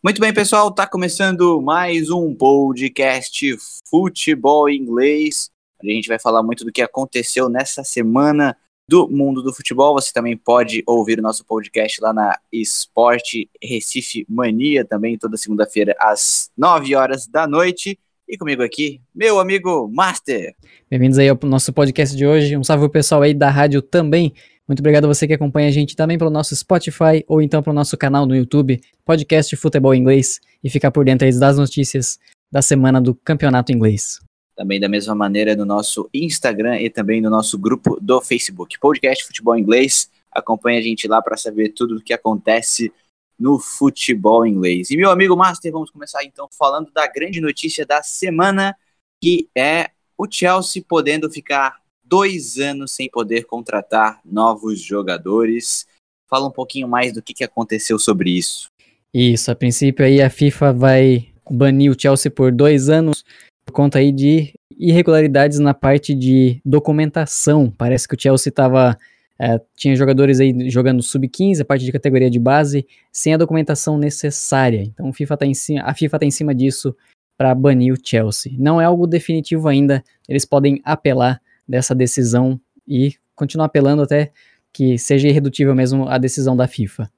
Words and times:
Muito 0.00 0.20
bem, 0.20 0.32
pessoal, 0.32 0.70
tá 0.70 0.86
começando 0.86 1.60
mais 1.60 2.08
um 2.08 2.32
podcast 2.32 3.56
Futebol 3.90 4.70
Inglês. 4.70 5.50
A 5.82 5.86
gente 5.86 6.06
vai 6.06 6.20
falar 6.20 6.40
muito 6.40 6.64
do 6.64 6.70
que 6.70 6.80
aconteceu 6.80 7.48
nessa 7.48 7.82
semana 7.82 8.56
do 8.88 9.08
mundo 9.08 9.42
do 9.42 9.52
futebol. 9.52 9.94
Você 9.94 10.12
também 10.12 10.36
pode 10.36 10.84
ouvir 10.86 11.18
o 11.18 11.22
nosso 11.22 11.44
podcast 11.44 12.00
lá 12.00 12.12
na 12.12 12.38
Esporte 12.52 13.50
Recife 13.60 14.24
Mania, 14.28 14.84
também 14.84 15.18
toda 15.18 15.36
segunda-feira 15.36 15.96
às 15.98 16.48
9 16.56 16.94
horas 16.94 17.26
da 17.26 17.48
noite. 17.48 17.98
E 18.28 18.38
comigo 18.38 18.62
aqui, 18.62 19.00
meu 19.12 19.40
amigo 19.40 19.90
Master. 19.92 20.54
Bem-vindos 20.88 21.18
aí 21.18 21.28
ao 21.28 21.38
nosso 21.42 21.72
podcast 21.72 22.16
de 22.16 22.24
hoje. 22.24 22.56
Um 22.56 22.62
salve 22.62 22.88
pessoal 22.88 23.22
aí 23.22 23.34
da 23.34 23.50
rádio 23.50 23.82
também. 23.82 24.32
Muito 24.68 24.80
obrigado 24.80 25.06
a 25.06 25.08
você 25.08 25.26
que 25.26 25.32
acompanha 25.32 25.68
a 25.68 25.72
gente 25.72 25.96
também 25.96 26.18
pelo 26.18 26.28
nosso 26.28 26.54
Spotify 26.54 27.24
ou 27.26 27.40
então 27.40 27.62
pelo 27.62 27.74
nosso 27.74 27.96
canal 27.96 28.26
no 28.26 28.36
YouTube, 28.36 28.78
podcast 29.02 29.56
Futebol 29.56 29.94
Inglês, 29.94 30.40
e 30.62 30.68
ficar 30.68 30.90
por 30.90 31.06
dentro 31.06 31.26
das 31.38 31.56
notícias 31.56 32.18
da 32.52 32.60
semana 32.60 33.00
do 33.00 33.14
Campeonato 33.14 33.72
Inglês. 33.72 34.20
Também 34.54 34.78
da 34.78 34.86
mesma 34.86 35.14
maneira 35.14 35.56
no 35.56 35.64
nosso 35.64 36.10
Instagram 36.12 36.78
e 36.80 36.90
também 36.90 37.18
no 37.18 37.30
nosso 37.30 37.58
grupo 37.58 37.98
do 37.98 38.20
Facebook, 38.20 38.78
podcast 38.78 39.24
Futebol 39.24 39.56
Inglês. 39.56 40.10
Acompanhe 40.30 40.78
a 40.78 40.82
gente 40.82 41.08
lá 41.08 41.22
para 41.22 41.38
saber 41.38 41.70
tudo 41.70 41.96
o 41.96 42.02
que 42.02 42.12
acontece 42.12 42.92
no 43.38 43.58
futebol 43.58 44.44
inglês. 44.44 44.90
E 44.90 44.98
meu 44.98 45.10
amigo 45.10 45.34
Master, 45.34 45.72
vamos 45.72 45.90
começar 45.90 46.24
então 46.24 46.46
falando 46.50 46.90
da 46.92 47.06
grande 47.06 47.40
notícia 47.40 47.86
da 47.86 48.02
semana, 48.02 48.76
que 49.18 49.48
é 49.56 49.90
o 50.18 50.26
Chelsea 50.30 50.84
podendo 50.86 51.30
ficar 51.30 51.80
dois 52.08 52.58
anos 52.58 52.92
sem 52.92 53.08
poder 53.08 53.44
contratar 53.44 54.20
novos 54.24 54.80
jogadores. 54.80 55.86
Fala 56.28 56.48
um 56.48 56.52
pouquinho 56.52 56.88
mais 56.88 57.12
do 57.12 57.22
que, 57.22 57.34
que 57.34 57.44
aconteceu 57.44 57.98
sobre 57.98 58.30
isso. 58.30 58.68
Isso, 59.12 59.50
a 59.50 59.54
princípio 59.54 60.04
aí 60.04 60.20
a 60.20 60.28
FIFA 60.28 60.72
vai 60.72 61.28
banir 61.50 61.90
o 61.90 62.00
Chelsea 62.00 62.30
por 62.30 62.52
dois 62.52 62.88
anos 62.88 63.24
por 63.68 63.72
conta 63.72 63.98
aí 63.98 64.10
de 64.10 64.54
irregularidades 64.78 65.58
na 65.58 65.74
parte 65.74 66.14
de 66.14 66.58
documentação. 66.64 67.70
Parece 67.70 68.08
que 68.08 68.14
o 68.14 68.20
Chelsea 68.20 68.50
estava 68.50 68.96
é, 69.38 69.60
tinha 69.76 69.94
jogadores 69.94 70.40
aí 70.40 70.70
jogando 70.70 71.02
sub-15, 71.02 71.60
a 71.60 71.64
parte 71.64 71.84
de 71.84 71.92
categoria 71.92 72.30
de 72.30 72.38
base, 72.38 72.86
sem 73.12 73.34
a 73.34 73.36
documentação 73.36 73.98
necessária. 73.98 74.82
Então 74.82 75.08
a 75.08 75.12
FIFA 75.12 75.34
está 75.34 75.54
cima, 75.54 75.82
a 75.82 75.94
FIFA 75.94 76.18
tá 76.18 76.26
em 76.26 76.30
cima 76.30 76.54
disso 76.54 76.96
para 77.36 77.54
banir 77.54 77.92
o 77.92 77.98
Chelsea. 78.02 78.52
Não 78.58 78.80
é 78.80 78.84
algo 78.84 79.06
definitivo 79.06 79.68
ainda, 79.68 80.02
eles 80.28 80.44
podem 80.44 80.80
apelar 80.82 81.40
dessa 81.68 81.94
decisão 81.94 82.60
e 82.86 83.14
continuar 83.34 83.66
apelando 83.66 84.02
até 84.02 84.32
que 84.72 84.98
seja 84.98 85.28
irredutível 85.28 85.74
mesmo 85.74 86.08
a 86.08 86.18
decisão 86.18 86.56
da 86.56 86.66
FIFA. 86.66 87.10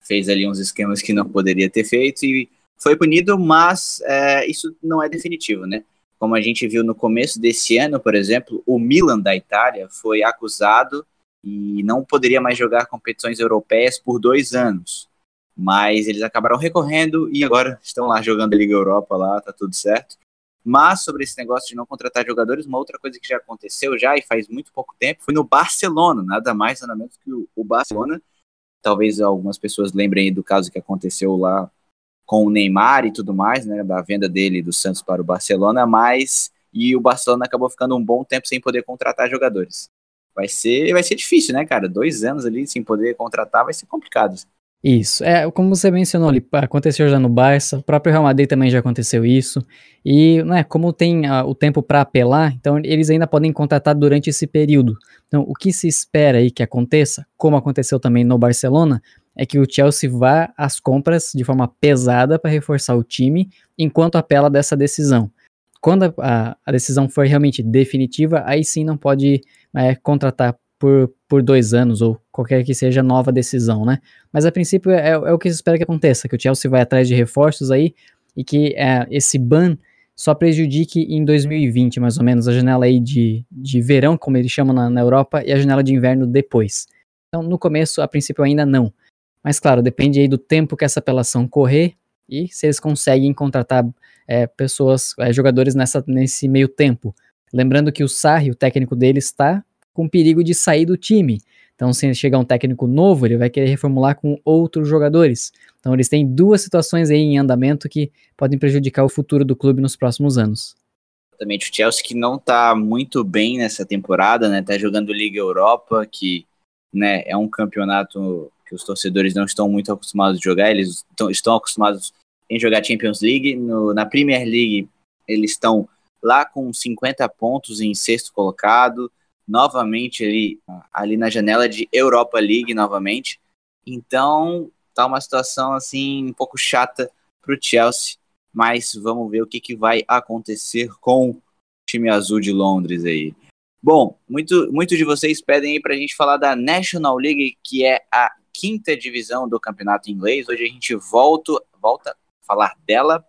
Fez 0.00 0.28
ali 0.28 0.48
uns 0.48 0.58
esquemas 0.58 1.02
que 1.02 1.12
não 1.12 1.28
poderia 1.28 1.68
ter 1.68 1.84
feito 1.84 2.24
e 2.24 2.48
foi 2.76 2.96
punido, 2.96 3.38
mas 3.38 4.00
é, 4.04 4.46
isso 4.48 4.74
não 4.82 5.02
é 5.02 5.08
definitivo, 5.08 5.66
né? 5.66 5.84
Como 6.18 6.34
a 6.34 6.40
gente 6.40 6.66
viu 6.66 6.82
no 6.82 6.94
começo 6.94 7.40
desse 7.40 7.76
ano, 7.78 8.00
por 8.00 8.14
exemplo, 8.14 8.62
o 8.66 8.78
Milan 8.78 9.20
da 9.20 9.36
Itália 9.36 9.88
foi 9.88 10.22
acusado 10.22 11.06
e 11.44 11.82
não 11.84 12.04
poderia 12.04 12.40
mais 12.40 12.58
jogar 12.58 12.86
competições 12.86 13.38
europeias 13.38 13.98
por 13.98 14.18
dois 14.18 14.54
anos. 14.54 15.08
Mas 15.56 16.06
eles 16.06 16.22
acabaram 16.22 16.56
recorrendo 16.56 17.28
e 17.32 17.44
agora 17.44 17.78
estão 17.82 18.06
lá 18.06 18.22
jogando 18.22 18.54
a 18.54 18.56
Liga 18.56 18.72
Europa 18.72 19.16
lá, 19.16 19.40
tá 19.40 19.52
tudo 19.52 19.74
certo. 19.74 20.16
Mas 20.68 21.02
sobre 21.02 21.24
esse 21.24 21.38
negócio 21.38 21.68
de 21.68 21.74
não 21.74 21.86
contratar 21.86 22.26
jogadores, 22.26 22.66
uma 22.66 22.76
outra 22.78 22.98
coisa 22.98 23.18
que 23.18 23.26
já 23.26 23.38
aconteceu 23.38 23.98
já 23.98 24.16
e 24.16 24.22
faz 24.22 24.48
muito 24.48 24.70
pouco 24.72 24.94
tempo 24.98 25.22
foi 25.24 25.32
no 25.32 25.42
Barcelona, 25.42 26.22
nada 26.22 26.52
mais 26.52 26.80
nada 26.82 26.94
menos 26.94 27.16
que 27.16 27.32
o, 27.32 27.64
Barcelona. 27.64 28.20
Talvez 28.82 29.20
algumas 29.20 29.58
pessoas 29.58 29.92
lembrem 29.92 30.32
do 30.32 30.44
caso 30.44 30.70
que 30.70 30.78
aconteceu 30.78 31.36
lá 31.36 31.70
com 32.26 32.44
o 32.44 32.50
Neymar 32.50 33.06
e 33.06 33.12
tudo 33.12 33.32
mais, 33.32 33.64
né, 33.64 33.82
da 33.82 34.02
venda 34.02 34.28
dele 34.28 34.62
do 34.62 34.72
Santos 34.72 35.02
para 35.02 35.22
o 35.22 35.24
Barcelona, 35.24 35.86
mas 35.86 36.52
e 36.72 36.94
o 36.94 37.00
Barcelona 37.00 37.46
acabou 37.46 37.70
ficando 37.70 37.96
um 37.96 38.04
bom 38.04 38.22
tempo 38.22 38.46
sem 38.46 38.60
poder 38.60 38.82
contratar 38.82 39.30
jogadores. 39.30 39.90
Vai 40.34 40.48
ser, 40.48 40.92
vai 40.92 41.02
ser 41.02 41.14
difícil, 41.14 41.54
né, 41.54 41.64
cara? 41.64 41.88
Dois 41.88 42.22
anos 42.24 42.44
ali 42.44 42.66
sem 42.66 42.84
poder 42.84 43.14
contratar 43.14 43.64
vai 43.64 43.72
ser 43.72 43.86
complicado. 43.86 44.36
Isso, 44.82 45.24
é, 45.24 45.50
como 45.50 45.74
você 45.74 45.90
mencionou 45.90 46.28
ali, 46.28 46.46
aconteceu 46.52 47.08
já 47.08 47.18
no 47.18 47.28
Barça, 47.28 47.78
o 47.78 47.82
próprio 47.82 48.12
Real 48.12 48.22
Madrid 48.22 48.48
também 48.48 48.70
já 48.70 48.78
aconteceu 48.78 49.26
isso, 49.26 49.60
e 50.04 50.40
né, 50.44 50.62
como 50.62 50.92
tem 50.92 51.26
a, 51.26 51.44
o 51.44 51.52
tempo 51.52 51.82
para 51.82 52.00
apelar, 52.00 52.54
então 52.54 52.78
eles 52.78 53.10
ainda 53.10 53.26
podem 53.26 53.52
contratar 53.52 53.92
durante 53.92 54.30
esse 54.30 54.46
período. 54.46 54.96
Então, 55.26 55.42
o 55.42 55.52
que 55.52 55.72
se 55.72 55.88
espera 55.88 56.38
aí 56.38 56.48
que 56.48 56.62
aconteça, 56.62 57.26
como 57.36 57.56
aconteceu 57.56 57.98
também 57.98 58.22
no 58.22 58.38
Barcelona, 58.38 59.02
é 59.34 59.44
que 59.44 59.58
o 59.58 59.66
Chelsea 59.68 60.08
vá 60.08 60.52
às 60.56 60.78
compras 60.78 61.32
de 61.34 61.42
forma 61.42 61.66
pesada 61.80 62.38
para 62.38 62.50
reforçar 62.50 62.94
o 62.94 63.02
time, 63.02 63.48
enquanto 63.76 64.14
apela 64.14 64.48
dessa 64.48 64.76
decisão. 64.76 65.28
Quando 65.80 66.04
a, 66.04 66.14
a, 66.18 66.56
a 66.64 66.72
decisão 66.72 67.08
for 67.08 67.26
realmente 67.26 67.64
definitiva, 67.64 68.44
aí 68.46 68.64
sim 68.64 68.84
não 68.84 68.96
pode 68.96 69.40
é, 69.74 69.96
contratar 69.96 70.56
por, 70.78 71.12
por 71.28 71.42
dois 71.42 71.74
anos, 71.74 72.00
ou 72.00 72.20
qualquer 72.30 72.64
que 72.64 72.74
seja 72.74 73.02
nova 73.02 73.32
decisão, 73.32 73.84
né? 73.84 73.98
Mas 74.32 74.46
a 74.46 74.52
princípio 74.52 74.90
é, 74.92 75.10
é 75.10 75.32
o 75.32 75.38
que 75.38 75.48
se 75.48 75.56
espera 75.56 75.76
que 75.76 75.82
aconteça, 75.82 76.28
que 76.28 76.36
o 76.36 76.40
Chelsea 76.40 76.70
vai 76.70 76.80
atrás 76.80 77.08
de 77.08 77.14
reforços 77.14 77.70
aí, 77.70 77.94
e 78.36 78.44
que 78.44 78.74
é, 78.76 79.06
esse 79.10 79.38
ban 79.38 79.76
só 80.14 80.34
prejudique 80.34 81.00
em 81.02 81.24
2020, 81.24 82.00
mais 82.00 82.18
ou 82.18 82.24
menos, 82.24 82.48
a 82.48 82.52
janela 82.52 82.84
aí 82.84 83.00
de, 83.00 83.44
de 83.50 83.80
verão, 83.80 84.16
como 84.16 84.36
eles 84.36 84.50
chamam 84.50 84.74
na, 84.74 84.90
na 84.90 85.00
Europa, 85.00 85.42
e 85.44 85.52
a 85.52 85.58
janela 85.58 85.82
de 85.82 85.92
inverno 85.92 86.26
depois. 86.26 86.86
Então, 87.28 87.42
no 87.42 87.58
começo, 87.58 88.00
a 88.00 88.08
princípio 88.08 88.42
ainda 88.42 88.64
não. 88.64 88.92
Mas 89.42 89.60
claro, 89.60 89.82
depende 89.82 90.20
aí 90.20 90.28
do 90.28 90.38
tempo 90.38 90.76
que 90.76 90.84
essa 90.84 91.00
apelação 91.00 91.46
correr 91.46 91.94
e 92.28 92.48
se 92.48 92.66
eles 92.66 92.80
conseguem 92.80 93.32
contratar 93.32 93.86
é, 94.26 94.46
pessoas, 94.46 95.14
é, 95.18 95.32
jogadores 95.32 95.74
nessa, 95.74 96.04
nesse 96.06 96.48
meio 96.48 96.68
tempo. 96.68 97.14
Lembrando 97.52 97.90
que 97.90 98.04
o 98.04 98.08
Sarri, 98.08 98.50
o 98.50 98.54
técnico 98.54 98.94
dele, 98.94 99.18
está 99.18 99.64
com 99.98 100.08
perigo 100.08 100.44
de 100.44 100.54
sair 100.54 100.86
do 100.86 100.96
time. 100.96 101.40
Então, 101.74 101.92
se 101.92 102.14
chegar 102.14 102.38
um 102.38 102.44
técnico 102.44 102.86
novo, 102.86 103.26
ele 103.26 103.36
vai 103.36 103.50
querer 103.50 103.66
reformular 103.66 104.14
com 104.14 104.40
outros 104.44 104.86
jogadores. 104.88 105.52
Então, 105.80 105.92
eles 105.92 106.08
têm 106.08 106.24
duas 106.24 106.60
situações 106.60 107.10
aí 107.10 107.18
em 107.18 107.36
andamento 107.36 107.88
que 107.88 108.12
podem 108.36 108.56
prejudicar 108.56 109.04
o 109.04 109.08
futuro 109.08 109.44
do 109.44 109.56
clube 109.56 109.82
nos 109.82 109.96
próximos 109.96 110.38
anos. 110.38 110.76
Exatamente, 111.32 111.68
o 111.68 111.74
Chelsea 111.74 112.04
que 112.04 112.14
não 112.14 112.36
está 112.36 112.76
muito 112.76 113.24
bem 113.24 113.58
nessa 113.58 113.84
temporada, 113.84 114.48
né? 114.48 114.62
Tá 114.62 114.78
jogando 114.78 115.12
Liga 115.12 115.40
Europa, 115.40 116.06
que 116.06 116.46
né, 116.92 117.24
é 117.26 117.36
um 117.36 117.48
campeonato 117.48 118.52
que 118.68 118.76
os 118.76 118.84
torcedores 118.84 119.34
não 119.34 119.46
estão 119.46 119.68
muito 119.68 119.92
acostumados 119.92 120.38
a 120.38 120.44
jogar, 120.44 120.70
eles 120.70 121.04
estão 121.28 121.56
acostumados 121.56 122.12
em 122.48 122.58
jogar 122.60 122.84
Champions 122.84 123.20
League. 123.20 123.56
No, 123.56 123.92
na 123.92 124.06
Premier 124.06 124.44
League, 124.44 124.88
eles 125.26 125.50
estão 125.50 125.88
lá 126.22 126.44
com 126.44 126.72
50 126.72 127.28
pontos 127.30 127.80
em 127.80 127.92
sexto 127.94 128.32
colocado, 128.32 129.10
novamente 129.48 130.22
ali, 130.24 130.60
ali 130.92 131.16
na 131.16 131.30
janela 131.30 131.66
de 131.68 131.88
Europa 131.90 132.38
League 132.38 132.74
novamente. 132.74 133.40
Então, 133.86 134.70
tá 134.94 135.06
uma 135.06 135.20
situação 135.20 135.72
assim 135.72 136.26
um 136.26 136.32
pouco 136.32 136.58
chata 136.58 137.10
para 137.40 137.54
o 137.54 137.58
Chelsea, 137.60 138.16
mas 138.52 138.92
vamos 138.94 139.30
ver 139.30 139.42
o 139.42 139.46
que, 139.46 139.60
que 139.60 139.74
vai 139.74 140.04
acontecer 140.06 140.90
com 141.00 141.30
o 141.30 141.42
time 141.88 142.10
azul 142.10 142.40
de 142.40 142.52
Londres 142.52 143.04
aí. 143.04 143.34
Bom, 143.82 144.18
muito, 144.28 144.70
muito 144.72 144.96
de 144.96 145.04
vocês 145.04 145.40
pedem 145.40 145.74
aí 145.74 145.80
para 145.80 145.94
a 145.94 145.96
gente 145.96 146.14
falar 146.14 146.36
da 146.36 146.54
National 146.54 147.16
League, 147.16 147.56
que 147.62 147.86
é 147.86 148.04
a 148.12 148.30
quinta 148.52 148.96
divisão 148.96 149.48
do 149.48 149.58
campeonato 149.60 150.10
inglês. 150.10 150.48
Hoje 150.48 150.64
a 150.64 150.68
gente 150.68 150.94
volta, 150.96 151.52
volta 151.80 152.10
a 152.10 152.16
falar 152.44 152.76
dela. 152.84 153.24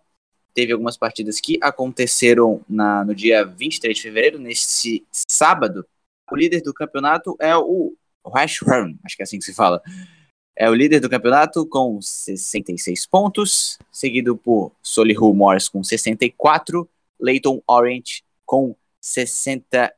Teve 0.52 0.72
algumas 0.72 0.96
partidas 0.96 1.40
que 1.40 1.56
aconteceram 1.62 2.60
na, 2.68 3.04
no 3.04 3.14
dia 3.14 3.44
23 3.44 3.96
de 3.96 4.02
fevereiro, 4.02 4.38
nesse 4.40 5.06
sábado, 5.12 5.86
o 6.30 6.36
líder 6.36 6.62
do 6.62 6.74
campeonato 6.74 7.36
é 7.40 7.56
o 7.56 7.94
West 8.26 8.60
acho 9.04 9.16
que 9.16 9.22
é 9.22 9.24
assim 9.24 9.38
que 9.38 9.44
se 9.44 9.54
fala. 9.54 9.82
É 10.56 10.68
o 10.68 10.74
líder 10.74 11.00
do 11.00 11.08
campeonato 11.08 11.64
com 11.66 12.00
66 12.02 13.06
pontos, 13.06 13.78
seguido 13.90 14.36
por 14.36 14.72
Solihull 14.82 15.34
Morris 15.34 15.68
com 15.68 15.82
64, 15.82 16.88
Leighton 17.18 17.62
Orange 17.66 18.22
com 18.44 18.76
61. 19.00 19.90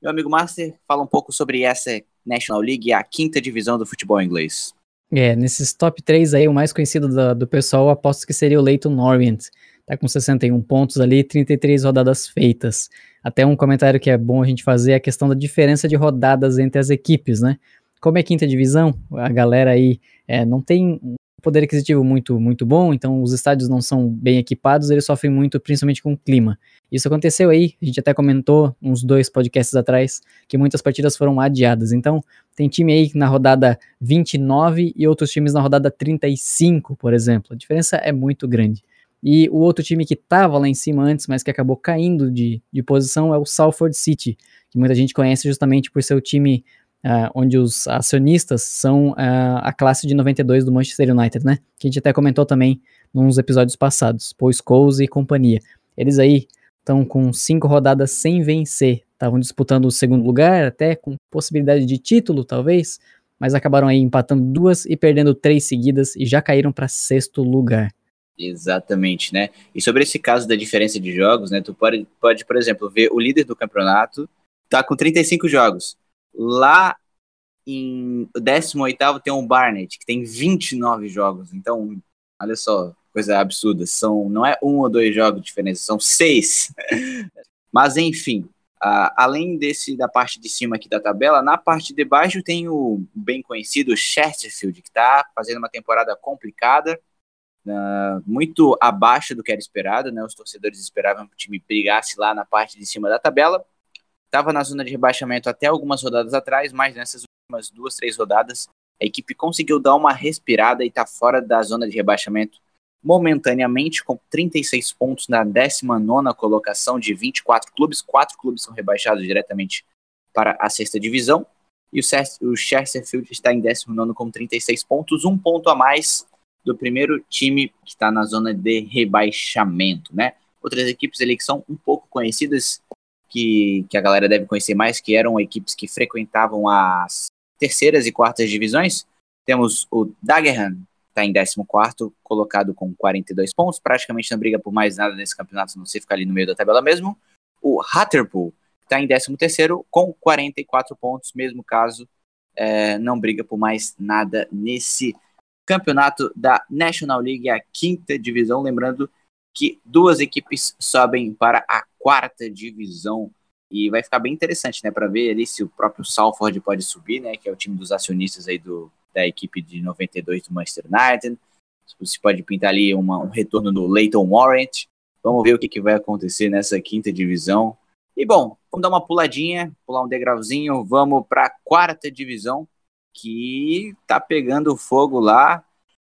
Meu 0.00 0.10
amigo 0.10 0.30
Master, 0.30 0.74
fala 0.88 1.02
um 1.02 1.06
pouco 1.06 1.32
sobre 1.32 1.62
essa 1.62 2.00
National 2.24 2.62
League, 2.62 2.92
a 2.92 3.02
quinta 3.02 3.40
divisão 3.40 3.76
do 3.76 3.84
futebol 3.84 4.20
inglês. 4.20 4.72
É, 5.12 5.36
nesses 5.36 5.74
top 5.74 6.02
3 6.02 6.32
aí, 6.32 6.48
o 6.48 6.54
mais 6.54 6.72
conhecido 6.72 7.06
do, 7.06 7.34
do 7.34 7.46
pessoal, 7.46 7.90
aposto 7.90 8.26
que 8.26 8.32
seria 8.32 8.58
o 8.58 8.62
Leighton 8.62 8.98
Orient. 8.98 9.50
Tá 9.86 9.96
com 9.96 10.06
61 10.06 10.60
pontos 10.62 11.00
ali, 11.00 11.24
33 11.24 11.84
rodadas 11.84 12.28
feitas. 12.28 12.88
Até 13.22 13.44
um 13.44 13.56
comentário 13.56 13.98
que 13.98 14.10
é 14.10 14.16
bom 14.16 14.42
a 14.42 14.46
gente 14.46 14.62
fazer 14.62 14.92
é 14.92 14.94
a 14.96 15.00
questão 15.00 15.28
da 15.28 15.34
diferença 15.34 15.88
de 15.88 15.96
rodadas 15.96 16.58
entre 16.58 16.80
as 16.80 16.90
equipes, 16.90 17.40
né? 17.40 17.58
Como 18.00 18.18
é 18.18 18.22
quinta 18.22 18.46
divisão, 18.46 18.94
a 19.12 19.28
galera 19.28 19.70
aí 19.70 20.00
é, 20.26 20.44
não 20.44 20.60
tem 20.60 21.00
poder 21.42 21.64
aquisitivo 21.64 22.04
muito, 22.04 22.38
muito 22.38 22.64
bom, 22.64 22.94
então 22.94 23.20
os 23.20 23.32
estádios 23.32 23.68
não 23.68 23.82
são 23.82 24.08
bem 24.08 24.38
equipados, 24.38 24.90
eles 24.90 25.04
sofrem 25.04 25.30
muito, 25.30 25.58
principalmente 25.58 26.00
com 26.00 26.12
o 26.12 26.16
clima. 26.16 26.56
Isso 26.90 27.08
aconteceu 27.08 27.50
aí, 27.50 27.74
a 27.82 27.84
gente 27.84 27.98
até 27.98 28.14
comentou 28.14 28.74
uns 28.80 29.02
dois 29.02 29.28
podcasts 29.28 29.74
atrás, 29.74 30.20
que 30.46 30.56
muitas 30.56 30.80
partidas 30.80 31.16
foram 31.16 31.40
adiadas. 31.40 31.90
Então, 31.92 32.22
tem 32.54 32.68
time 32.68 32.92
aí 32.92 33.10
na 33.14 33.26
rodada 33.26 33.78
29 34.00 34.92
e 34.96 35.06
outros 35.08 35.30
times 35.30 35.52
na 35.52 35.60
rodada 35.60 35.90
35, 35.90 36.96
por 36.96 37.12
exemplo. 37.12 37.52
A 37.52 37.56
diferença 37.56 37.96
é 37.96 38.12
muito 38.12 38.46
grande. 38.46 38.84
E 39.22 39.48
o 39.50 39.58
outro 39.58 39.84
time 39.84 40.04
que 40.04 40.14
estava 40.14 40.58
lá 40.58 40.68
em 40.68 40.74
cima 40.74 41.04
antes, 41.04 41.26
mas 41.28 41.42
que 41.42 41.50
acabou 41.50 41.76
caindo 41.76 42.30
de, 42.30 42.60
de 42.72 42.82
posição, 42.82 43.32
é 43.32 43.38
o 43.38 43.46
Salford 43.46 43.96
City, 43.96 44.36
que 44.68 44.78
muita 44.78 44.94
gente 44.94 45.14
conhece 45.14 45.46
justamente 45.46 45.90
por 45.90 46.02
ser 46.02 46.14
o 46.14 46.20
time 46.20 46.64
uh, 47.04 47.30
onde 47.34 47.56
os 47.56 47.86
acionistas 47.86 48.62
são 48.62 49.10
uh, 49.10 49.62
a 49.62 49.72
classe 49.72 50.06
de 50.06 50.14
92 50.14 50.64
do 50.64 50.72
Manchester 50.72 51.16
United, 51.16 51.44
né? 51.44 51.58
Que 51.78 51.86
a 51.86 51.88
gente 51.88 51.98
até 51.98 52.12
comentou 52.12 52.44
também 52.44 52.80
nos 53.12 53.38
episódios 53.38 53.76
passados, 53.76 54.32
Paul 54.32 54.52
Scholes 54.52 54.98
e 54.98 55.06
companhia. 55.06 55.60
Eles 55.96 56.18
aí 56.18 56.46
estão 56.80 57.04
com 57.04 57.32
cinco 57.32 57.68
rodadas 57.68 58.10
sem 58.10 58.42
vencer, 58.42 59.02
estavam 59.12 59.38
disputando 59.38 59.84
o 59.84 59.90
segundo 59.90 60.24
lugar, 60.24 60.64
até 60.64 60.96
com 60.96 61.14
possibilidade 61.30 61.86
de 61.86 61.98
título, 61.98 62.44
talvez, 62.44 62.98
mas 63.38 63.54
acabaram 63.54 63.86
aí 63.86 63.98
empatando 63.98 64.42
duas 64.42 64.84
e 64.86 64.96
perdendo 64.96 65.34
três 65.34 65.64
seguidas 65.64 66.16
e 66.16 66.26
já 66.26 66.42
caíram 66.42 66.72
para 66.72 66.88
sexto 66.88 67.42
lugar. 67.42 67.92
Exatamente, 68.38 69.32
né? 69.32 69.50
E 69.74 69.80
sobre 69.80 70.02
esse 70.02 70.18
caso 70.18 70.48
da 70.48 70.56
diferença 70.56 70.98
de 70.98 71.14
jogos, 71.14 71.50
né? 71.50 71.60
Tu 71.60 71.74
pode, 71.74 72.06
pode 72.20 72.44
por 72.44 72.56
exemplo, 72.56 72.90
ver 72.90 73.10
o 73.12 73.20
líder 73.20 73.44
do 73.44 73.56
campeonato 73.56 74.28
tá 74.68 74.82
com 74.82 74.96
35 74.96 75.48
jogos. 75.48 75.96
Lá 76.34 76.96
em 77.66 78.28
18 78.34 79.20
tem 79.22 79.32
o 79.32 79.42
Barnet, 79.42 79.98
que 79.98 80.06
tem 80.06 80.24
29 80.24 81.08
jogos. 81.08 81.52
Então, 81.52 82.00
olha 82.40 82.56
só, 82.56 82.94
coisa 83.12 83.38
absurda. 83.38 83.86
São, 83.86 84.28
não 84.28 84.44
é 84.44 84.56
um 84.62 84.78
ou 84.78 84.88
dois 84.88 85.14
jogos 85.14 85.40
de 85.40 85.46
diferença, 85.46 85.82
são 85.82 86.00
seis. 86.00 86.72
Mas, 87.70 87.96
enfim, 87.96 88.48
uh, 88.82 89.12
além 89.16 89.56
desse 89.56 89.96
da 89.96 90.08
parte 90.08 90.40
de 90.40 90.48
cima 90.48 90.76
aqui 90.76 90.88
da 90.88 91.00
tabela, 91.00 91.42
na 91.42 91.56
parte 91.56 91.94
de 91.94 92.04
baixo 92.04 92.42
tem 92.42 92.68
o 92.68 93.04
bem 93.14 93.42
conhecido 93.42 93.96
Chesterfield, 93.96 94.82
que 94.82 94.88
está 94.88 95.26
fazendo 95.34 95.58
uma 95.58 95.68
temporada 95.68 96.16
complicada. 96.16 96.98
Uh, 97.64 98.20
muito 98.26 98.76
abaixo 98.80 99.36
do 99.36 99.42
que 99.42 99.52
era 99.52 99.60
esperado, 99.60 100.10
né? 100.10 100.24
Os 100.24 100.34
torcedores 100.34 100.80
esperavam 100.80 101.26
que 101.28 101.34
o 101.34 101.36
time 101.36 101.62
brigasse 101.66 102.18
lá 102.18 102.34
na 102.34 102.44
parte 102.44 102.78
de 102.78 102.84
cima 102.84 103.08
da 103.08 103.18
tabela 103.18 103.64
estava 104.26 104.52
na 104.52 104.62
zona 104.62 104.84
de 104.84 104.90
rebaixamento 104.90 105.48
até 105.48 105.66
algumas 105.66 106.02
rodadas 106.02 106.32
atrás, 106.32 106.72
mas 106.72 106.96
nessas 106.96 107.22
últimas 107.22 107.70
duas, 107.70 107.94
três 107.94 108.16
rodadas, 108.16 108.66
a 109.00 109.04
equipe 109.04 109.34
conseguiu 109.34 109.78
dar 109.78 109.94
uma 109.94 110.12
respirada 110.12 110.82
e 110.82 110.88
está 110.88 111.06
fora 111.06 111.40
da 111.40 111.62
zona 111.62 111.88
de 111.88 111.94
rebaixamento 111.94 112.58
momentaneamente, 113.02 114.02
com 114.04 114.18
36 114.30 114.92
pontos 114.92 115.28
na 115.28 115.44
19 115.44 116.34
colocação 116.34 116.98
de 116.98 117.12
24 117.12 117.72
clubes. 117.72 118.00
Quatro 118.00 118.38
clubes 118.38 118.62
são 118.62 118.72
rebaixados 118.72 119.22
diretamente 119.22 119.84
para 120.32 120.56
a 120.60 120.70
sexta 120.70 120.98
divisão. 121.00 121.44
E 121.92 122.00
o 122.00 122.56
Chesterfield 122.56 123.30
está 123.30 123.52
em 123.52 123.60
19 123.60 124.14
com 124.14 124.30
36 124.30 124.82
pontos, 124.84 125.24
um 125.26 125.36
ponto 125.36 125.68
a 125.68 125.74
mais 125.74 126.26
do 126.64 126.76
primeiro 126.76 127.20
time 127.28 127.68
que 127.84 127.90
está 127.90 128.10
na 128.10 128.24
zona 128.24 128.54
de 128.54 128.80
rebaixamento, 128.80 130.14
né? 130.14 130.34
Outras 130.62 130.86
equipes 130.86 131.20
ali 131.20 131.36
que 131.36 131.44
são 131.44 131.64
um 131.68 131.76
pouco 131.76 132.06
conhecidas 132.08 132.80
que, 133.28 133.84
que 133.88 133.96
a 133.96 134.00
galera 134.00 134.28
deve 134.28 134.46
conhecer 134.46 134.74
mais, 134.74 135.00
que 135.00 135.16
eram 135.16 135.40
equipes 135.40 135.74
que 135.74 135.88
frequentavam 135.88 136.68
as 136.68 137.26
terceiras 137.58 138.06
e 138.06 138.12
quartas 138.12 138.48
divisões. 138.48 139.06
Temos 139.44 139.88
o 139.90 140.12
Dagenham, 140.22 140.76
está 141.08 141.24
em 141.24 141.32
14, 141.32 141.56
colocado 142.22 142.74
com 142.74 142.94
42 142.94 143.52
pontos, 143.52 143.80
praticamente 143.80 144.30
não 144.30 144.38
briga 144.38 144.58
por 144.58 144.72
mais 144.72 144.96
nada 144.96 145.14
nesse 145.14 145.36
campeonato, 145.36 145.78
não 145.78 145.86
sei 145.86 146.00
ficar 146.00 146.14
ali 146.14 146.26
no 146.26 146.34
meio 146.34 146.46
da 146.46 146.54
tabela 146.54 146.80
mesmo. 146.80 147.18
O 147.60 147.80
Hatterpool 147.82 148.52
está 148.82 149.00
em 149.00 149.08
13 149.08 149.36
com 149.90 150.12
44 150.12 150.94
pontos, 150.96 151.32
mesmo 151.34 151.64
caso, 151.64 152.08
é, 152.54 152.98
não 152.98 153.18
briga 153.18 153.42
por 153.42 153.58
mais 153.58 153.94
nada 153.98 154.46
nesse 154.52 155.12
campeonato 155.12 155.31
da 156.36 156.64
National 156.70 157.20
League, 157.20 157.48
a 157.48 157.60
quinta 157.72 158.18
divisão. 158.18 158.62
Lembrando 158.62 159.08
que 159.54 159.80
duas 159.84 160.20
equipes 160.20 160.74
sobem 160.78 161.32
para 161.32 161.64
a 161.68 161.84
quarta 161.98 162.50
divisão. 162.50 163.30
E 163.70 163.88
vai 163.88 164.02
ficar 164.02 164.18
bem 164.18 164.32
interessante, 164.34 164.82
né, 164.84 164.90
para 164.90 165.06
ver 165.06 165.30
ali 165.30 165.46
se 165.46 165.62
o 165.62 165.68
próprio 165.68 166.04
Salford 166.04 166.60
pode 166.60 166.82
subir, 166.82 167.20
né, 167.20 167.36
que 167.36 167.48
é 167.48 167.52
o 167.52 167.56
time 167.56 167.74
dos 167.74 167.90
acionistas 167.90 168.46
aí 168.46 168.58
do, 168.58 168.92
da 169.14 169.26
equipe 169.26 169.62
de 169.62 169.80
92 169.80 170.42
do 170.42 170.52
Manchester 170.52 170.84
United, 170.86 171.38
se 172.04 172.20
pode 172.20 172.42
pintar 172.42 172.70
ali 172.70 172.94
uma, 172.94 173.18
um 173.18 173.28
retorno 173.28 173.72
do 173.72 173.86
Leighton 173.86 174.26
Warrant, 174.28 174.86
vamos 175.22 175.42
ver 175.42 175.54
o 175.54 175.58
que, 175.58 175.68
que 175.68 175.80
vai 175.80 175.94
acontecer 175.94 176.48
nessa 176.48 176.80
quinta 176.80 177.12
divisão. 177.12 177.76
E 178.16 178.26
bom, 178.26 178.56
vamos 178.70 178.82
dar 178.82 178.88
uma 178.88 179.04
puladinha, 179.04 179.72
pular 179.86 180.02
um 180.02 180.08
degrauzinho, 180.08 180.84
vamos 180.84 181.24
para 181.26 181.46
a 181.46 181.54
quarta 181.64 182.10
divisão, 182.10 182.68
que 183.12 183.94
tá 184.06 184.18
pegando 184.20 184.76
fogo 184.76 185.20
lá, 185.20 185.64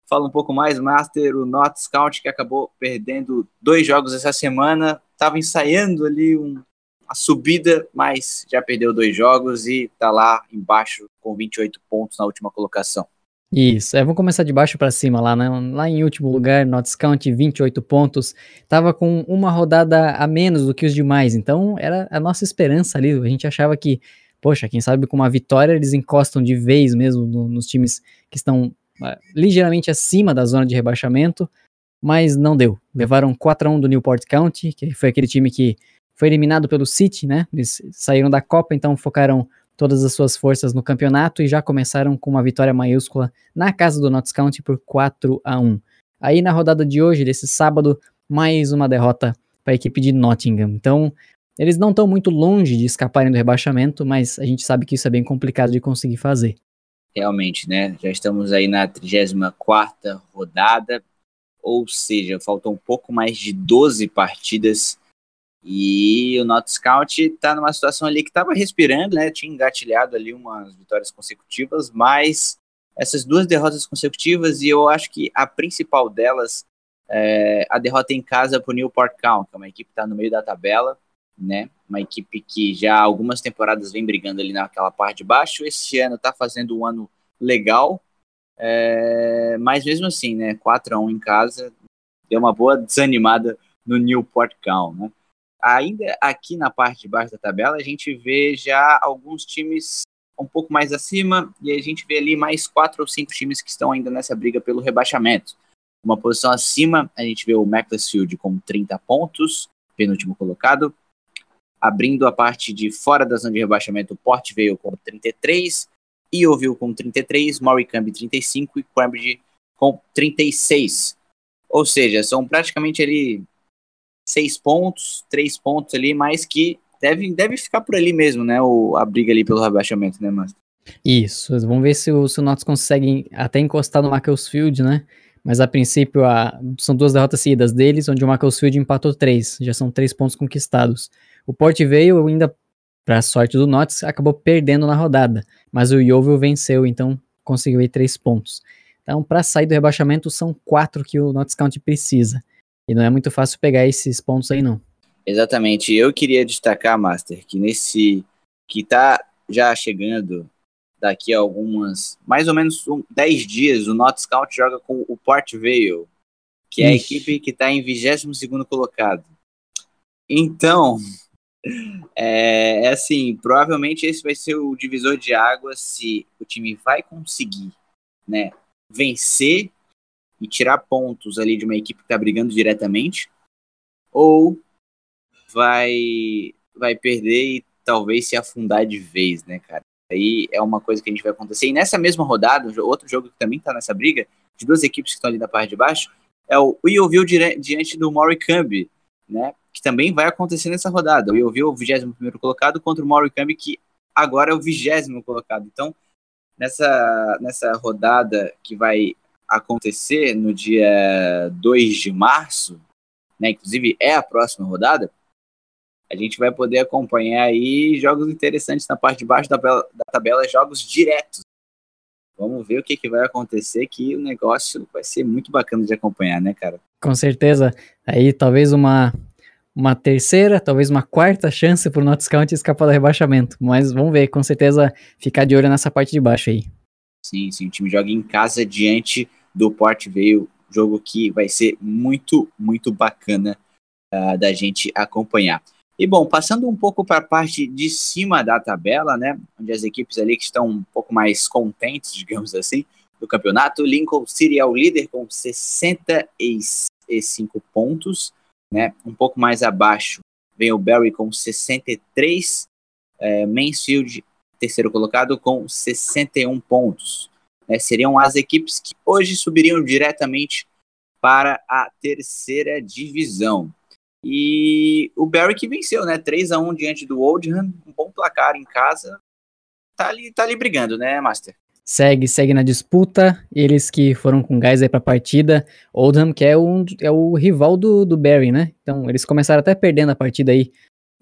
Fala 0.06 0.26
um 0.26 0.30
pouco 0.30 0.52
mais, 0.52 0.78
Master, 0.78 1.34
o 1.34 1.46
Not 1.46 1.80
Scout, 1.80 2.20
que 2.20 2.28
acabou 2.28 2.70
perdendo 2.78 3.48
dois 3.60 3.86
jogos 3.86 4.12
essa 4.12 4.32
semana, 4.32 5.00
estava 5.12 5.38
ensaiando 5.38 6.04
ali 6.04 6.36
um, 6.36 6.62
a 7.08 7.14
subida, 7.14 7.88
mas 7.92 8.44
já 8.50 8.60
perdeu 8.60 8.92
dois 8.92 9.16
jogos 9.16 9.66
e 9.66 9.84
está 9.84 10.10
lá 10.10 10.42
embaixo 10.52 11.08
com 11.20 11.34
28 11.34 11.80
pontos 11.88 12.18
na 12.18 12.26
última 12.26 12.50
colocação. 12.50 13.06
Isso, 13.50 13.96
é, 13.96 14.00
vamos 14.00 14.16
começar 14.16 14.42
de 14.42 14.52
baixo 14.52 14.76
para 14.76 14.90
cima 14.90 15.20
lá, 15.20 15.34
né? 15.34 15.48
Lá 15.48 15.88
em 15.88 16.02
último 16.02 16.30
lugar, 16.30 16.66
Count 16.98 17.32
28 17.32 17.80
pontos, 17.80 18.34
tava 18.68 18.92
com 18.92 19.20
uma 19.28 19.50
rodada 19.50 20.10
a 20.12 20.26
menos 20.26 20.66
do 20.66 20.74
que 20.74 20.84
os 20.84 20.92
demais, 20.92 21.34
então 21.34 21.76
era 21.78 22.08
a 22.10 22.18
nossa 22.18 22.44
esperança 22.44 22.98
ali, 22.98 23.12
a 23.12 23.28
gente 23.28 23.46
achava 23.46 23.76
que, 23.76 24.00
poxa, 24.44 24.69
quem 24.69 24.79
sabe 24.79 25.06
com 25.06 25.17
uma 25.17 25.31
vitória 25.31 25.73
eles 25.73 25.94
encostam 25.94 26.43
de 26.43 26.55
vez 26.55 26.94
mesmo 26.94 27.25
no, 27.25 27.49
nos 27.49 27.67
times 27.67 28.02
que 28.31 28.37
estão 28.37 28.70
é, 29.02 29.19
ligeiramente 29.35 29.91
acima 29.91 30.35
da 30.35 30.44
zona 30.44 30.67
de 30.67 30.75
rebaixamento, 30.75 31.49
mas 31.99 32.37
não 32.37 32.55
deu. 32.55 32.79
Levaram 32.94 33.35
4 33.35 33.67
a 33.67 33.73
1 33.73 33.81
do 33.81 33.88
Newport 33.88 34.23
County, 34.29 34.75
que 34.75 34.93
foi 34.93 35.08
aquele 35.08 35.26
time 35.26 35.50
que 35.50 35.76
foi 36.14 36.29
eliminado 36.29 36.69
pelo 36.69 36.85
City, 36.85 37.26
né? 37.26 37.46
Eles 37.50 37.81
saíram 37.91 38.29
da 38.29 38.43
Copa, 38.43 38.75
então 38.75 38.94
focaram 38.99 39.49
todas 39.79 40.05
as 40.05 40.12
suas 40.12 40.37
forças 40.37 40.75
no 40.75 40.82
campeonato 40.82 41.41
e 41.41 41.49
já 41.49 41.62
começaram 41.62 42.14
com 42.14 42.29
uma 42.29 42.43
vitória 42.43 42.75
maiúscula 42.75 43.32
na 43.55 43.73
casa 43.73 43.99
do 43.99 44.11
Notts 44.11 44.31
County 44.31 44.62
por 44.62 44.79
4 44.85 45.41
a 45.43 45.58
1. 45.58 45.81
Aí 46.20 46.43
na 46.43 46.52
rodada 46.52 46.85
de 46.85 47.00
hoje, 47.00 47.25
desse 47.25 47.49
sábado, 47.49 47.99
mais 48.29 48.73
uma 48.73 48.91
derrota 48.91 49.32
para 49.64 49.73
a 49.73 49.75
equipe 49.75 50.02
de 50.02 50.12
Nottingham. 50.12 50.69
Então, 50.69 51.11
eles 51.58 51.76
não 51.76 51.90
estão 51.90 52.06
muito 52.06 52.30
longe 52.30 52.76
de 52.76 52.84
escaparem 52.84 53.30
do 53.30 53.36
rebaixamento, 53.36 54.04
mas 54.04 54.38
a 54.38 54.44
gente 54.44 54.62
sabe 54.62 54.86
que 54.86 54.94
isso 54.94 55.06
é 55.06 55.10
bem 55.10 55.24
complicado 55.24 55.70
de 55.70 55.80
conseguir 55.80 56.16
fazer 56.16 56.56
realmente, 57.14 57.68
né? 57.68 57.96
Já 58.02 58.10
estamos 58.10 58.52
aí 58.52 58.66
na 58.66 58.88
34 58.88 60.20
rodada, 60.32 61.02
ou 61.62 61.86
seja, 61.86 62.40
faltam 62.40 62.72
um 62.72 62.76
pouco 62.76 63.12
mais 63.12 63.38
de 63.38 63.52
12 63.52 64.08
partidas 64.08 64.98
e 65.62 66.38
o 66.40 66.44
Not 66.44 66.70
Scout 66.70 67.22
está 67.22 67.55
numa 67.55 67.72
situação 67.72 68.06
ali 68.06 68.22
que 68.22 68.29
estava 68.29 68.52
respirando, 68.52 69.14
né? 69.14 69.31
Tinha 69.31 69.52
engatilhado 69.52 70.17
ali 70.17 70.34
umas 70.34 70.74
vitórias 70.74 71.10
consecutivas, 71.10 71.90
mas 71.90 72.58
essas 72.96 73.24
duas 73.24 73.46
derrotas 73.46 73.86
consecutivas 73.86 74.60
e 74.60 74.69
eu 74.69 74.88
acho 74.88 75.10
que 75.10 75.31
a 75.34 75.46
principal 75.46 76.10
delas 76.10 76.64
é 77.08 77.67
a 77.70 77.79
derrota 77.79 78.12
em 78.12 78.22
casa 78.22 78.60
para 78.60 78.72
o 78.72 78.74
Newport 78.74 79.12
County, 79.20 79.50
que 79.50 79.56
é 79.56 79.58
uma 79.58 79.69
equipe 79.69 79.88
que 79.88 79.93
está 79.93 80.06
no 80.06 80.17
meio 80.17 80.31
da 80.31 80.43
tabela, 80.43 80.98
né? 81.36 81.69
Uma 81.88 82.00
equipe 82.00 82.41
que 82.41 82.74
já 82.74 82.98
algumas 82.98 83.41
temporadas 83.41 83.93
vem 83.93 84.05
brigando 84.05 84.41
ali 84.41 84.53
naquela 84.53 84.91
parte 84.91 85.19
de 85.19 85.24
baixo. 85.24 85.64
Esse 85.64 86.00
ano 86.00 86.17
está 86.17 86.32
fazendo 86.32 86.79
um 86.79 86.86
ano 86.86 87.10
legal, 87.41 88.03
é, 88.56 89.56
mas 89.58 89.84
mesmo 89.84 90.06
assim, 90.06 90.34
né? 90.34 90.55
4 90.55 90.96
a 90.96 90.98
1 90.98 91.10
em 91.10 91.19
casa 91.19 91.72
deu 92.29 92.38
uma 92.38 92.53
boa 92.53 92.76
desanimada 92.76 93.58
no 93.84 93.98
Newport 93.98 94.55
County, 94.62 95.00
né? 95.00 95.12
Ainda 95.62 96.17
aqui 96.20 96.56
na 96.56 96.70
parte 96.70 97.03
de 97.03 97.08
baixo 97.08 97.32
da 97.32 97.38
tabela, 97.38 97.76
a 97.76 97.82
gente 97.82 98.14
vê 98.14 98.55
já 98.55 98.98
alguns 99.03 99.44
times 99.46 100.03
um 100.38 100.46
pouco 100.46 100.72
mais 100.72 100.93
acima 100.93 101.55
e 101.62 101.72
a 101.72 101.81
gente 101.81 102.05
vê 102.06 102.19
ali 102.19 102.36
mais 102.36 102.67
quatro 102.67 103.03
ou 103.03 103.08
cinco 103.08 103.32
times 103.32 103.62
que 103.62 103.70
estão 103.70 103.93
ainda 103.93 104.10
nessa 104.10 104.34
briga 104.34 104.60
pelo 104.60 104.81
rebaixamento. 104.81 105.56
Uma 106.05 106.19
posição 106.19 106.50
acima, 106.50 107.10
a 107.17 107.22
gente 107.22 107.46
vê 107.46 107.55
o 107.55 107.64
Macclesfield 107.64 108.36
com 108.36 108.58
30 108.58 108.98
pontos, 108.98 109.70
penúltimo 109.96 110.34
colocado 110.34 110.94
abrindo 111.84 112.26
a 112.26 112.32
parte 112.32 112.72
de 112.72 112.91
fora 112.91 113.26
da 113.26 113.36
zona 113.36 113.53
de 113.53 113.58
rebaixamento, 113.58 114.14
o 114.14 114.17
Port 114.17 114.55
veio 114.55 114.74
com 114.74 114.96
33, 115.05 115.86
Yeovil 116.34 116.74
com 116.74 116.94
33, 116.94 117.60
Morecambe 117.60 118.10
35 118.10 118.79
e 118.79 118.86
Cambridge 118.96 119.38
com 119.76 120.00
36. 120.14 121.14
Ou 121.69 121.84
seja, 121.84 122.22
são 122.22 122.48
praticamente 122.48 123.03
ali 123.03 123.43
seis 124.26 124.56
pontos, 124.56 125.26
três 125.29 125.58
pontos 125.58 125.94
ali, 125.94 126.14
mas 126.14 126.46
que 126.46 126.79
deve, 127.03 127.31
deve 127.34 127.58
ficar 127.58 127.82
por 127.82 127.96
ali 127.96 128.14
mesmo, 128.14 128.43
né? 128.43 128.62
O, 128.62 128.96
a 128.96 129.05
briga 129.05 129.31
ali 129.31 129.44
pelo 129.44 129.60
rebaixamento, 129.60 130.22
né, 130.22 130.31
Master? 130.31 130.56
Isso, 131.05 131.53
vamos 131.60 131.82
ver 131.82 131.94
se, 131.94 132.10
o, 132.10 132.26
se 132.26 132.41
o 132.41 132.44
consegue 132.64 133.29
até 133.32 133.58
encostar 133.58 134.03
no 134.03 134.10
Macclesfield, 134.10 134.82
né? 134.82 135.05
mas 135.44 135.60
a 135.60 135.69
princípio 135.69 136.24
a, 136.24 136.58
são 136.79 136.96
duas 136.96 137.12
derrotas 137.12 137.43
seguidas 137.43 137.70
deles, 137.70 138.08
onde 138.08 138.24
o 138.24 138.26
Macclesfield 138.26 138.79
empatou 138.79 139.14
três, 139.14 139.58
já 139.60 139.74
são 139.74 139.91
três 139.91 140.14
pontos 140.14 140.34
conquistados. 140.34 141.10
O 141.46 141.53
Port 141.53 141.79
Vale 141.81 142.10
ainda, 142.29 142.55
para 143.05 143.20
sorte 143.22 143.56
do 143.56 143.67
Notts, 143.67 144.03
acabou 144.03 144.32
perdendo 144.32 144.86
na 144.86 144.94
rodada, 144.94 145.44
mas 145.70 145.93
o 145.93 146.01
Yeovil 146.01 146.39
venceu, 146.39 146.86
então 146.86 147.20
conseguiu 147.43 147.81
aí 147.81 147.89
três 147.89 148.17
pontos. 148.17 148.63
Então, 149.03 149.22
para 149.22 149.43
sair 149.43 149.67
do 149.67 149.72
rebaixamento, 149.72 150.31
são 150.31 150.55
quatro 150.65 151.05
que 151.05 151.20
o 151.20 151.32
Notts 151.32 151.55
County 151.55 151.79
precisa. 151.79 152.43
E 152.89 152.94
não 152.94 153.03
é 153.03 153.10
muito 153.10 153.31
fácil 153.31 153.58
pegar 153.58 153.86
esses 153.86 154.20
pontos 154.20 154.51
aí, 154.51 154.63
não. 154.63 154.81
Exatamente. 155.27 155.94
Eu 155.94 156.13
queria 156.13 156.44
destacar, 156.44 156.98
Master, 156.98 157.44
que 157.46 157.58
nesse. 157.58 158.24
que 158.67 158.82
tá 158.82 159.22
já 159.48 159.74
chegando 159.74 160.48
daqui 160.98 161.34
a 161.34 161.39
algumas. 161.39 162.19
mais 162.27 162.48
ou 162.48 162.55
menos 162.55 162.86
um, 162.89 163.03
10 163.10 163.46
dias, 163.46 163.86
o 163.86 163.94
Notts 163.94 164.24
County 164.24 164.56
joga 164.56 164.79
com 164.81 165.05
o 165.06 165.17
Port 165.17 165.53
Vale, 165.53 166.06
que 166.70 166.82
é 166.82 166.89
a 166.89 166.94
equipe 166.94 167.39
que 167.41 167.51
está 167.51 167.70
em 167.70 167.82
22 167.82 168.46
colocado. 168.69 169.24
Então, 170.29 170.98
é, 172.14 172.86
é, 172.86 172.88
assim, 172.88 173.36
provavelmente 173.36 174.06
esse 174.06 174.22
vai 174.22 174.34
ser 174.34 174.54
o 174.54 174.76
divisor 174.76 175.16
de 175.16 175.34
águas 175.34 175.80
se 175.80 176.26
o 176.38 176.44
time 176.44 176.74
vai 176.84 177.02
conseguir, 177.02 177.72
né, 178.26 178.50
vencer 178.90 179.70
e 180.40 180.46
tirar 180.46 180.78
pontos 180.78 181.38
ali 181.38 181.56
de 181.56 181.64
uma 181.64 181.76
equipe 181.76 182.00
que 182.00 182.04
está 182.04 182.18
brigando 182.18 182.52
diretamente, 182.52 183.30
ou 184.12 184.58
vai 185.52 186.52
vai 186.74 186.96
perder 186.96 187.56
e 187.56 187.64
talvez 187.84 188.28
se 188.28 188.36
afundar 188.36 188.84
de 188.84 188.98
vez, 188.98 189.44
né, 189.44 189.60
cara? 189.60 189.82
Aí 190.10 190.48
é 190.52 190.60
uma 190.60 190.80
coisa 190.80 191.02
que 191.02 191.08
a 191.08 191.12
gente 191.12 191.22
vai 191.22 191.32
acontecer. 191.32 191.68
E 191.68 191.72
nessa 191.72 191.96
mesma 191.98 192.24
rodada, 192.24 192.82
outro 192.82 193.08
jogo 193.08 193.28
que 193.28 193.38
também 193.38 193.58
está 193.58 193.72
nessa 193.72 193.94
briga, 193.94 194.26
de 194.56 194.66
duas 194.66 194.82
equipes 194.82 195.12
que 195.12 195.16
estão 195.16 195.28
ali 195.28 195.38
na 195.38 195.48
parte 195.48 195.70
de 195.70 195.76
baixo, 195.76 196.10
é 196.48 196.58
o 196.58 196.78
Yeovil 196.86 197.24
diante 197.24 197.96
do 197.96 198.10
Morecambe, 198.12 198.90
né? 199.28 199.54
Que 199.72 199.82
também 199.82 200.12
vai 200.12 200.26
acontecer 200.26 200.70
nessa 200.70 200.88
rodada. 200.88 201.32
O 201.32 201.36
Yeovil 201.36 201.69
é 201.69 201.70
o 201.70 201.74
21 201.74 202.32
colocado 202.38 202.81
contra 202.81 203.04
o 203.04 203.06
Morecambe, 203.06 203.56
que 203.56 203.78
agora 204.14 204.52
é 204.52 204.54
o 204.54 204.60
20 204.60 205.22
colocado. 205.22 205.66
Então, 205.66 205.94
nessa, 206.58 207.38
nessa 207.40 207.72
rodada 207.72 208.54
que 208.62 208.76
vai 208.76 209.14
acontecer 209.48 210.34
no 210.34 210.54
dia 210.54 211.50
2 211.54 211.96
de 211.96 212.12
março, 212.12 212.81
né, 213.38 213.50
inclusive 213.50 213.96
é 214.00 214.14
a 214.14 214.22
próxima 214.22 214.66
rodada, 214.66 215.10
a 216.10 216.16
gente 216.16 216.38
vai 216.38 216.52
poder 216.52 216.78
acompanhar 216.78 217.44
aí 217.44 217.98
jogos 217.98 218.28
interessantes 218.28 218.86
na 218.88 218.96
parte 218.96 219.20
de 219.20 219.24
baixo 219.24 219.48
da, 219.48 219.56
da 219.56 220.04
tabela, 220.12 220.48
jogos 220.48 220.81
diretos. 220.81 221.44
Vamos 222.36 222.67
ver 222.67 222.81
o 222.81 222.82
que, 222.82 222.96
que 222.96 223.08
vai 223.08 223.24
acontecer, 223.24 223.86
que 223.86 224.17
o 224.17 224.20
negócio 224.20 224.86
vai 224.93 225.05
ser 225.05 225.24
muito 225.24 225.50
bacana 225.50 225.84
de 225.84 225.94
acompanhar, 225.94 226.41
né, 226.41 226.53
cara? 226.53 226.81
Com 227.00 227.14
certeza. 227.14 227.72
Aí 228.06 228.32
talvez 228.32 228.72
uma, 228.72 229.14
uma 229.74 229.94
terceira, 229.94 230.58
talvez 230.58 230.91
uma 230.91 231.03
quarta 231.03 231.50
chance 231.50 231.88
para 231.88 232.03
o 232.03 232.05
Notts 232.05 232.29
County 232.29 232.55
escapar 232.55 232.86
do 232.86 232.93
rebaixamento. 232.93 233.56
Mas 233.60 233.93
vamos 233.93 234.12
ver, 234.12 234.29
com 234.29 234.43
certeza 234.43 234.93
ficar 235.19 235.44
de 235.44 235.55
olho 235.55 235.69
nessa 235.69 235.91
parte 235.91 236.12
de 236.12 236.20
baixo 236.20 236.50
aí. 236.50 236.64
Sim, 237.24 237.50
sim, 237.50 237.69
o 237.69 237.70
time 237.70 237.88
joga 237.88 238.10
em 238.10 238.22
casa 238.22 238.67
diante 238.67 239.29
do 239.55 239.70
Port 239.70 240.08
Vale, 240.08 240.46
jogo 240.70 241.00
que 241.00 241.31
vai 241.31 241.48
ser 241.48 241.76
muito, 241.81 242.48
muito 242.58 242.93
bacana 242.93 243.56
uh, 244.12 244.36
da 244.36 244.53
gente 244.53 244.93
acompanhar. 244.94 245.62
E 245.98 246.06
bom, 246.06 246.27
passando 246.27 246.69
um 246.69 246.77
pouco 246.77 247.05
para 247.05 247.19
a 247.19 247.22
parte 247.22 247.67
de 247.67 247.89
cima 247.89 248.43
da 248.43 248.58
tabela, 248.58 249.17
né, 249.17 249.39
onde 249.60 249.72
as 249.72 249.84
equipes 249.84 250.19
ali 250.19 250.36
que 250.36 250.44
estão 250.44 250.67
um 250.67 250.82
pouco 250.93 251.15
mais 251.15 251.48
contentes, 251.48 252.15
digamos 252.15 252.55
assim, 252.55 252.84
do 253.20 253.27
campeonato, 253.27 253.84
Lincoln 253.84 254.27
City 254.27 254.58
é 254.58 254.65
o 254.65 254.74
líder 254.74 255.08
com 255.08 255.27
65 255.29 257.60
pontos, 257.72 258.32
né, 258.72 258.94
um 259.06 259.15
pouco 259.15 259.39
mais 259.39 259.63
abaixo 259.63 260.20
vem 260.56 260.72
o 260.72 260.79
Barry 260.79 261.10
com 261.10 261.31
63, 261.32 262.67
é, 263.19 263.46
Mansfield 263.46 264.24
terceiro 264.58 264.91
colocado 264.91 265.39
com 265.39 265.69
61 265.69 266.58
pontos. 266.60 267.31
Né, 267.69 267.79
seriam 267.79 268.19
as 268.19 268.34
equipes 268.34 268.81
que 268.81 268.94
hoje 269.05 269.36
subiriam 269.36 269.82
diretamente 269.82 270.67
para 271.20 271.60
a 271.69 271.91
terceira 272.01 272.81
divisão. 272.81 273.72
E 274.24 275.12
o 275.16 275.26
Barry 275.26 275.54
que 275.54 275.69
venceu, 275.69 276.04
né? 276.04 276.16
3 276.19 276.50
a 276.52 276.58
1 276.58 276.74
diante 276.74 277.06
do 277.06 277.20
Oldham, 277.20 277.72
um 277.86 277.93
bom 277.93 278.10
placar 278.10 278.56
em 278.56 278.64
casa. 278.64 279.19
Tá 279.96 280.08
ali, 280.08 280.32
tá 280.32 280.43
ali 280.43 280.56
brigando, 280.56 280.96
né, 280.96 281.20
Master? 281.20 281.54
Segue, 281.84 282.26
segue 282.26 282.54
na 282.54 282.62
disputa. 282.62 283.44
Eles 283.54 283.90
que 283.90 284.14
foram 284.14 284.43
com 284.43 284.58
gás 284.58 284.81
aí 284.81 284.88
pra 284.88 285.00
partida. 285.00 285.66
Oldham, 285.93 286.32
que 286.32 286.44
é, 286.44 286.56
um, 286.56 286.84
é 287.00 287.10
o 287.10 287.34
rival 287.34 287.76
do, 287.76 288.06
do 288.06 288.16
Barry, 288.16 288.50
né? 288.50 288.72
Então, 288.82 289.08
eles 289.08 289.24
começaram 289.24 289.60
até 289.60 289.74
perdendo 289.74 290.10
a 290.10 290.16
partida 290.16 290.52
aí. 290.52 290.72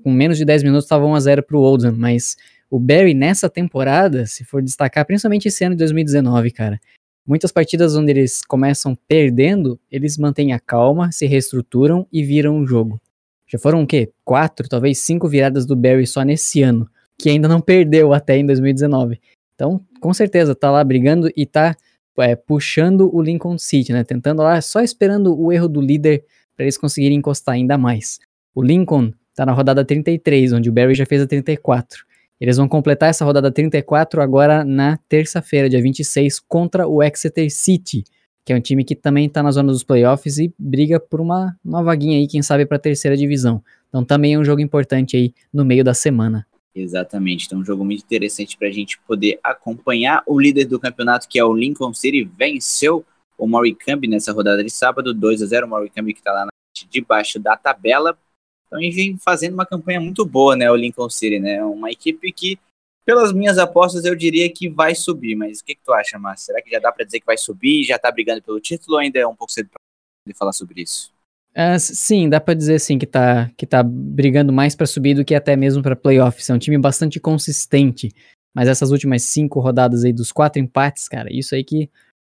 Com 0.03 0.13
menos 0.13 0.39
de 0.39 0.45
10 0.45 0.63
minutos, 0.63 0.85
estavam 0.85 1.11
1 1.11 1.15
a 1.15 1.21
0 1.21 1.43
pro 1.43 1.61
Oldham. 1.61 1.93
Mas 1.97 2.37
o 2.71 2.79
Barry, 2.79 3.13
nessa 3.13 3.51
temporada, 3.51 4.25
se 4.27 4.45
for 4.45 4.63
destacar, 4.63 5.05
principalmente 5.05 5.49
esse 5.49 5.65
ano 5.65 5.75
de 5.75 5.81
2019, 5.81 6.53
cara, 6.53 6.81
Muitas 7.27 7.53
partidas 7.53 7.95
onde 7.95 8.11
eles 8.11 8.43
começam 8.45 8.97
perdendo, 9.07 9.79
eles 9.91 10.19
mantêm 10.19 10.53
a 10.53 10.59
calma, 10.59 11.13
se 11.13 11.27
reestruturam 11.27 12.07
e 12.13 12.25
viram 12.25 12.59
o 12.59 12.67
jogo. 12.67 13.01
Já 13.47 13.59
foram 13.59 13.83
o 13.83 13.87
quê? 13.87 14.11
Quatro, 14.25 14.69
talvez 14.69 14.99
cinco 14.99 15.29
viradas 15.29 15.65
do 15.65 15.77
Barry 15.77 16.07
só 16.07 16.23
nesse 16.23 16.63
ano, 16.63 16.89
que 17.19 17.29
ainda 17.29 17.47
não 17.47 17.61
perdeu 17.61 18.13
até 18.13 18.37
em 18.37 18.47
2019. 18.47 19.21
Então, 19.55 19.81
com 20.01 20.13
certeza, 20.13 20.55
tá 20.55 20.71
lá 20.71 20.83
brigando 20.83 21.31
e 21.37 21.47
tá 21.47 21.77
é, 22.19 22.35
puxando 22.35 23.15
o 23.15 23.23
Lincoln 23.23 23.57
City, 23.57 23.93
né? 23.93 24.03
Tentando 24.03 24.43
lá, 24.43 24.61
só 24.61 24.81
esperando 24.81 25.39
o 25.39 25.53
erro 25.53 25.69
do 25.69 25.81
líder 25.81 26.25
para 26.57 26.65
eles 26.65 26.77
conseguirem 26.77 27.19
encostar 27.19 27.55
ainda 27.55 27.79
mais. 27.79 28.19
O 28.55 28.63
Lincoln 28.63 29.13
tá 29.35 29.47
na 29.47 29.53
rodada 29.53 29.85
33, 29.85 30.53
onde 30.53 30.69
o 30.69 30.73
Barry 30.73 30.95
já 30.95 31.07
fez 31.07 31.23
a 31.23 31.27
34. 31.27 32.05
Eles 32.43 32.57
vão 32.57 32.67
completar 32.67 33.09
essa 33.09 33.25
rodada 33.25 33.53
34 33.53 34.21
agora 34.21 34.65
na 34.65 34.97
terça-feira, 35.09 35.69
dia 35.69 35.81
26, 35.81 36.41
contra 36.41 36.89
o 36.89 37.01
Exeter 37.01 37.49
City, 37.49 38.03
que 38.45 38.53
é 38.53 38.57
um 38.57 38.61
time 38.61 38.85
que 38.85 38.97
também 38.97 39.27
está 39.27 39.45
na 39.45 39.53
zona 39.53 39.71
dos 39.71 39.85
playoffs 39.85 40.39
e 40.39 40.53
briga 40.59 40.99
por 40.99 41.21
uma, 41.21 41.57
uma 41.65 41.85
vaguinha 41.85 42.19
aí, 42.19 42.27
quem 42.27 42.43
sabe, 42.43 42.67
para 42.67 42.79
a 42.79 42.81
terceira 42.81 43.17
divisão. 43.17 43.63
Então 43.89 44.05
também 44.05 44.35
é 44.35 44.39
um 44.41 44.45
jogo 44.45 44.61
importante 44.61 45.17
aí 45.17 45.33
no 45.53 45.65
meio 45.65 45.85
da 45.85 45.95
semana. 45.95 46.45
Exatamente, 46.75 47.47
então 47.47 47.61
um 47.61 47.65
jogo 47.65 47.85
muito 47.85 48.03
interessante 48.03 48.59
para 48.59 48.67
a 48.67 48.73
gente 48.73 48.99
poder 49.07 49.39
acompanhar. 49.41 50.25
O 50.27 50.37
líder 50.37 50.65
do 50.65 50.81
campeonato, 50.81 51.29
que 51.29 51.39
é 51.39 51.45
o 51.45 51.55
Lincoln 51.55 51.95
City, 51.95 52.29
venceu 52.37 53.07
o 53.39 53.47
Morecambe 53.47 54.09
nessa 54.09 54.33
rodada 54.33 54.65
de 54.65 54.71
sábado, 54.71 55.15
2 55.15 55.43
a 55.43 55.47
0 55.47 55.65
O 55.65 55.71
Morecambe 55.71 56.13
que 56.13 56.19
está 56.19 56.33
lá 56.33 56.47
na 56.47 56.51
debaixo 56.91 57.39
da 57.39 57.57
tabela. 57.57 58.19
Então, 58.73 58.81
ele 58.81 58.91
vem 58.91 59.19
fazendo 59.19 59.53
uma 59.53 59.67
campanha 59.67 60.01
muito 60.01 60.25
boa, 60.25 60.57
né, 60.57 60.71
o 60.71 60.75
Lincoln 60.75 61.11
City, 61.11 61.39
né? 61.39 61.63
Uma 61.63 61.91
equipe 61.91 62.33
que, 62.33 62.59
pelas 63.05 63.31
minhas 63.31 63.59
apostas, 63.59 64.07
eu 64.07 64.17
diria 64.17 64.51
que 64.51 64.67
vai 64.67 64.95
subir. 64.95 65.37
Mas 65.37 65.61
o 65.61 65.65
que, 65.65 65.75
que 65.75 65.83
tu 65.85 65.93
acha, 65.93 66.19
Márcio? 66.19 66.47
Será 66.47 66.63
que 66.63 66.71
já 66.71 66.79
dá 66.79 66.91
para 66.91 67.05
dizer 67.05 67.21
que 67.21 67.27
vai 67.27 67.37
subir? 67.37 67.85
Já 67.85 67.99
tá 67.99 68.11
brigando 68.11 68.41
pelo 68.41 68.59
título 68.59 68.95
ou 68.95 69.01
ainda 69.01 69.19
é 69.19 69.27
um 69.27 69.37
pouco 69.37 69.53
cedo 69.53 69.69
para 69.69 70.35
falar 70.35 70.55
sobre 70.55 70.81
isso? 70.81 71.13
Uh, 71.51 71.79
sim, 71.79 72.31
dá 72.31 72.41
para 72.41 72.55
dizer 72.55 72.79
sim 72.79 72.99
que 72.99 73.05
tá, 73.05 73.51
que 73.59 73.67
tá 73.67 73.83
brigando 73.83 74.55
mais 74.55 74.75
para 74.75 74.87
subir 74.87 75.13
do 75.13 75.23
que 75.23 75.35
até 75.35 75.55
mesmo 75.55 75.83
para 75.83 75.95
playoffs. 75.95 76.49
É 76.49 76.55
um 76.55 76.59
time 76.59 76.79
bastante 76.79 77.21
consistente. 77.21 78.11
Mas 78.55 78.69
essas 78.69 78.91
últimas 78.91 79.23
cinco 79.25 79.61
rodadas 79.61 80.03
aí 80.03 80.15
dos 80.15 80.33
quatro 80.33 80.63
empates, 80.63 81.09
cara, 81.09 81.29
isso 81.31 81.55
aí 81.55 81.63
que 81.63 81.91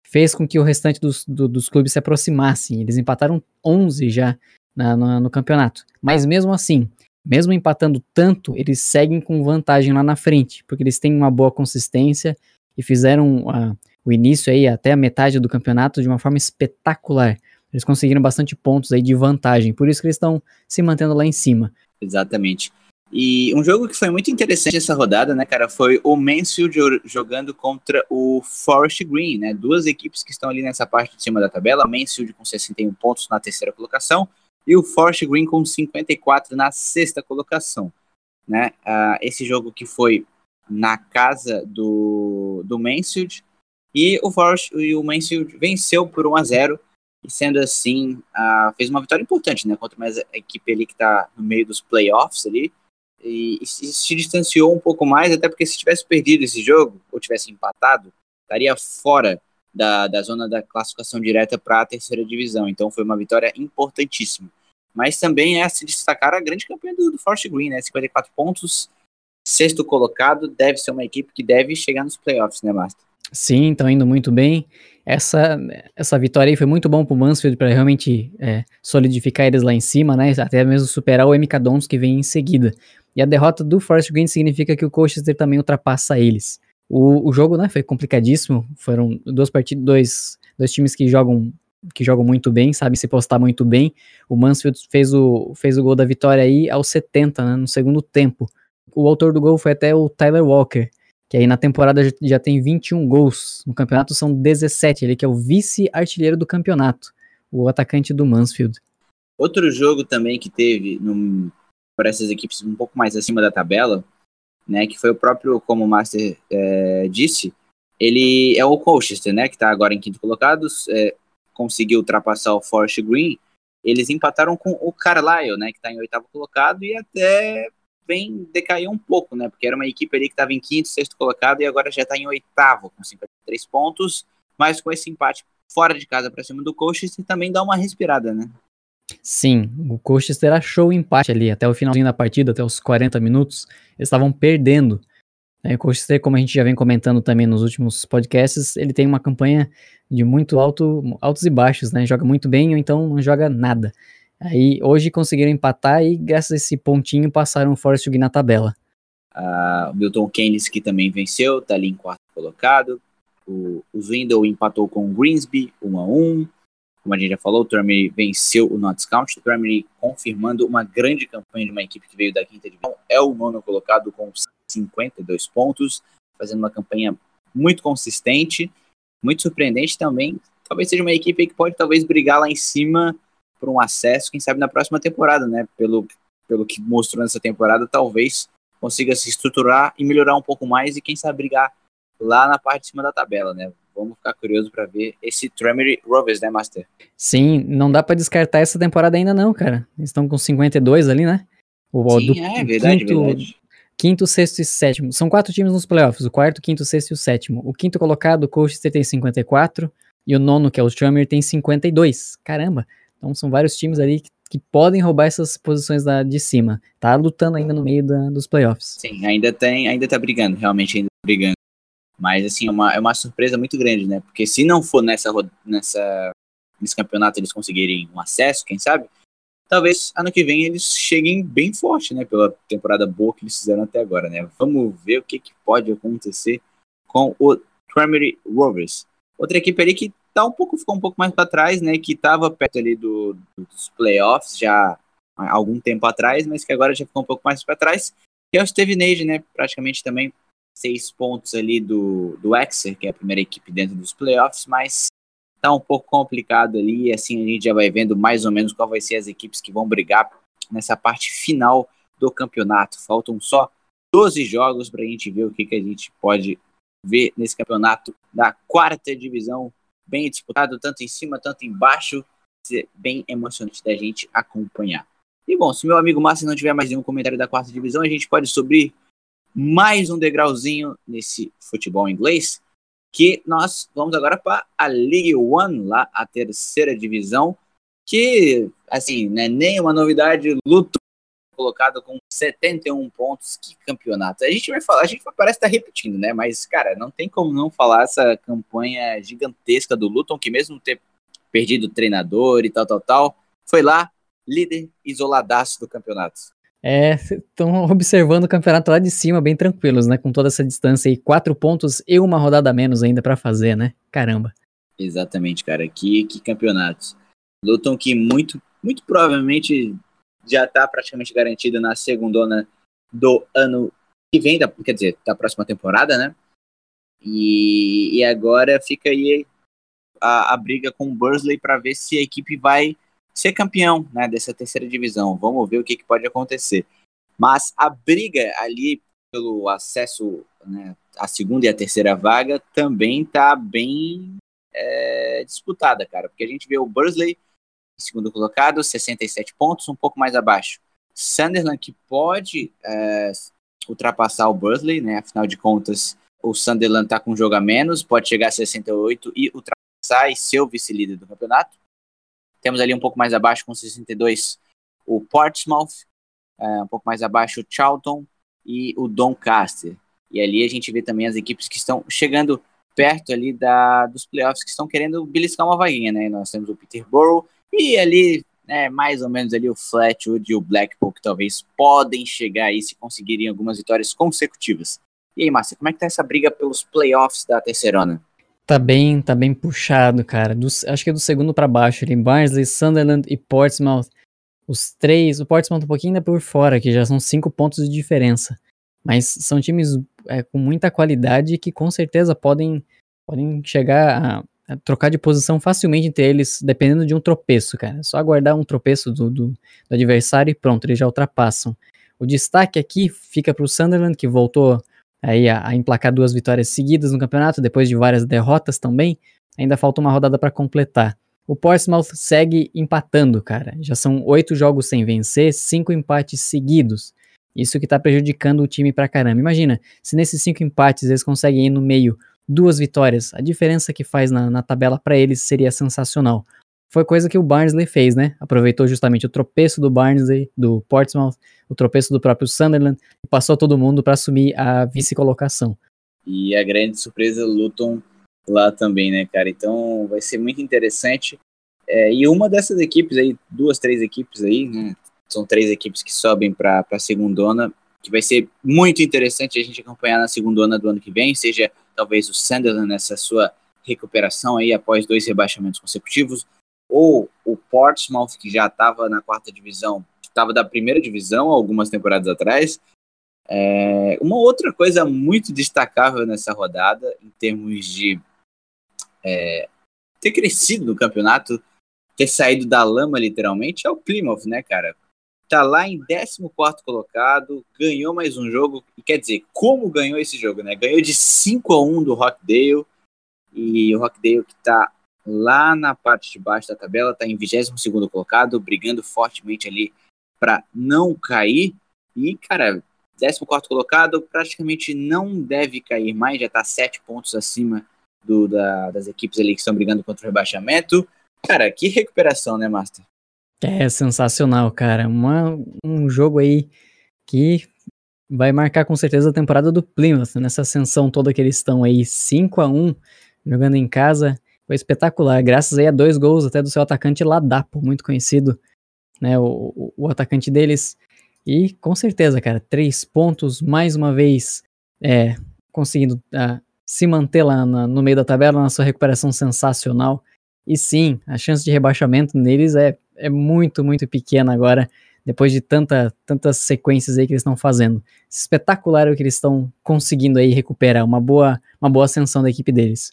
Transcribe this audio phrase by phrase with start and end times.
[0.06, 2.82] fez com que o restante dos, do, dos clubes se aproximassem.
[2.82, 4.38] Eles empataram 11 já
[4.76, 5.84] na, no, no campeonato.
[6.02, 6.88] Mas mesmo assim,
[7.24, 11.50] mesmo empatando tanto, eles seguem com vantagem lá na frente, porque eles têm uma boa
[11.50, 12.36] consistência
[12.76, 17.36] e fizeram uh, o início aí até a metade do campeonato de uma forma espetacular.
[17.72, 21.24] Eles conseguiram bastante pontos aí de vantagem, por isso que eles estão se mantendo lá
[21.24, 21.72] em cima.
[22.00, 22.70] Exatamente.
[23.12, 27.54] E um jogo que foi muito interessante essa rodada, né, cara, foi o Mansfield jogando
[27.54, 29.54] contra o Forest Green, né?
[29.54, 33.28] Duas equipes que estão ali nessa parte de cima da tabela, Mansfield com 61 pontos
[33.30, 34.28] na terceira colocação
[34.66, 37.92] e o Forest Green com 54 na sexta colocação.
[38.46, 38.72] Né?
[38.84, 40.26] Uh, esse jogo que foi
[40.68, 43.44] na casa do, do Mansfield,
[43.94, 46.80] e o Forest e o Mansfield venceu por 1 a 0
[47.24, 50.92] e sendo assim, uh, fez uma vitória importante, né, contra mais a equipe ali que
[50.92, 52.72] está no meio dos playoffs ali,
[53.22, 57.18] e, e, se distanciou um pouco mais, até porque se tivesse perdido esse jogo, ou
[57.18, 59.40] tivesse empatado, estaria fora
[59.74, 62.68] da, da zona da classificação direta para a terceira divisão.
[62.68, 64.50] Então foi uma vitória importantíssima.
[64.96, 67.82] Mas também é se destacar a grande campanha do, do Forest Green, né?
[67.82, 68.88] 54 pontos,
[69.46, 73.04] sexto colocado, deve ser uma equipe que deve chegar nos playoffs, né, Master?
[73.30, 74.66] Sim, estão indo muito bem.
[75.04, 75.58] Essa,
[75.94, 79.72] essa vitória aí foi muito bom para o Mansfield para realmente é, solidificar eles lá
[79.72, 80.32] em cima, né?
[80.38, 82.72] Até mesmo superar o MK Dons que vem em seguida.
[83.14, 86.60] E a derrota do Forest Green significa que o Colchester também ultrapassa eles.
[86.88, 88.66] O, o jogo, né, foi complicadíssimo.
[88.76, 91.52] Foram duas partidas, dois, dois times que jogam
[91.94, 93.94] que jogam muito bem, sabem se postar muito bem.
[94.28, 98.02] O Mansfield fez o, fez o gol da vitória aí aos 70, né, no segundo
[98.02, 98.46] tempo.
[98.94, 100.88] O autor do gol foi até o Tyler Walker,
[101.28, 103.62] que aí na temporada já, tem 21 gols.
[103.66, 107.12] No campeonato são 17, ele que é o vice-artilheiro do campeonato,
[107.50, 108.78] o atacante do Mansfield.
[109.38, 110.98] Outro jogo também que teve
[111.94, 114.04] para essas equipes um pouco mais acima da tabela
[114.66, 117.54] né, que foi o próprio, como o Master é, disse,
[118.00, 121.14] ele é o Colchester, né, que está agora em quinto colocado, é,
[121.56, 123.38] conseguiu ultrapassar o Forest Green,
[123.82, 127.68] eles empataram com o Carlisle, né, que está em oitavo colocado e até
[128.06, 131.16] vem decair um pouco, né, porque era uma equipe ali que estava em quinto, sexto
[131.16, 134.26] colocado e agora já está em oitavo com 53 pontos,
[134.58, 138.34] mas com esse empate fora de casa para cima do Colchester também dá uma respirada,
[138.34, 138.48] né.
[139.22, 143.18] Sim, o Colchester achou o empate ali até o finalzinho da partida, até os 40
[143.20, 143.66] minutos,
[143.98, 145.00] eles estavam perdendo.
[145.66, 149.04] É, o Colchester, como a gente já vem comentando também nos últimos podcasts, ele tem
[149.04, 149.68] uma campanha
[150.08, 152.06] de muito alto, altos e baixos, né?
[152.06, 153.92] Joga muito bem ou então não joga nada.
[154.40, 158.74] Aí hoje conseguiram empatar e graças a esse pontinho passaram o Forest na tabela.
[159.34, 163.00] Uh, o Milton Keynes que também venceu, tá ali em quarto colocado.
[163.44, 166.48] O, o Zwindle empatou com o Greensby, 1 a 1
[167.02, 170.82] como a gente já falou, o Turmey venceu o Notts County, o Turmey confirmando uma
[170.82, 174.32] grande campanha de uma equipe que veio da quinta divisão, é o nono colocado com
[174.82, 176.02] 52 pontos,
[176.38, 177.16] fazendo uma campanha
[177.54, 178.70] muito consistente,
[179.22, 180.38] muito surpreendente também.
[180.68, 183.14] Talvez seja uma equipe que pode talvez brigar lá em cima
[183.58, 185.66] por um acesso, quem sabe na próxima temporada, né?
[185.76, 186.06] Pelo,
[186.46, 188.48] pelo que mostrou nessa temporada, talvez
[188.80, 191.72] consiga se estruturar e melhorar um pouco mais e quem sabe brigar
[192.20, 193.72] lá na parte de cima da tabela, né?
[193.94, 196.86] Vamos ficar curioso para ver esse Tremery Rovers, né, Master?
[197.16, 199.88] Sim, não dá para descartar essa temporada ainda não, cara.
[199.96, 201.46] Eles estão com 52 ali, né?
[201.90, 203.56] O, Sim, do, é verdade, quinto, verdade.
[203.98, 205.12] Quinto, sexto e sétimo.
[205.12, 207.62] São quatro times nos playoffs, o quarto, quinto, sexto e o sétimo.
[207.64, 209.90] O quinto colocado, o Colchester tem 54,
[210.26, 212.36] e o nono, que é o Tremery, tem 52.
[212.44, 212.86] Caramba!
[213.16, 216.80] Então são vários times ali que, que podem roubar essas posições da, de cima.
[216.98, 218.96] Tá lutando ainda no meio da, dos playoffs.
[218.98, 221.56] Sim, ainda tem, ainda tá brigando, realmente ainda tá brigando.
[222.18, 224.20] Mas, assim, é uma, é uma surpresa muito grande, né?
[224.20, 225.30] Porque se não for nessa,
[225.64, 226.32] nessa,
[226.80, 229.06] nesse campeonato eles conseguirem um acesso, quem sabe,
[229.68, 232.24] talvez ano que vem eles cheguem bem forte, né?
[232.24, 234.48] Pela temporada boa que eles fizeram até agora, né?
[234.58, 236.60] Vamos ver o que, que pode acontecer
[237.06, 237.56] com o
[237.92, 239.06] Primary Rovers.
[239.38, 241.98] Outra equipe ali que tá um pouco, ficou um pouco mais para trás, né?
[241.98, 244.98] Que estava perto ali do, dos playoffs já
[245.36, 248.14] há algum tempo atrás, mas que agora já ficou um pouco mais para trás,
[248.52, 249.42] que é o Stevenage, né?
[249.54, 250.32] Praticamente também
[250.76, 255.06] seis pontos ali do, do Exer, que é a primeira equipe dentro dos playoffs, mas
[255.68, 258.88] tá um pouco complicado ali, assim a gente já vai vendo mais ou menos qual
[258.88, 260.30] vai ser as equipes que vão brigar
[260.70, 263.00] nessa parte final do campeonato.
[263.04, 263.70] Faltam só
[264.14, 266.58] 12 jogos para a gente ver o que, que a gente pode
[267.04, 269.72] ver nesse campeonato da quarta divisão,
[270.06, 272.24] bem disputado, tanto em cima, tanto embaixo,
[272.94, 275.06] bem emocionante da gente acompanhar.
[275.46, 278.08] E bom, se meu amigo Márcio não tiver mais nenhum comentário da quarta divisão, a
[278.08, 278.92] gente pode subir
[279.54, 282.60] mais um degrauzinho nesse futebol inglês,
[283.12, 287.56] que nós vamos agora para a League One, lá a terceira divisão,
[288.04, 290.98] que, assim, não é nenhuma novidade, luto
[291.56, 294.44] colocado com 71 pontos, que campeonato.
[294.44, 296.32] A gente vai falar, a gente parece estar tá repetindo, né?
[296.32, 301.00] Mas, cara, não tem como não falar essa campanha gigantesca do Luton, que mesmo ter
[301.50, 304.10] perdido o treinador e tal, tal, tal, foi lá,
[304.46, 306.55] líder isoladaço do campeonato
[306.86, 310.16] estão é, observando o campeonato lá de cima, bem tranquilos, né?
[310.16, 313.92] Com toda essa distância aí, quatro pontos e uma rodada menos ainda para fazer, né?
[314.10, 314.52] Caramba.
[314.98, 315.86] Exatamente, cara.
[315.88, 317.16] Que, que campeonatos.
[317.64, 319.94] Lutam que muito, muito provavelmente
[320.46, 322.68] já está praticamente garantido na segundona
[323.12, 323.92] do ano
[324.32, 326.34] que vem, da, quer dizer, da próxima temporada, né?
[327.20, 329.46] E, e agora fica aí
[330.20, 332.96] a, a briga com o Bursley para ver se a equipe vai
[333.36, 335.36] ser campeão né, dessa terceira divisão.
[335.36, 336.86] Vamos ver o que, que pode acontecer.
[337.38, 343.54] Mas a briga ali pelo acesso né, à segunda e à terceira vaga também está
[343.54, 344.38] bem
[344.72, 346.30] é, disputada, cara.
[346.30, 347.36] Porque a gente vê o Bursley,
[348.00, 350.80] segundo colocado, 67 pontos, um pouco mais abaixo.
[351.14, 353.32] Sunderland, que pode é,
[353.86, 355.18] ultrapassar o Bursley, né?
[355.18, 359.32] Afinal de contas, o Sunderland está com um jogo a menos, pode chegar a 68
[359.36, 361.76] e ultrapassar e ser o vice-líder do campeonato.
[362.66, 364.58] Temos ali um pouco mais abaixo, com 62,
[365.06, 366.04] o Portsmouth,
[366.58, 368.26] é, um pouco mais abaixo, o Charlton
[368.64, 369.96] e o Doncaster.
[370.32, 372.60] E ali a gente vê também as equipes que estão chegando
[372.96, 376.28] perto ali da, dos playoffs, que estão querendo beliscar uma vaguinha, né?
[376.28, 380.60] Nós temos o Peterborough e ali, né, mais ou menos ali o Flatwood e o
[380.60, 384.98] Blackpool, que talvez podem chegar aí se conseguirem algumas vitórias consecutivas.
[385.36, 388.20] E aí, Márcia, como é que tá essa briga pelos playoffs da terceirona?
[388.66, 390.52] Tá bem, tá bem puxado, cara.
[390.52, 394.08] Do, acho que é do segundo para baixo ali, Barnsley, Sunderland e Portsmouth.
[394.66, 397.94] Os três, o Portsmouth um pouquinho ainda por fora, que já são cinco pontos de
[397.94, 398.58] diferença.
[399.04, 402.84] Mas são times é, com muita qualidade que com certeza podem,
[403.24, 404.20] podem chegar
[404.68, 407.98] a, a, trocar de posição facilmente entre eles, dependendo de um tropeço, cara.
[408.00, 411.76] É só aguardar um tropeço do, do, do adversário e pronto, eles já ultrapassam.
[412.18, 414.82] O destaque aqui fica para o Sunderland, que voltou
[415.22, 419.18] aí a, a, emplacar duas vitórias seguidas no campeonato, depois de várias derrotas também.
[419.58, 421.16] Ainda falta uma rodada para completar.
[421.46, 423.76] O Portsmouth segue empatando, cara.
[423.80, 427.14] Já são oito jogos sem vencer, cinco empates seguidos.
[427.54, 429.40] Isso que tá prejudicando o time pra caramba.
[429.40, 434.04] Imagina, se nesses cinco empates eles conseguem ir no meio duas vitórias, a diferença que
[434.04, 436.44] faz na, na tabela para eles seria sensacional.
[436.88, 438.36] Foi coisa que o Barnsley fez, né?
[438.40, 441.34] Aproveitou justamente o tropeço do Barnsley, do Portsmouth,
[441.68, 445.76] o tropeço do próprio Sunderland, e passou todo mundo para assumir a vice-colocação.
[446.26, 448.00] E a grande surpresa, Luton
[448.48, 449.48] lá também, né, cara?
[449.48, 451.38] Então vai ser muito interessante.
[451.88, 454.96] É, e uma dessas equipes aí, duas, três equipes aí, né?
[455.28, 457.72] São três equipes que sobem para a segundona,
[458.02, 461.70] que vai ser muito interessante a gente acompanhar na segundona do ano que vem, seja
[461.96, 466.46] talvez o Sunderland nessa sua recuperação aí após dois rebaixamentos consecutivos,
[466.88, 472.28] ou o Portsmouth, que já estava na quarta divisão, estava da primeira divisão algumas temporadas
[472.28, 472.80] atrás.
[473.48, 478.20] É, uma outra coisa muito destacável nessa rodada, em termos de
[479.24, 479.68] é,
[480.20, 481.62] ter crescido no campeonato,
[482.16, 484.96] ter saído da lama literalmente, é o Plymouth, né, cara?
[485.48, 490.36] Tá lá em 14 colocado, ganhou mais um jogo, e quer dizer, como ganhou esse
[490.36, 490.74] jogo, né?
[490.74, 492.84] Ganhou de 5 a 1 do Rockdale,
[493.52, 494.92] e o Rockdale que tá
[495.26, 497.70] lá na parte de baixo da tabela, está em 22
[498.10, 499.92] colocado, brigando fortemente ali
[500.38, 501.74] para não cair.
[502.14, 502.82] E, cara,
[503.18, 507.84] 14 colocado praticamente não deve cair mais, já está 7 pontos acima
[508.24, 511.06] do, da, das equipes ali que estão brigando contra o rebaixamento.
[511.46, 513.04] Cara, que recuperação, né, Master?
[513.62, 515.08] É sensacional, cara.
[515.08, 516.68] Uma, um jogo aí
[517.26, 517.66] que
[518.28, 522.04] vai marcar com certeza a temporada do Plymouth, nessa ascensão toda que eles estão aí,
[522.04, 522.94] 5 a 1
[523.46, 524.38] jogando em casa.
[524.66, 528.58] Foi espetacular, graças aí a dois gols até do seu atacante Ladapo, muito conhecido,
[529.20, 530.96] né, o, o, atacante deles.
[531.46, 534.64] E com certeza, cara, três pontos, mais uma vez,
[535.00, 535.36] é,
[535.70, 540.24] conseguindo uh, se manter lá na, no meio da tabela, na sua recuperação sensacional.
[540.66, 544.90] E sim, a chance de rebaixamento neles é, é muito, muito pequena agora,
[545.24, 548.02] depois de tanta, tantas sequências aí que eles estão fazendo.
[548.28, 552.72] Espetacular o que eles estão conseguindo aí recuperar, uma boa, uma boa ascensão da equipe
[552.72, 553.12] deles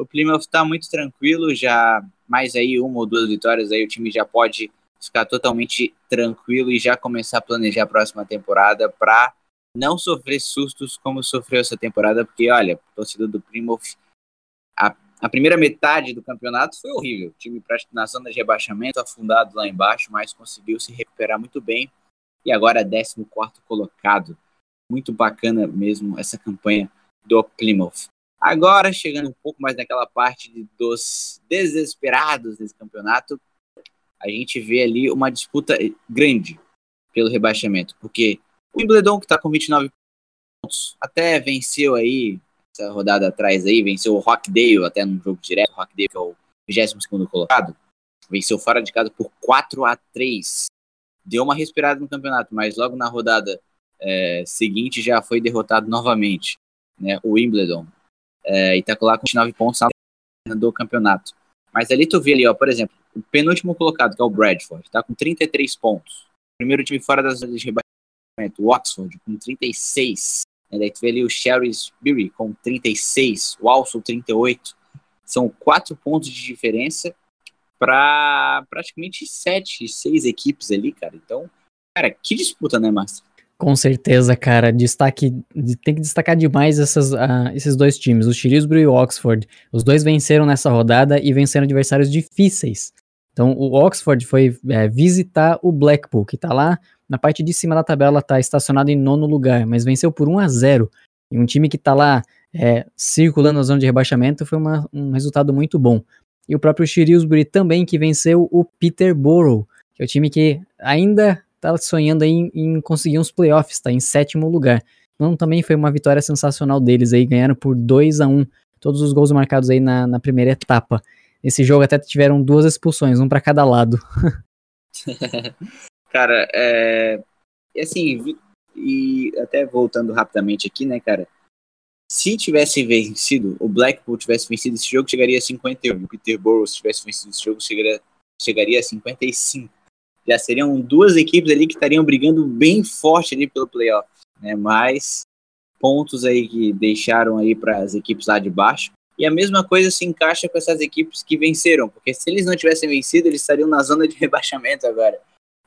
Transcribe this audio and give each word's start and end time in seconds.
o 0.00 0.06
Plymouth 0.06 0.40
está 0.40 0.64
muito 0.64 0.88
tranquilo, 0.88 1.54
já 1.54 2.02
mais 2.26 2.54
aí 2.54 2.80
uma 2.80 3.00
ou 3.00 3.06
duas 3.06 3.28
vitórias 3.28 3.70
aí 3.70 3.84
o 3.84 3.88
time 3.88 4.10
já 4.10 4.24
pode 4.24 4.70
ficar 5.00 5.24
totalmente 5.26 5.94
tranquilo 6.08 6.70
e 6.70 6.78
já 6.78 6.96
começar 6.96 7.38
a 7.38 7.42
planejar 7.42 7.84
a 7.84 7.86
próxima 7.86 8.24
temporada 8.24 8.88
para 8.88 9.34
não 9.76 9.98
sofrer 9.98 10.40
sustos 10.40 10.96
como 10.96 11.22
sofreu 11.22 11.60
essa 11.60 11.76
temporada, 11.76 12.24
porque 12.24 12.50
olha, 12.50 12.80
torcedor 12.94 13.28
do 13.28 13.40
Plymouth 13.40 13.96
a, 14.76 14.94
a 15.20 15.28
primeira 15.28 15.56
metade 15.56 16.14
do 16.14 16.22
campeonato 16.22 16.80
foi 16.80 16.90
horrível, 16.92 17.30
o 17.30 17.34
time 17.38 17.62
na 17.92 18.06
zona 18.06 18.30
de 18.30 18.36
rebaixamento, 18.36 19.00
afundado 19.00 19.54
lá 19.54 19.68
embaixo, 19.68 20.10
mas 20.10 20.32
conseguiu 20.32 20.80
se 20.80 20.92
recuperar 20.92 21.38
muito 21.38 21.60
bem 21.60 21.90
e 22.44 22.50
agora 22.50 22.82
14 22.82 23.26
colocado. 23.66 24.36
Muito 24.90 25.12
bacana 25.12 25.66
mesmo 25.66 26.18
essa 26.18 26.36
campanha 26.38 26.90
do 27.24 27.44
Plymouth. 27.44 28.08
Agora, 28.40 28.92
chegando 28.92 29.28
um 29.28 29.34
pouco 29.42 29.60
mais 29.60 29.76
naquela 29.76 30.06
parte 30.06 30.50
de, 30.50 30.66
dos 30.78 31.40
desesperados 31.48 32.56
desse 32.56 32.74
campeonato, 32.74 33.38
a 34.20 34.28
gente 34.28 34.58
vê 34.60 34.82
ali 34.82 35.10
uma 35.10 35.30
disputa 35.30 35.76
grande 36.08 36.58
pelo 37.12 37.28
rebaixamento, 37.28 37.94
porque 38.00 38.40
o 38.72 38.80
Wimbledon, 38.80 39.18
que 39.18 39.26
está 39.26 39.38
com 39.38 39.50
29 39.50 39.90
pontos, 40.62 40.96
até 41.00 41.38
venceu 41.40 41.94
aí, 41.94 42.38
essa 42.74 42.90
rodada 42.92 43.28
atrás 43.28 43.66
aí, 43.66 43.82
venceu 43.82 44.14
o 44.14 44.20
Rockdale 44.20 44.84
até 44.84 45.04
num 45.04 45.20
jogo 45.20 45.38
direto, 45.42 45.72
o 45.72 45.76
Rockdale 45.76 46.08
que 46.08 46.16
é 46.16 46.20
o 46.20 46.34
22 46.68 47.06
colocado, 47.26 47.76
venceu 48.30 48.58
fora 48.58 48.80
de 48.82 48.92
casa 48.92 49.10
por 49.10 49.30
4 49.40 49.84
a 49.84 49.96
3 49.96 50.66
deu 51.24 51.42
uma 51.42 51.54
respirada 51.54 52.00
no 52.00 52.08
campeonato, 52.08 52.54
mas 52.54 52.76
logo 52.76 52.96
na 52.96 53.08
rodada 53.08 53.60
é, 54.00 54.42
seguinte 54.46 55.02
já 55.02 55.20
foi 55.20 55.40
derrotado 55.40 55.88
novamente, 55.88 56.58
né, 56.98 57.18
o 57.22 57.32
Wimbledon, 57.32 57.86
é, 58.44 58.76
e 58.76 58.82
tá 58.82 58.96
lá 59.00 59.16
com 59.16 59.24
29 59.26 59.52
pontos 59.52 59.80
do 60.48 60.72
campeonato. 60.72 61.32
Mas 61.72 61.90
ali 61.90 62.06
tu 62.06 62.20
vê 62.20 62.32
ali, 62.32 62.46
ó, 62.46 62.54
por 62.54 62.68
exemplo, 62.68 62.96
o 63.14 63.22
penúltimo 63.22 63.74
colocado, 63.74 64.14
que 64.14 64.22
é 64.22 64.24
o 64.24 64.30
Bradford, 64.30 64.88
tá 64.90 65.02
com 65.02 65.14
33 65.14 65.76
pontos. 65.76 66.26
Primeiro 66.58 66.84
time 66.84 67.00
fora 67.00 67.22
das 67.22 67.40
zonas 67.40 67.60
de 67.60 67.66
rebaixamento, 67.66 68.62
o 68.62 68.74
Oxford, 68.74 69.18
com 69.24 69.36
36. 69.36 70.42
E 70.70 70.78
daí 70.78 70.90
tu 70.90 71.00
vê 71.00 71.08
ali 71.08 71.24
o 71.24 71.30
Shrewsbury 71.30 72.30
com 72.30 72.52
36, 72.52 73.56
o 73.60 73.66
Walsall 73.66 74.02
38. 74.02 74.76
São 75.24 75.48
quatro 75.48 75.96
pontos 75.96 76.28
de 76.28 76.42
diferença 76.42 77.14
para 77.78 78.64
praticamente 78.68 79.26
sete, 79.26 79.88
seis 79.88 80.24
equipes 80.24 80.70
ali, 80.70 80.92
cara. 80.92 81.16
Então, 81.16 81.50
cara, 81.96 82.10
que 82.10 82.34
disputa, 82.34 82.78
né, 82.78 82.90
Márcio? 82.90 83.24
Com 83.60 83.76
certeza, 83.76 84.34
cara. 84.34 84.72
Destaque, 84.72 85.34
tem 85.84 85.94
que 85.94 86.00
destacar 86.00 86.34
demais 86.34 86.78
essas, 86.78 87.12
uh, 87.12 87.50
esses 87.54 87.76
dois 87.76 87.98
times, 87.98 88.26
o 88.26 88.32
Shrewsbury 88.32 88.80
e 88.80 88.86
o 88.86 88.94
Oxford. 88.94 89.46
Os 89.70 89.84
dois 89.84 90.02
venceram 90.02 90.46
nessa 90.46 90.70
rodada 90.70 91.20
e 91.20 91.30
venceram 91.30 91.64
adversários 91.64 92.10
difíceis. 92.10 92.90
Então, 93.34 93.52
o 93.52 93.74
Oxford 93.74 94.24
foi 94.24 94.58
é, 94.70 94.88
visitar 94.88 95.58
o 95.62 95.70
Blackpool, 95.70 96.24
que 96.24 96.38
tá 96.38 96.54
lá 96.54 96.78
na 97.06 97.18
parte 97.18 97.42
de 97.42 97.52
cima 97.52 97.74
da 97.74 97.84
tabela, 97.84 98.22
tá 98.22 98.40
estacionado 98.40 98.90
em 98.90 98.96
nono 98.96 99.26
lugar, 99.26 99.66
mas 99.66 99.84
venceu 99.84 100.10
por 100.10 100.26
1 100.26 100.38
a 100.38 100.48
0 100.48 100.90
E 101.30 101.38
um 101.38 101.44
time 101.44 101.68
que 101.68 101.76
tá 101.76 101.92
lá 101.92 102.22
é, 102.54 102.86
circulando 102.96 103.58
na 103.58 103.62
zona 103.62 103.78
de 103.78 103.84
rebaixamento, 103.84 104.46
foi 104.46 104.56
uma, 104.56 104.88
um 104.90 105.10
resultado 105.10 105.52
muito 105.52 105.78
bom. 105.78 106.00
E 106.48 106.56
o 106.56 106.58
próprio 106.58 106.86
Shrewsbury 106.86 107.44
também, 107.44 107.84
que 107.84 107.98
venceu 107.98 108.48
o 108.50 108.64
Peterborough, 108.64 109.66
que 109.94 110.02
é 110.02 110.04
o 110.06 110.08
time 110.08 110.30
que 110.30 110.62
ainda 110.78 111.42
está 111.60 111.76
sonhando 111.76 112.24
em, 112.24 112.50
em, 112.54 112.80
conseguir 112.80 113.18
uns 113.18 113.30
playoffs, 113.30 113.76
está 113.76 113.92
em 113.92 114.00
sétimo 114.00 114.48
lugar. 114.48 114.82
Então 115.14 115.36
também 115.36 115.62
foi 115.62 115.76
uma 115.76 115.92
vitória 115.92 116.22
sensacional 116.22 116.80
deles 116.80 117.12
aí, 117.12 117.26
ganharam 117.26 117.54
por 117.54 117.76
2 117.76 118.20
a 118.20 118.26
1 118.26 118.46
todos 118.80 119.02
os 119.02 119.12
gols 119.12 119.30
marcados 119.30 119.68
aí 119.68 119.78
na, 119.78 120.06
na 120.06 120.18
primeira 120.18 120.52
etapa. 120.52 121.02
Esse 121.44 121.62
jogo 121.62 121.84
até 121.84 121.98
tiveram 121.98 122.42
duas 122.42 122.64
expulsões, 122.64 123.20
um 123.20 123.28
para 123.28 123.40
cada 123.40 123.64
lado. 123.64 123.98
cara, 126.10 126.48
é. 126.54 127.22
Assim, 127.78 128.36
e 128.74 129.32
até 129.38 129.64
voltando 129.64 130.12
rapidamente 130.12 130.66
aqui, 130.66 130.84
né, 130.86 130.98
cara? 130.98 131.28
Se 132.10 132.36
tivesse 132.36 132.84
vencido, 132.84 133.56
o 133.60 133.68
Blackpool 133.68 134.16
tivesse 134.16 134.48
vencido 134.48 134.74
esse 134.74 134.90
jogo, 134.90 135.08
chegaria 135.08 135.38
a 135.38 135.40
51. 135.40 136.02
O 136.02 136.08
Peterborough, 136.08 136.66
se 136.66 136.76
tivesse 136.76 137.04
vencido 137.04 137.30
esse 137.30 137.44
jogo, 137.44 137.60
chegaria, 137.60 138.00
chegaria 138.40 138.80
a 138.80 138.82
55. 138.82 139.79
Já 140.30 140.38
seriam 140.38 140.80
duas 140.80 141.16
equipes 141.16 141.50
ali 141.50 141.66
que 141.66 141.74
estariam 141.74 142.04
brigando 142.04 142.46
bem 142.46 142.84
forte 142.84 143.34
ali 143.34 143.48
pelo 143.48 143.66
playoff, 143.66 144.08
né? 144.40 144.54
Mais 144.54 145.22
pontos 145.80 146.24
aí 146.24 146.46
que 146.46 146.72
deixaram 146.72 147.38
aí 147.38 147.54
para 147.54 147.78
as 147.78 147.94
equipes 147.94 148.28
lá 148.28 148.38
de 148.38 148.48
baixo. 148.48 148.92
E 149.18 149.26
a 149.26 149.30
mesma 149.30 149.64
coisa 149.64 149.90
se 149.90 150.04
encaixa 150.04 150.48
com 150.48 150.56
essas 150.56 150.80
equipes 150.80 151.22
que 151.22 151.36
venceram, 151.36 151.88
porque 151.88 152.14
se 152.14 152.30
eles 152.30 152.46
não 152.46 152.54
tivessem 152.54 152.88
vencido, 152.88 153.26
eles 153.26 153.40
estariam 153.40 153.68
na 153.68 153.82
zona 153.82 154.06
de 154.06 154.14
rebaixamento 154.20 154.86
agora. 154.86 155.18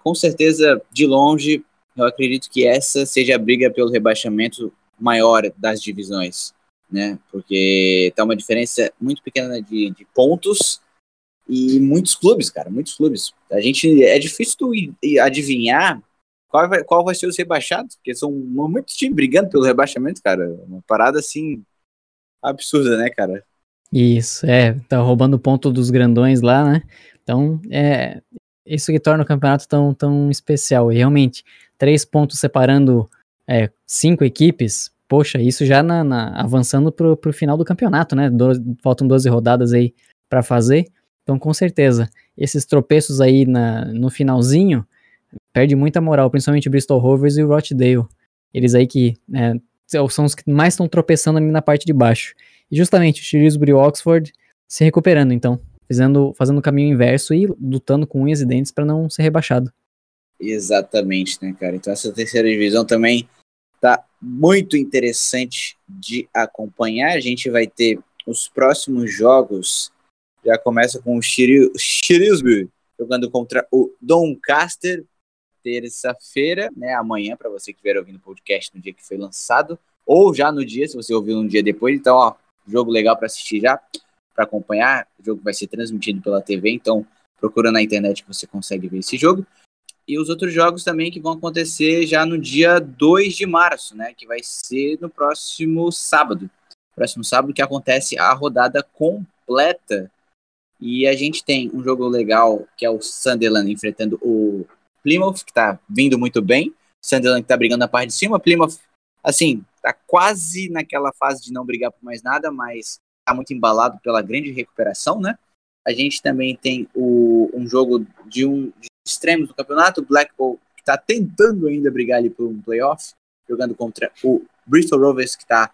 Com 0.02 0.15
certeza, 0.15 0.82
de 0.91 1.06
longe, 1.06 1.63
eu 1.95 2.06
acredito 2.06 2.49
que 2.49 2.65
essa 2.65 3.06
seja 3.06 3.36
a 3.36 3.39
briga 3.39 3.69
pelo 3.69 3.91
rebaixamento 3.91 4.71
maior 4.99 5.52
das 5.58 5.82
divisões, 5.82 6.54
né? 6.89 7.19
Porque 7.30 8.13
tá 8.15 8.23
uma 8.23 8.36
diferença 8.36 8.91
muito 8.99 9.21
pequena 9.21 9.62
de, 9.62 9.91
de 9.91 10.06
pontos 10.15 10.82
e 11.47 11.79
muitos 11.79 12.15
clubes, 12.15 12.49
cara, 12.49 12.69
muitos 12.69 12.93
clubes. 12.95 13.34
A 13.51 13.60
gente 13.60 14.03
é 14.03 14.17
difícil 14.17 14.58
tu 14.58 14.71
adivinhar 15.21 16.01
qual 16.47 16.69
vai, 16.69 16.84
qual 16.84 17.03
vai 17.03 17.15
ser 17.15 17.27
os 17.27 17.38
rebaixados, 17.38 17.95
porque 17.95 18.13
são 18.13 18.32
muitos 18.32 18.95
times 18.95 19.15
brigando 19.15 19.49
pelo 19.49 19.63
rebaixamento, 19.63 20.21
cara. 20.21 20.47
Uma 20.67 20.82
parada 20.88 21.19
assim 21.19 21.63
absurda, 22.41 22.97
né, 22.97 23.10
cara? 23.10 23.43
Isso, 23.91 24.45
é, 24.45 24.73
tá 24.88 24.99
roubando 24.99 25.39
ponto 25.39 25.71
dos 25.71 25.89
grandões 25.89 26.41
lá, 26.41 26.63
né? 26.63 26.84
Então, 27.21 27.62
é 27.69 28.21
isso 28.65 28.91
que 28.91 28.99
torna 28.99 29.23
o 29.23 29.27
campeonato 29.27 29.67
tão, 29.67 29.93
tão 29.93 30.32
especial. 30.32 30.91
E 30.91 30.95
realmente, 30.95 31.43
três 31.77 32.06
pontos 32.06 32.39
separando 32.39 33.10
é, 33.47 33.69
cinco 33.86 34.23
equipes, 34.23 34.91
poxa, 35.08 35.41
isso 35.41 35.65
já 35.65 35.84
na, 35.84 36.03
na, 36.03 36.41
avançando 36.41 36.91
pro, 36.91 37.15
pro 37.15 37.34
final 37.34 37.58
do 37.58 37.65
campeonato, 37.65 38.15
né? 38.15 38.29
Do, 38.29 38.51
faltam 38.82 39.08
12 39.08 39.29
rodadas 39.29 39.73
aí 39.73 39.93
para 40.29 40.41
fazer. 40.41 40.88
Então, 41.23 41.39
com 41.39 41.53
certeza, 41.53 42.09
esses 42.38 42.65
tropeços 42.65 43.21
aí 43.21 43.45
na, 43.45 43.86
no 43.86 44.09
finalzinho 44.09 44.86
perde 45.51 45.75
muita 45.75 46.01
moral, 46.01 46.29
principalmente 46.29 46.67
o 46.67 46.71
Bristol 46.71 46.99
Rovers 46.99 47.38
e 47.38 47.43
o 47.43 47.47
Rochdale. 47.47 48.05
Eles 48.53 48.75
aí 48.75 48.86
que 48.86 49.17
é, 49.33 49.53
são 49.88 50.25
os 50.25 50.36
que 50.36 50.49
mais 50.49 50.73
estão 50.73 50.88
tropeçando 50.88 51.38
ali 51.39 51.47
na 51.47 51.62
parte 51.62 51.86
de 51.86 51.93
baixo. 51.93 52.36
E 52.69 52.75
justamente 52.75 53.21
o 53.21 53.23
Shrewsbury 53.23 53.71
e 53.71 53.73
o 53.73 53.77
Oxford 53.77 54.31
se 54.67 54.83
recuperando, 54.83 55.33
então, 55.33 55.59
fazendo, 55.88 56.33
fazendo 56.36 56.57
o 56.57 56.62
caminho 56.62 56.93
inverso 56.93 57.33
e 57.33 57.45
lutando 57.62 58.07
com 58.07 58.21
unhas 58.21 58.41
e 58.41 58.45
dentes 58.45 58.71
para 58.71 58.86
não 58.86 59.09
ser 59.09 59.23
rebaixado. 59.23 59.71
Exatamente, 60.39 61.38
né, 61.41 61.55
cara? 61.57 61.75
Então 61.75 61.93
essa 61.93 62.12
terceira 62.12 62.49
divisão 62.49 62.83
também 62.86 63.29
tá 63.79 64.03
muito 64.21 64.75
interessante 64.75 65.77
de 65.88 66.27
acompanhar. 66.33 67.12
A 67.12 67.19
gente 67.19 67.49
vai 67.49 67.67
ter 67.67 67.99
os 68.25 68.47
próximos 68.47 69.12
jogos. 69.12 69.91
Já 70.45 70.58
começa 70.58 71.01
com 71.01 71.17
o 71.17 71.21
Shrewsbury 71.21 72.69
jogando 72.99 73.29
contra 73.29 73.67
o 73.71 73.91
Doncaster 74.01 75.03
terça-feira, 75.63 76.69
né? 76.75 76.93
Amanhã, 76.93 77.38
para 77.38 77.49
você 77.49 77.71
que 77.71 77.77
estiver 77.77 77.97
ouvindo 77.97 78.17
o 78.17 78.19
podcast 78.19 78.75
no 78.75 78.82
dia 78.82 78.93
que 78.93 79.03
foi 79.03 79.17
lançado, 79.17 79.79
ou 80.06 80.34
já 80.34 80.51
no 80.51 80.65
dia, 80.65 80.88
se 80.88 80.95
você 80.95 81.13
ouviu 81.13 81.38
um 81.38 81.47
dia 81.47 81.63
depois. 81.63 81.95
Então, 81.95 82.17
ó, 82.17 82.36
jogo 82.67 82.91
legal 82.91 83.15
para 83.15 83.27
assistir 83.27 83.62
já, 83.62 83.79
para 84.36 84.43
acompanhar. 84.43 85.08
O 85.17 85.25
jogo 85.25 85.41
vai 85.41 85.53
ser 85.53 85.67
transmitido 85.67 86.21
pela 86.21 86.41
TV, 86.41 86.69
então 86.71 87.06
procura 87.39 87.71
na 87.71 87.82
internet 87.82 88.23
que 88.23 88.27
você 88.27 88.45
consegue 88.45 88.88
ver 88.88 88.99
esse 88.99 89.17
jogo. 89.17 89.45
E 90.06 90.19
os 90.19 90.27
outros 90.27 90.53
jogos 90.53 90.84
também 90.84 91.10
que 91.10 91.19
vão 91.19 91.34
acontecer 91.34 92.06
já 92.06 92.25
no 92.25 92.38
dia 92.38 92.79
2 92.79 93.36
de 93.36 93.45
março, 93.45 93.95
né? 93.95 94.13
Que 94.13 94.27
vai 94.27 94.39
ser 94.43 94.97
no 94.99 95.10
próximo 95.10 95.89
sábado. 95.91 96.49
Próximo 96.93 97.23
sábado 97.23 97.53
que 97.53 97.62
acontece 97.62 98.19
a 98.19 98.34
rodada 98.34 98.84
completa. 98.84 100.12
E 100.86 101.08
a 101.08 101.15
gente 101.15 101.46
tem 101.46 101.72
um 101.74 101.82
jogo 101.82 102.06
legal 102.10 102.67
que 102.76 102.86
é 102.86 102.89
o 102.89 103.02
Sunderland 103.02 103.72
enfrentando 103.72 104.19
o 104.22 104.65
Plymouth, 105.02 105.36
que 105.36 105.52
está 105.52 105.80
vindo 105.89 106.19
muito 106.19 106.41
bem. 106.41 106.76
Sunderland 107.02 107.41
que 107.41 107.48
tá 107.48 107.56
brigando 107.56 107.80
na 107.80 107.88
parte 107.88 108.08
de 108.08 108.15
cima. 108.15 108.38
Plymouth, 108.38 108.80
assim, 109.24 109.63
tá 109.82 109.93
quase 109.93 110.67
naquela 110.67 111.13
fase 111.13 111.41
de 111.41 111.54
não 111.54 111.65
brigar 111.65 111.89
por 111.89 112.04
mais 112.04 112.22
nada, 112.22 112.52
mas 112.52 113.00
tá 113.26 113.34
muito 113.34 113.54
embalado 113.54 113.98
pela 114.04 114.22
grande 114.22 114.52
recuperação, 114.52 115.22
né? 115.22 115.38
A 115.88 115.93
gente 115.93 116.22
também 116.22 116.54
tem 116.54 116.86
o, 116.93 117.50
um 117.54 117.65
jogo 117.65 118.06
de 118.26 118.46
um 118.46 118.65
de 118.78 118.88
extremos 119.08 119.48
do 119.48 119.56
campeonato, 119.56 120.06
Blackpool, 120.06 120.60
que 120.76 120.82
está 120.82 120.98
tentando 120.98 121.67
ainda 121.67 121.89
brigar 121.89 122.17
ali 122.17 122.30
por 122.30 122.46
um 122.46 122.62
playoff, 122.62 123.13
jogando 123.48 123.74
contra 123.74 124.12
o 124.22 124.46
Bristol 124.67 125.00
Rovers, 125.00 125.38
que 125.38 125.43
está 125.43 125.72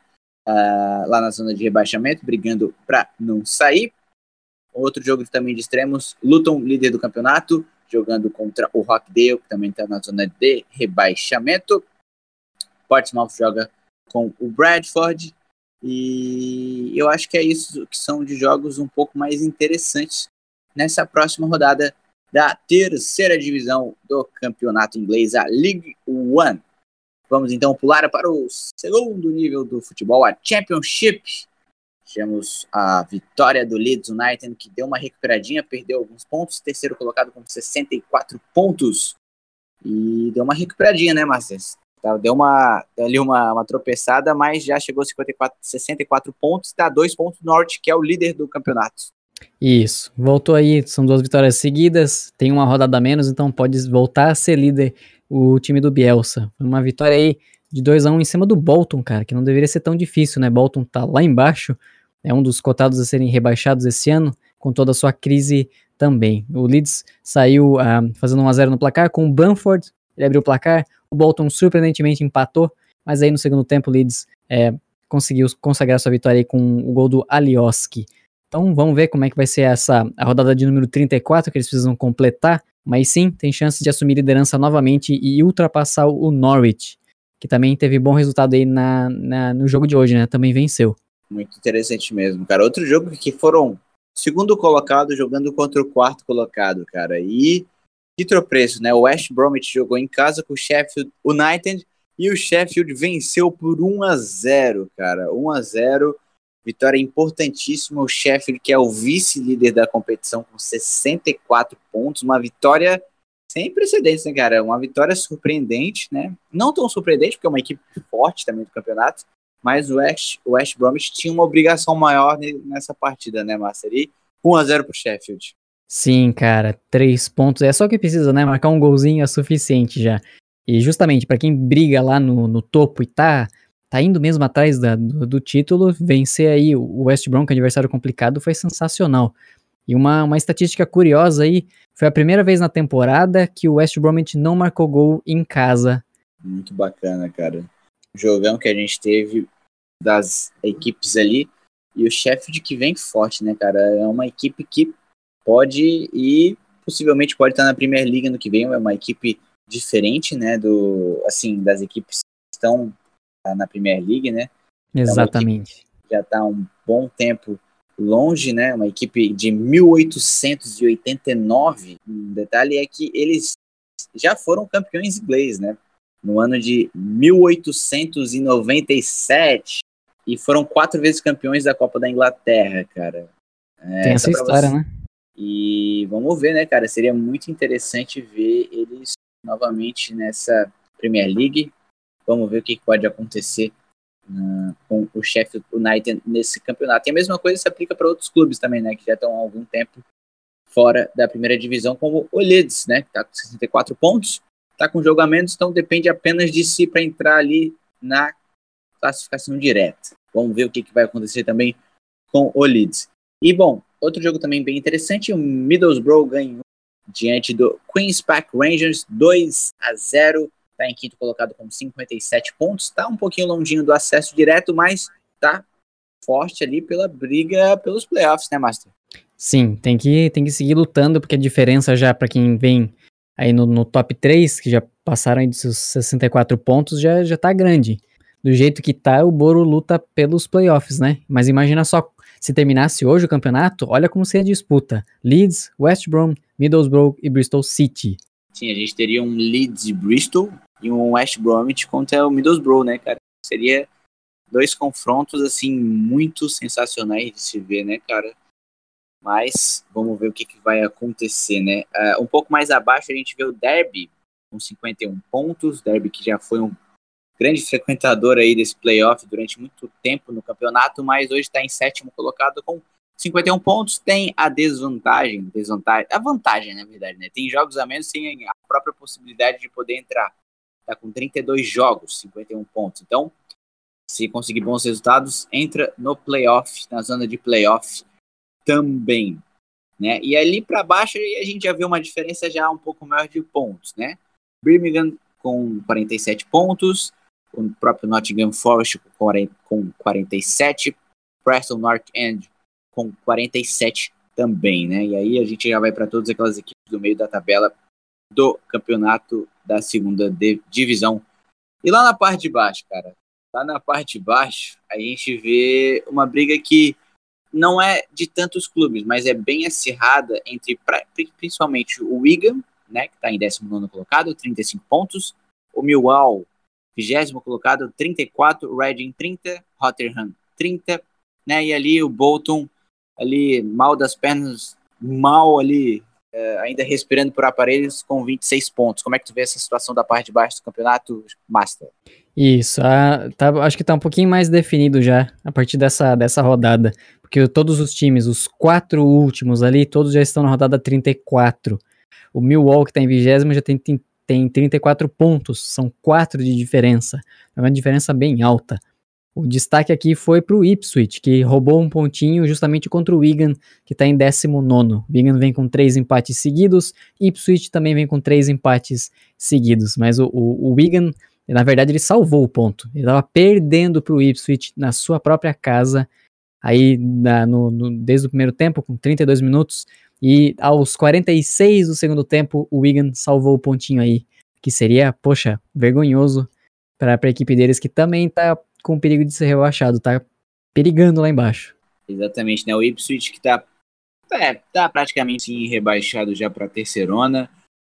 uh, 0.47 0.51
ah, 0.51 1.05
lá 1.07 1.19
na 1.19 1.31
zona 1.31 1.51
de 1.51 1.63
rebaixamento, 1.63 2.23
brigando 2.23 2.75
para 2.85 3.09
não 3.19 3.43
sair. 3.43 3.91
Outro 4.73 5.03
jogo 5.03 5.25
também 5.29 5.55
de 5.55 5.61
extremos, 5.61 6.15
Luton, 6.23 6.59
líder 6.59 6.91
do 6.91 6.99
campeonato, 6.99 7.65
jogando 7.89 8.29
contra 8.29 8.69
o 8.71 8.81
Rockdale, 8.81 9.39
que 9.39 9.49
também 9.49 9.69
está 9.69 9.87
na 9.87 9.99
zona 9.99 10.27
de 10.27 10.65
rebaixamento. 10.69 11.83
Portsmouth 12.87 13.31
joga 13.37 13.69
com 14.09 14.33
o 14.39 14.47
Bradford. 14.49 15.33
E 15.81 16.91
eu 16.95 17.09
acho 17.09 17.29
que 17.29 17.37
é 17.37 17.43
isso 17.43 17.87
que 17.87 17.97
são 17.97 18.23
de 18.23 18.35
jogos 18.35 18.79
um 18.79 18.87
pouco 18.87 19.17
mais 19.17 19.41
interessantes 19.41 20.27
nessa 20.75 21.05
próxima 21.05 21.47
rodada 21.47 21.95
da 22.31 22.55
terceira 22.55 23.37
divisão 23.37 23.95
do 24.07 24.23
campeonato 24.35 24.99
inglês, 24.99 25.35
a 25.35 25.45
League 25.45 25.95
One. 26.05 26.61
Vamos 27.29 27.51
então 27.51 27.75
pular 27.75 28.09
para 28.09 28.29
o 28.29 28.47
segundo 28.49 29.29
nível 29.31 29.63
do 29.63 29.81
futebol, 29.81 30.25
a 30.25 30.35
Championship. 30.43 31.47
Tivemos 32.09 32.65
a 32.71 33.03
vitória 33.03 33.63
do 33.63 33.77
Leeds 33.77 34.09
United, 34.09 34.55
que 34.55 34.67
deu 34.67 34.87
uma 34.87 34.97
recuperadinha, 34.97 35.61
perdeu 35.61 35.99
alguns 35.99 36.25
pontos, 36.25 36.59
terceiro 36.59 36.95
colocado 36.95 37.31
com 37.31 37.43
64 37.45 38.41
pontos. 38.51 39.15
E 39.85 40.31
deu 40.33 40.43
uma 40.43 40.55
recuperadinha, 40.55 41.13
né, 41.13 41.23
Masters? 41.23 41.77
Tá, 42.01 42.17
deu 42.17 42.33
uma, 42.33 42.83
deu 42.97 43.05
ali 43.05 43.19
uma, 43.19 43.53
uma 43.53 43.63
tropeçada, 43.63 44.33
mas 44.33 44.63
já 44.63 44.79
chegou 44.79 45.03
a 45.03 45.05
54, 45.05 45.55
64 45.61 46.33
pontos, 46.41 46.69
está 46.69 46.89
dois 46.89 47.15
pontos 47.15 47.39
Norte, 47.43 47.79
que 47.79 47.91
é 47.91 47.95
o 47.95 48.01
líder 48.01 48.33
do 48.33 48.47
campeonato. 48.47 49.11
Isso, 49.61 50.11
voltou 50.17 50.55
aí, 50.55 50.85
são 50.87 51.05
duas 51.05 51.21
vitórias 51.21 51.57
seguidas, 51.57 52.33
tem 52.37 52.51
uma 52.51 52.65
rodada 52.65 52.97
a 52.97 53.01
menos, 53.01 53.27
então 53.27 53.51
pode 53.51 53.87
voltar 53.87 54.31
a 54.31 54.35
ser 54.35 54.55
líder 54.55 54.95
o 55.29 55.59
time 55.59 55.79
do 55.79 55.91
Bielsa. 55.91 56.51
Uma 56.59 56.81
vitória 56.81 57.15
aí 57.15 57.37
de 57.71 57.83
2 57.83 58.07
a 58.07 58.11
1 58.11 58.15
um 58.15 58.19
em 58.21 58.25
cima 58.25 58.47
do 58.47 58.55
Bolton, 58.55 59.03
cara, 59.03 59.23
que 59.23 59.35
não 59.35 59.43
deveria 59.43 59.67
ser 59.67 59.81
tão 59.81 59.95
difícil, 59.95 60.41
né? 60.41 60.49
Bolton 60.49 60.83
tá 60.83 61.05
lá 61.05 61.21
embaixo, 61.21 61.77
é 62.23 62.33
um 62.33 62.41
dos 62.41 62.59
cotados 62.61 62.99
a 62.99 63.05
serem 63.05 63.29
rebaixados 63.29 63.85
esse 63.85 64.09
ano, 64.09 64.35
com 64.57 64.73
toda 64.73 64.91
a 64.91 64.93
sua 64.93 65.13
crise 65.13 65.69
também. 65.97 66.45
O 66.53 66.65
Leeds 66.65 67.03
saiu 67.23 67.75
uh, 67.75 68.13
fazendo 68.15 68.43
1x0 68.43 68.69
no 68.69 68.77
placar 68.77 69.09
com 69.09 69.25
o 69.25 69.31
Bamford, 69.31 69.91
ele 70.17 70.25
abriu 70.25 70.41
o 70.41 70.43
placar, 70.43 70.85
o 71.09 71.15
Bolton 71.15 71.49
surpreendentemente 71.49 72.23
empatou, 72.23 72.71
mas 73.05 73.21
aí 73.21 73.31
no 73.31 73.37
segundo 73.37 73.63
tempo 73.63 73.89
o 73.89 73.93
Leeds 73.93 74.27
é, 74.49 74.73
conseguiu 75.07 75.47
consagrar 75.59 75.99
sua 75.99 76.11
vitória 76.11 76.43
com 76.45 76.77
o 76.79 76.93
gol 76.93 77.09
do 77.09 77.25
Alioski. 77.27 78.05
Então 78.47 78.73
vamos 78.73 78.95
ver 78.95 79.07
como 79.07 79.25
é 79.25 79.29
que 79.29 79.35
vai 79.35 79.47
ser 79.47 79.61
essa 79.61 80.09
a 80.17 80.25
rodada 80.25 80.55
de 80.55 80.65
número 80.65 80.87
34 80.87 81.51
que 81.51 81.57
eles 81.57 81.67
precisam 81.67 81.95
completar, 81.95 82.63
mas 82.83 83.09
sim, 83.09 83.29
tem 83.31 83.51
chance 83.51 83.83
de 83.83 83.89
assumir 83.89 84.15
liderança 84.15 84.57
novamente 84.57 85.17
e 85.21 85.43
ultrapassar 85.43 86.07
o 86.07 86.31
Norwich, 86.31 86.97
que 87.39 87.47
também 87.47 87.75
teve 87.75 87.99
bom 87.99 88.13
resultado 88.13 88.53
aí 88.53 88.65
na, 88.65 89.09
na 89.09 89.53
no 89.53 89.67
jogo 89.67 89.85
de 89.85 89.95
hoje, 89.95 90.15
né? 90.15 90.25
Também 90.25 90.53
venceu. 90.53 90.95
Muito 91.31 91.57
interessante 91.57 92.13
mesmo, 92.13 92.45
cara. 92.45 92.63
Outro 92.63 92.85
jogo 92.85 93.11
que 93.11 93.31
foram 93.31 93.79
segundo 94.15 94.57
colocado 94.57 95.15
jogando 95.15 95.53
contra 95.53 95.81
o 95.81 95.85
quarto 95.85 96.25
colocado, 96.25 96.85
cara. 96.85 97.19
E 97.19 97.65
que 98.17 98.25
tropeço, 98.25 98.81
né? 98.81 98.93
O 98.93 99.01
West 99.01 99.31
Bromwich 99.31 99.71
jogou 99.73 99.97
em 99.97 100.07
casa 100.07 100.43
com 100.43 100.53
o 100.53 100.57
Sheffield 100.57 101.11
United 101.23 101.85
e 102.17 102.29
o 102.29 102.35
Sheffield 102.35 102.93
venceu 102.93 103.49
por 103.49 103.81
1 103.81 104.03
a 104.03 104.17
0, 104.17 104.91
cara. 104.97 105.31
1 105.31 105.51
a 105.51 105.61
0. 105.61 106.19
Vitória 106.65 106.99
importantíssima. 106.99 108.01
O 108.01 108.07
Sheffield, 108.07 108.59
que 108.59 108.73
é 108.73 108.77
o 108.77 108.89
vice-líder 108.89 109.71
da 109.71 109.87
competição 109.87 110.43
com 110.43 110.59
64 110.59 111.77
pontos, 111.91 112.21
uma 112.21 112.39
vitória 112.39 113.01
sem 113.51 113.73
precedentes, 113.73 114.25
né, 114.25 114.33
cara? 114.33 114.61
Uma 114.61 114.77
vitória 114.77 115.15
surpreendente, 115.15 116.07
né? 116.11 116.35
Não 116.51 116.73
tão 116.73 116.89
surpreendente, 116.89 117.37
porque 117.37 117.47
é 117.47 117.49
uma 117.49 117.59
equipe 117.59 117.81
forte 118.11 118.45
também 118.45 118.65
do 118.65 118.71
campeonato, 118.71 119.23
mas 119.63 119.89
o 119.89 119.97
West, 119.97 120.37
o 120.45 120.51
West 120.51 120.77
Bromwich 120.77 121.11
tinha 121.11 121.33
uma 121.33 121.43
obrigação 121.43 121.95
maior 121.95 122.37
nessa 122.65 122.93
partida, 122.93 123.43
né, 123.43 123.57
Master? 123.57 123.91
E 123.93 124.09
1x0 124.43 124.83
pro 124.83 124.93
Sheffield. 124.93 125.55
Sim, 125.87 126.31
cara, 126.31 126.79
três 126.91 127.27
pontos. 127.27 127.61
É 127.63 127.73
só 127.73 127.87
que 127.87 127.97
precisa, 127.97 128.31
né? 128.31 128.45
Marcar 128.45 128.69
um 128.69 128.79
golzinho 128.79 129.23
é 129.23 129.27
suficiente 129.27 130.01
já. 130.01 130.21
E 130.67 130.79
justamente 130.81 131.25
para 131.25 131.37
quem 131.37 131.55
briga 131.55 131.99
lá 132.01 132.19
no, 132.19 132.47
no 132.47 132.61
topo 132.61 133.01
e 133.01 133.07
tá, 133.07 133.47
tá 133.89 133.99
indo 133.99 134.21
mesmo 134.21 134.43
atrás 134.43 134.79
da, 134.79 134.95
do, 134.95 135.25
do, 135.25 135.39
título, 135.39 135.91
vencer 135.91 136.47
aí 136.47 136.75
o 136.75 137.03
West 137.05 137.27
Brom, 137.27 137.43
que 137.43 137.53
é 137.53 137.55
adversário 137.55 137.89
complicado, 137.89 138.39
foi 138.39 138.53
sensacional. 138.53 139.33
E 139.87 139.95
uma, 139.95 140.23
uma 140.23 140.37
estatística 140.37 140.85
curiosa 140.85 141.43
aí, 141.43 141.65
foi 141.95 142.07
a 142.07 142.11
primeira 142.11 142.43
vez 142.43 142.59
na 142.59 142.69
temporada 142.69 143.47
que 143.47 143.67
o 143.67 143.73
West 143.73 143.97
Bromwich 143.97 144.37
não 144.37 144.55
marcou 144.55 144.87
gol 144.87 145.23
em 145.25 145.43
casa. 145.43 146.03
Muito 146.43 146.71
bacana, 146.71 147.27
cara. 147.29 147.65
Jogão 148.15 148.57
que 148.57 148.67
a 148.67 148.73
gente 148.73 148.99
teve 148.99 149.47
das 150.01 150.51
equipes 150.63 151.15
ali. 151.15 151.47
E 151.95 152.07
o 152.07 152.11
Sheffield 152.11 152.61
que 152.61 152.75
vem 152.75 152.95
forte, 152.95 153.43
né, 153.43 153.55
cara? 153.55 153.79
É 153.79 154.05
uma 154.05 154.27
equipe 154.27 154.63
que 154.63 154.93
pode 155.43 156.09
e 156.13 156.57
possivelmente 156.85 157.35
pode 157.35 157.53
estar 157.53 157.65
na 157.65 157.73
Premier 157.73 158.05
League 158.05 158.29
no 158.29 158.39
que 158.39 158.49
vem. 158.49 158.65
É 158.65 158.77
uma 158.77 158.93
equipe 158.93 159.39
diferente, 159.67 160.35
né, 160.35 160.57
do 160.57 161.21
assim 161.27 161.61
das 161.61 161.81
equipes 161.81 162.19
que 162.19 162.55
estão 162.55 162.93
na 163.55 163.67
Premier 163.67 164.03
League, 164.03 164.31
né? 164.31 164.49
Exatamente. 164.93 165.85
É 165.85 165.89
já 166.15 166.21
está 166.21 166.43
um 166.43 166.65
bom 166.87 167.07
tempo 167.07 167.59
longe, 167.97 168.53
né? 168.53 168.73
Uma 168.73 168.87
equipe 168.87 169.31
de 169.33 169.51
1889. 169.51 171.97
Um 172.07 172.33
detalhe 172.33 172.77
é 172.77 172.87
que 172.87 173.11
eles 173.13 173.53
já 174.15 174.35
foram 174.35 174.65
campeões 174.65 175.19
ingleses, 175.19 175.59
né? 175.59 175.77
No 176.23 176.39
ano 176.39 176.59
de 176.59 176.89
1897 176.93 179.79
e 180.27 180.37
foram 180.37 180.63
quatro 180.63 181.01
vezes 181.01 181.21
campeões 181.21 181.63
da 181.63 181.73
Copa 181.73 181.99
da 181.99 182.07
Inglaterra, 182.09 182.85
cara. 182.93 183.29
É, 183.79 184.01
Tem 184.01 184.13
essa 184.13 184.29
história, 184.29 184.69
você... 184.69 184.75
né? 184.75 184.85
E 185.35 186.05
vamos 186.07 186.39
ver, 186.39 186.53
né, 186.53 186.65
cara? 186.65 186.87
Seria 186.87 187.13
muito 187.13 187.49
interessante 187.49 188.21
ver 188.21 188.69
eles 188.71 189.13
novamente 189.43 190.13
nessa 190.13 190.71
Premier 190.97 191.27
League. 191.27 191.71
Vamos 192.27 192.49
ver 192.49 192.59
o 192.59 192.63
que 192.63 192.79
pode 192.85 193.07
acontecer 193.07 193.71
uh, 194.29 194.75
com 194.87 195.07
o 195.13 195.23
Sheffield 195.23 195.65
United 195.71 196.21
nesse 196.25 196.59
campeonato. 196.59 197.07
E 197.07 197.11
a 197.11 197.13
mesma 197.13 197.39
coisa 197.39 197.61
se 197.61 197.67
aplica 197.67 197.95
para 197.95 198.07
outros 198.07 198.29
clubes 198.29 198.59
também, 198.59 198.81
né? 198.81 198.95
Que 198.95 199.05
já 199.05 199.13
estão 199.13 199.33
há 199.33 199.39
algum 199.39 199.65
tempo 199.65 200.03
fora 200.67 201.09
da 201.15 201.27
primeira 201.27 201.57
divisão, 201.57 201.95
como 201.95 202.27
o 202.31 202.39
Leeds, 202.39 202.85
né? 202.85 203.01
Que 203.01 203.07
está 203.07 203.23
com 203.23 203.33
64 203.33 203.95
pontos, 203.95 204.41
está 204.79 204.87
com 204.87 205.03
jogamentos, 205.03 205.53
então 205.53 205.73
depende 205.73 206.07
apenas 206.07 206.49
de 206.51 206.63
si 206.63 206.87
para 206.87 207.03
entrar 207.03 207.35
ali 207.35 207.75
na 208.01 208.33
classificação 209.01 209.57
direta. 209.57 210.15
Vamos 210.33 210.55
ver 210.55 210.63
o 210.63 210.71
que, 210.71 210.81
que 210.81 210.93
vai 210.93 211.03
acontecer 211.03 211.43
também 211.43 211.75
com 212.31 212.49
o 212.55 212.63
Leeds. 212.63 213.09
E 213.43 213.51
bom, 213.51 213.81
outro 213.99 214.23
jogo 214.23 214.39
também 214.39 214.63
bem 214.63 214.77
interessante, 214.77 215.33
o 215.33 215.37
Middlesbrough 215.37 216.25
ganhou 216.27 216.61
diante 217.09 217.53
do 217.53 217.77
Queen's 217.93 218.21
Park 218.21 218.53
Rangers 218.53 219.05
2 219.09 219.73
a 219.81 219.95
0 219.95 220.49
está 220.71 220.89
em 220.89 220.95
quinto 220.95 221.17
colocado 221.17 221.53
com 221.55 221.69
57 221.69 222.53
pontos, 222.57 222.85
está 222.85 223.05
um 223.05 223.17
pouquinho 223.17 223.47
longinho 223.47 223.83
do 223.83 223.91
acesso 223.91 224.33
direto, 224.33 224.73
mas 224.73 225.09
está 225.35 225.65
forte 226.23 226.63
ali 226.63 226.81
pela 226.81 227.07
briga 227.07 227.75
pelos 227.75 228.05
playoffs, 228.05 228.47
né, 228.49 228.57
Master? 228.57 228.91
Sim, 229.35 229.75
tem 229.75 229.97
que, 229.97 230.29
tem 230.29 230.43
que 230.43 230.51
seguir 230.51 230.75
lutando, 230.75 231.19
porque 231.19 231.35
a 231.35 231.39
diferença 231.39 231.97
já 231.97 232.13
para 232.13 232.27
quem 232.29 232.55
vem 232.55 232.93
aí 233.39 233.53
no, 233.53 233.65
no, 233.65 233.85
top 233.85 234.13
3, 234.13 234.59
que 234.59 234.69
já 234.69 234.83
passaram 235.05 235.39
aí 235.39 235.47
dos 235.47 235.59
64 235.59 236.57
pontos, 236.57 236.99
já, 236.99 237.23
já 237.23 237.37
tá 237.37 237.53
grande. 237.53 237.97
Do 238.43 238.51
jeito 238.51 238.81
que 238.81 238.93
tá, 238.93 239.23
o 239.23 239.31
Boro 239.31 239.63
luta 239.63 239.97
pelos 240.13 240.45
playoffs, 240.45 240.99
né? 240.99 241.19
Mas 241.27 241.47
imagina 241.47 241.85
só, 241.85 242.11
se 242.39 242.53
terminasse 242.53 243.05
hoje 243.05 243.25
o 243.25 243.29
campeonato, 243.29 243.85
olha 243.89 244.09
como 244.09 244.25
seria 244.25 244.41
a 244.41 244.45
disputa. 244.45 245.05
Leeds, 245.23 245.71
West 245.79 246.09
Brom, 246.09 246.33
Middlesbrough 246.57 247.15
e 247.23 247.29
Bristol 247.29 247.63
City. 247.63 248.17
Sim, 248.53 248.71
a 248.71 248.75
gente 248.75 248.93
teria 248.93 249.23
um 249.23 249.33
Leeds 249.33 249.85
e 249.85 249.93
Bristol 249.93 250.51
e 250.81 250.91
um 250.91 251.11
West 251.11 251.39
Bromwich 251.39 251.87
contra 251.87 252.27
o 252.27 252.29
Middlesbrough, 252.29 252.83
né, 252.83 252.97
cara? 252.97 253.17
Seria 253.45 253.87
dois 254.51 254.75
confrontos, 254.75 255.41
assim, 255.41 255.79
muito 255.79 256.49
sensacionais 256.49 257.31
de 257.31 257.41
se 257.41 257.57
ver, 257.57 257.85
né, 257.85 257.99
cara? 258.05 258.33
Mas 259.21 259.85
vamos 259.93 260.17
ver 260.19 260.29
o 260.29 260.33
que, 260.33 260.45
que 260.45 260.59
vai 260.59 260.81
acontecer, 260.81 261.61
né? 261.61 261.83
Uh, 261.95 262.23
um 262.23 262.25
pouco 262.25 262.51
mais 262.51 262.69
abaixo 262.71 263.11
a 263.11 263.15
gente 263.15 263.35
vê 263.35 263.43
o 263.43 263.51
Derby 263.51 264.09
com 264.51 264.59
51 264.59 265.19
pontos, 265.31 265.81
Derby 265.81 266.09
que 266.09 266.23
já 266.23 266.39
foi 266.39 266.59
um 266.59 266.71
grande 267.37 267.61
frequentador 267.65 268.37
aí 268.37 268.55
desse 268.55 268.75
playoff 268.75 269.25
durante 269.27 269.59
muito 269.59 269.91
tempo 270.01 270.31
no 270.31 270.41
campeonato, 270.41 271.03
mas 271.03 271.31
hoje 271.31 271.41
está 271.41 271.61
em 271.61 271.69
sétimo 271.69 272.11
colocado 272.11 272.61
com 272.63 272.81
51 273.17 273.59
pontos, 273.59 273.99
tem 273.99 274.33
a 274.35 274.47
desvantagem, 274.47 275.49
desvantagem, 275.53 276.07
a 276.09 276.19
vantagem, 276.19 276.73
na 276.73 276.85
verdade, 276.85 277.17
né? 277.17 277.29
Tem 277.33 277.49
jogos 277.49 277.77
a 277.77 277.85
menos, 277.85 278.07
tem 278.09 278.47
a 278.47 278.53
própria 278.67 278.93
possibilidade 278.93 279.59
de 279.59 279.69
poder 279.69 279.97
entrar 279.97 280.33
está 280.89 280.95
com 280.95 281.11
32 281.11 281.67
jogos, 281.67 282.19
51 282.19 282.63
pontos. 282.65 283.01
Então, 283.01 283.31
se 284.09 284.27
conseguir 284.27 284.61
bons 284.61 284.83
resultados, 284.83 285.47
entra 285.51 285.93
no 285.97 286.15
playoff, 286.15 286.87
na 286.89 287.01
zona 287.01 287.27
de 287.27 287.37
playoff 287.37 288.03
também. 288.69 289.41
Né? 289.99 290.19
E 290.21 290.37
ali 290.37 290.61
para 290.61 290.83
baixo 290.83 291.17
a 291.17 291.43
gente 291.43 291.63
já 291.63 291.73
vê 291.73 291.83
uma 291.83 291.99
diferença 291.99 292.49
já 292.51 292.69
um 292.69 292.77
pouco 292.77 293.05
maior 293.05 293.27
de 293.27 293.41
pontos, 293.41 293.95
né? 293.97 294.17
Birmingham 294.63 295.17
com 295.39 295.81
47 295.87 296.45
pontos, 296.45 297.11
o 297.51 297.67
próprio 297.71 298.07
Nottingham 298.07 298.53
Forest 298.53 298.99
com 299.65 299.91
47, 299.97 300.95
Preston 301.43 301.79
North 301.79 302.05
End 302.13 302.49
com 302.91 303.11
47 303.25 304.13
também, 304.35 304.87
né? 304.87 305.03
E 305.03 305.15
aí 305.15 305.39
a 305.39 305.45
gente 305.45 305.67
já 305.67 305.79
vai 305.79 305.91
para 305.91 306.07
todas 306.07 306.29
aquelas 306.29 306.57
equipes 306.57 306.89
do 306.89 306.99
meio 306.99 307.17
da 307.17 307.27
tabela 307.27 307.73
do 308.31 308.57
campeonato 308.67 309.49
da 309.65 309.81
segunda 309.81 310.31
divisão. 310.69 311.21
E 311.83 311.89
lá 311.89 312.03
na 312.03 312.13
parte 312.13 312.41
de 312.41 312.49
baixo, 312.49 312.85
cara, 312.89 313.13
lá 313.53 313.65
na 313.65 313.79
parte 313.79 314.19
de 314.19 314.23
baixo, 314.23 314.77
a 314.89 314.97
gente 314.97 315.35
vê 315.37 316.03
uma 316.07 316.25
briga 316.25 316.57
que 316.61 316.95
não 317.51 317.81
é 317.81 318.03
de 318.13 318.27
tantos 318.27 318.67
clubes, 318.67 319.03
mas 319.03 319.25
é 319.25 319.33
bem 319.33 319.65
acirrada 319.65 320.39
entre 320.45 320.79
principalmente 321.37 322.03
o 322.03 322.19
Wigan, 322.19 322.61
né, 322.89 323.07
que 323.07 323.15
está 323.15 323.31
em 323.31 323.37
19 323.37 323.87
colocado, 323.87 324.33
35 324.33 324.83
pontos, 324.89 325.35
o 325.73 325.81
Millwall, 325.81 326.45
20 326.97 327.33
colocado, 327.43 327.93
34, 327.95 328.75
Reading 328.75 329.11
30, 329.11 329.63
Rotherham 329.77 330.33
30, 330.57 331.01
né, 331.45 331.65
e 331.65 331.73
ali 331.73 332.03
o 332.03 332.09
Bolton, 332.09 332.67
ali 333.17 333.61
mal 333.61 333.95
das 333.95 334.15
pernas, 334.15 334.77
mal 334.99 335.59
ali 335.59 336.03
é, 336.31 336.59
ainda 336.59 336.83
respirando 336.83 337.31
por 337.31 337.43
aparelhos 337.43 338.03
com 338.03 338.23
26 338.23 338.69
pontos. 338.69 339.03
Como 339.03 339.15
é 339.15 339.19
que 339.19 339.25
tu 339.25 339.33
vê 339.33 339.41
essa 339.41 339.57
situação 339.57 339.95
da 339.95 340.03
parte 340.03 340.27
de 340.27 340.31
baixo 340.31 340.57
do 340.57 340.63
campeonato 340.63 341.25
Master? 341.47 341.89
Isso, 342.35 342.81
tá, 343.35 343.49
acho 343.61 343.77
que 343.77 343.83
tá 343.83 343.95
um 343.95 343.99
pouquinho 343.99 344.29
mais 344.29 344.47
definido 344.47 345.01
já 345.01 345.31
a 345.43 345.51
partir 345.51 345.77
dessa, 345.77 346.15
dessa 346.15 346.41
rodada, 346.41 346.91
porque 347.29 347.47
todos 347.47 347.79
os 347.79 347.93
times, 347.93 348.25
os 348.25 348.47
quatro 348.47 349.05
últimos 349.05 349.61
ali, 349.61 349.85
todos 349.85 350.11
já 350.11 350.21
estão 350.21 350.41
na 350.41 350.49
rodada 350.49 350.79
34. 350.79 351.77
O 352.33 352.41
Millwall, 352.41 352.83
que 352.83 352.91
tá 352.91 352.99
em 352.99 353.07
vigésimo, 353.07 353.53
já 353.53 353.61
tem, 353.61 353.77
tem, 353.77 354.01
tem 354.25 354.49
34 354.49 355.07
pontos, 355.07 355.63
são 355.71 355.93
quatro 356.01 356.43
de 356.43 356.55
diferença, 356.55 357.21
é 357.55 357.61
uma 357.61 357.69
diferença 357.69 358.13
bem 358.13 358.41
alta. 358.41 358.79
O 359.35 359.45
destaque 359.45 359.93
aqui 359.93 360.15
foi 360.15 360.41
para 360.41 360.55
o 360.55 360.65
Ipswich, 360.65 361.21
que 361.21 361.43
roubou 361.43 361.79
um 361.79 361.87
pontinho 361.87 362.47
justamente 362.47 362.89
contra 362.89 363.15
o 363.15 363.19
Wigan, 363.19 363.53
que 363.85 363.93
está 363.93 364.07
em 364.07 364.17
19. 364.17 365.03
Wigan 365.13 365.37
vem 365.37 365.53
com 365.53 365.67
três 365.67 365.95
empates 365.95 366.35
seguidos, 366.39 366.95
Ipswich 367.21 367.69
também 367.69 367.93
vem 367.93 368.07
com 368.07 368.19
três 368.19 368.49
empates 368.49 369.11
seguidos. 369.37 369.95
Mas 369.95 370.17
o, 370.17 370.25
o, 370.33 370.71
o 370.71 370.73
Wigan, 370.73 371.11
na 371.47 371.61
verdade, 371.61 371.91
ele 371.91 371.99
salvou 371.99 372.43
o 372.43 372.49
ponto. 372.49 372.89
Ele 372.93 373.03
estava 373.03 373.21
perdendo 373.21 374.01
para 374.01 374.15
o 374.15 374.21
Ipswich 374.21 374.73
na 374.75 374.91
sua 374.91 375.19
própria 375.19 375.53
casa, 375.53 376.09
aí 376.61 376.97
na, 376.97 377.45
no, 377.45 377.71
no, 377.71 377.91
desde 377.91 378.27
o 378.27 378.29
primeiro 378.29 378.51
tempo, 378.51 378.81
com 378.81 378.97
32 378.97 379.41
minutos, 379.41 379.85
e 380.21 380.55
aos 380.59 380.95
46 380.95 381.87
do 381.87 381.95
segundo 381.95 382.23
tempo, 382.23 382.67
o 382.69 382.79
Wigan 382.79 383.13
salvou 383.13 383.55
o 383.55 383.59
pontinho 383.59 384.01
aí, 384.01 384.25
que 384.61 384.69
seria, 384.69 385.13
poxa, 385.13 385.59
vergonhoso 385.73 386.47
para 386.97 387.17
a 387.21 387.29
equipe 387.29 387.55
deles, 387.55 387.79
que 387.79 387.87
também 387.87 388.27
está 388.27 388.57
com 388.83 388.99
perigo 388.99 389.23
de 389.23 389.33
ser 389.33 389.45
rebaixado, 389.45 389.99
tá 389.99 390.21
perigando 390.73 391.21
lá 391.21 391.29
embaixo. 391.29 391.75
Exatamente, 392.07 392.67
né? 392.67 392.75
O 392.75 392.83
Ipswich 392.83 393.31
que 393.31 393.39
tá, 393.39 393.63
é, 394.33 394.55
tá 394.73 394.89
praticamente 394.89 395.43
sim, 395.43 395.67
rebaixado 395.67 396.35
já 396.35 396.49
para 396.49 396.67
terceirona. 396.67 397.49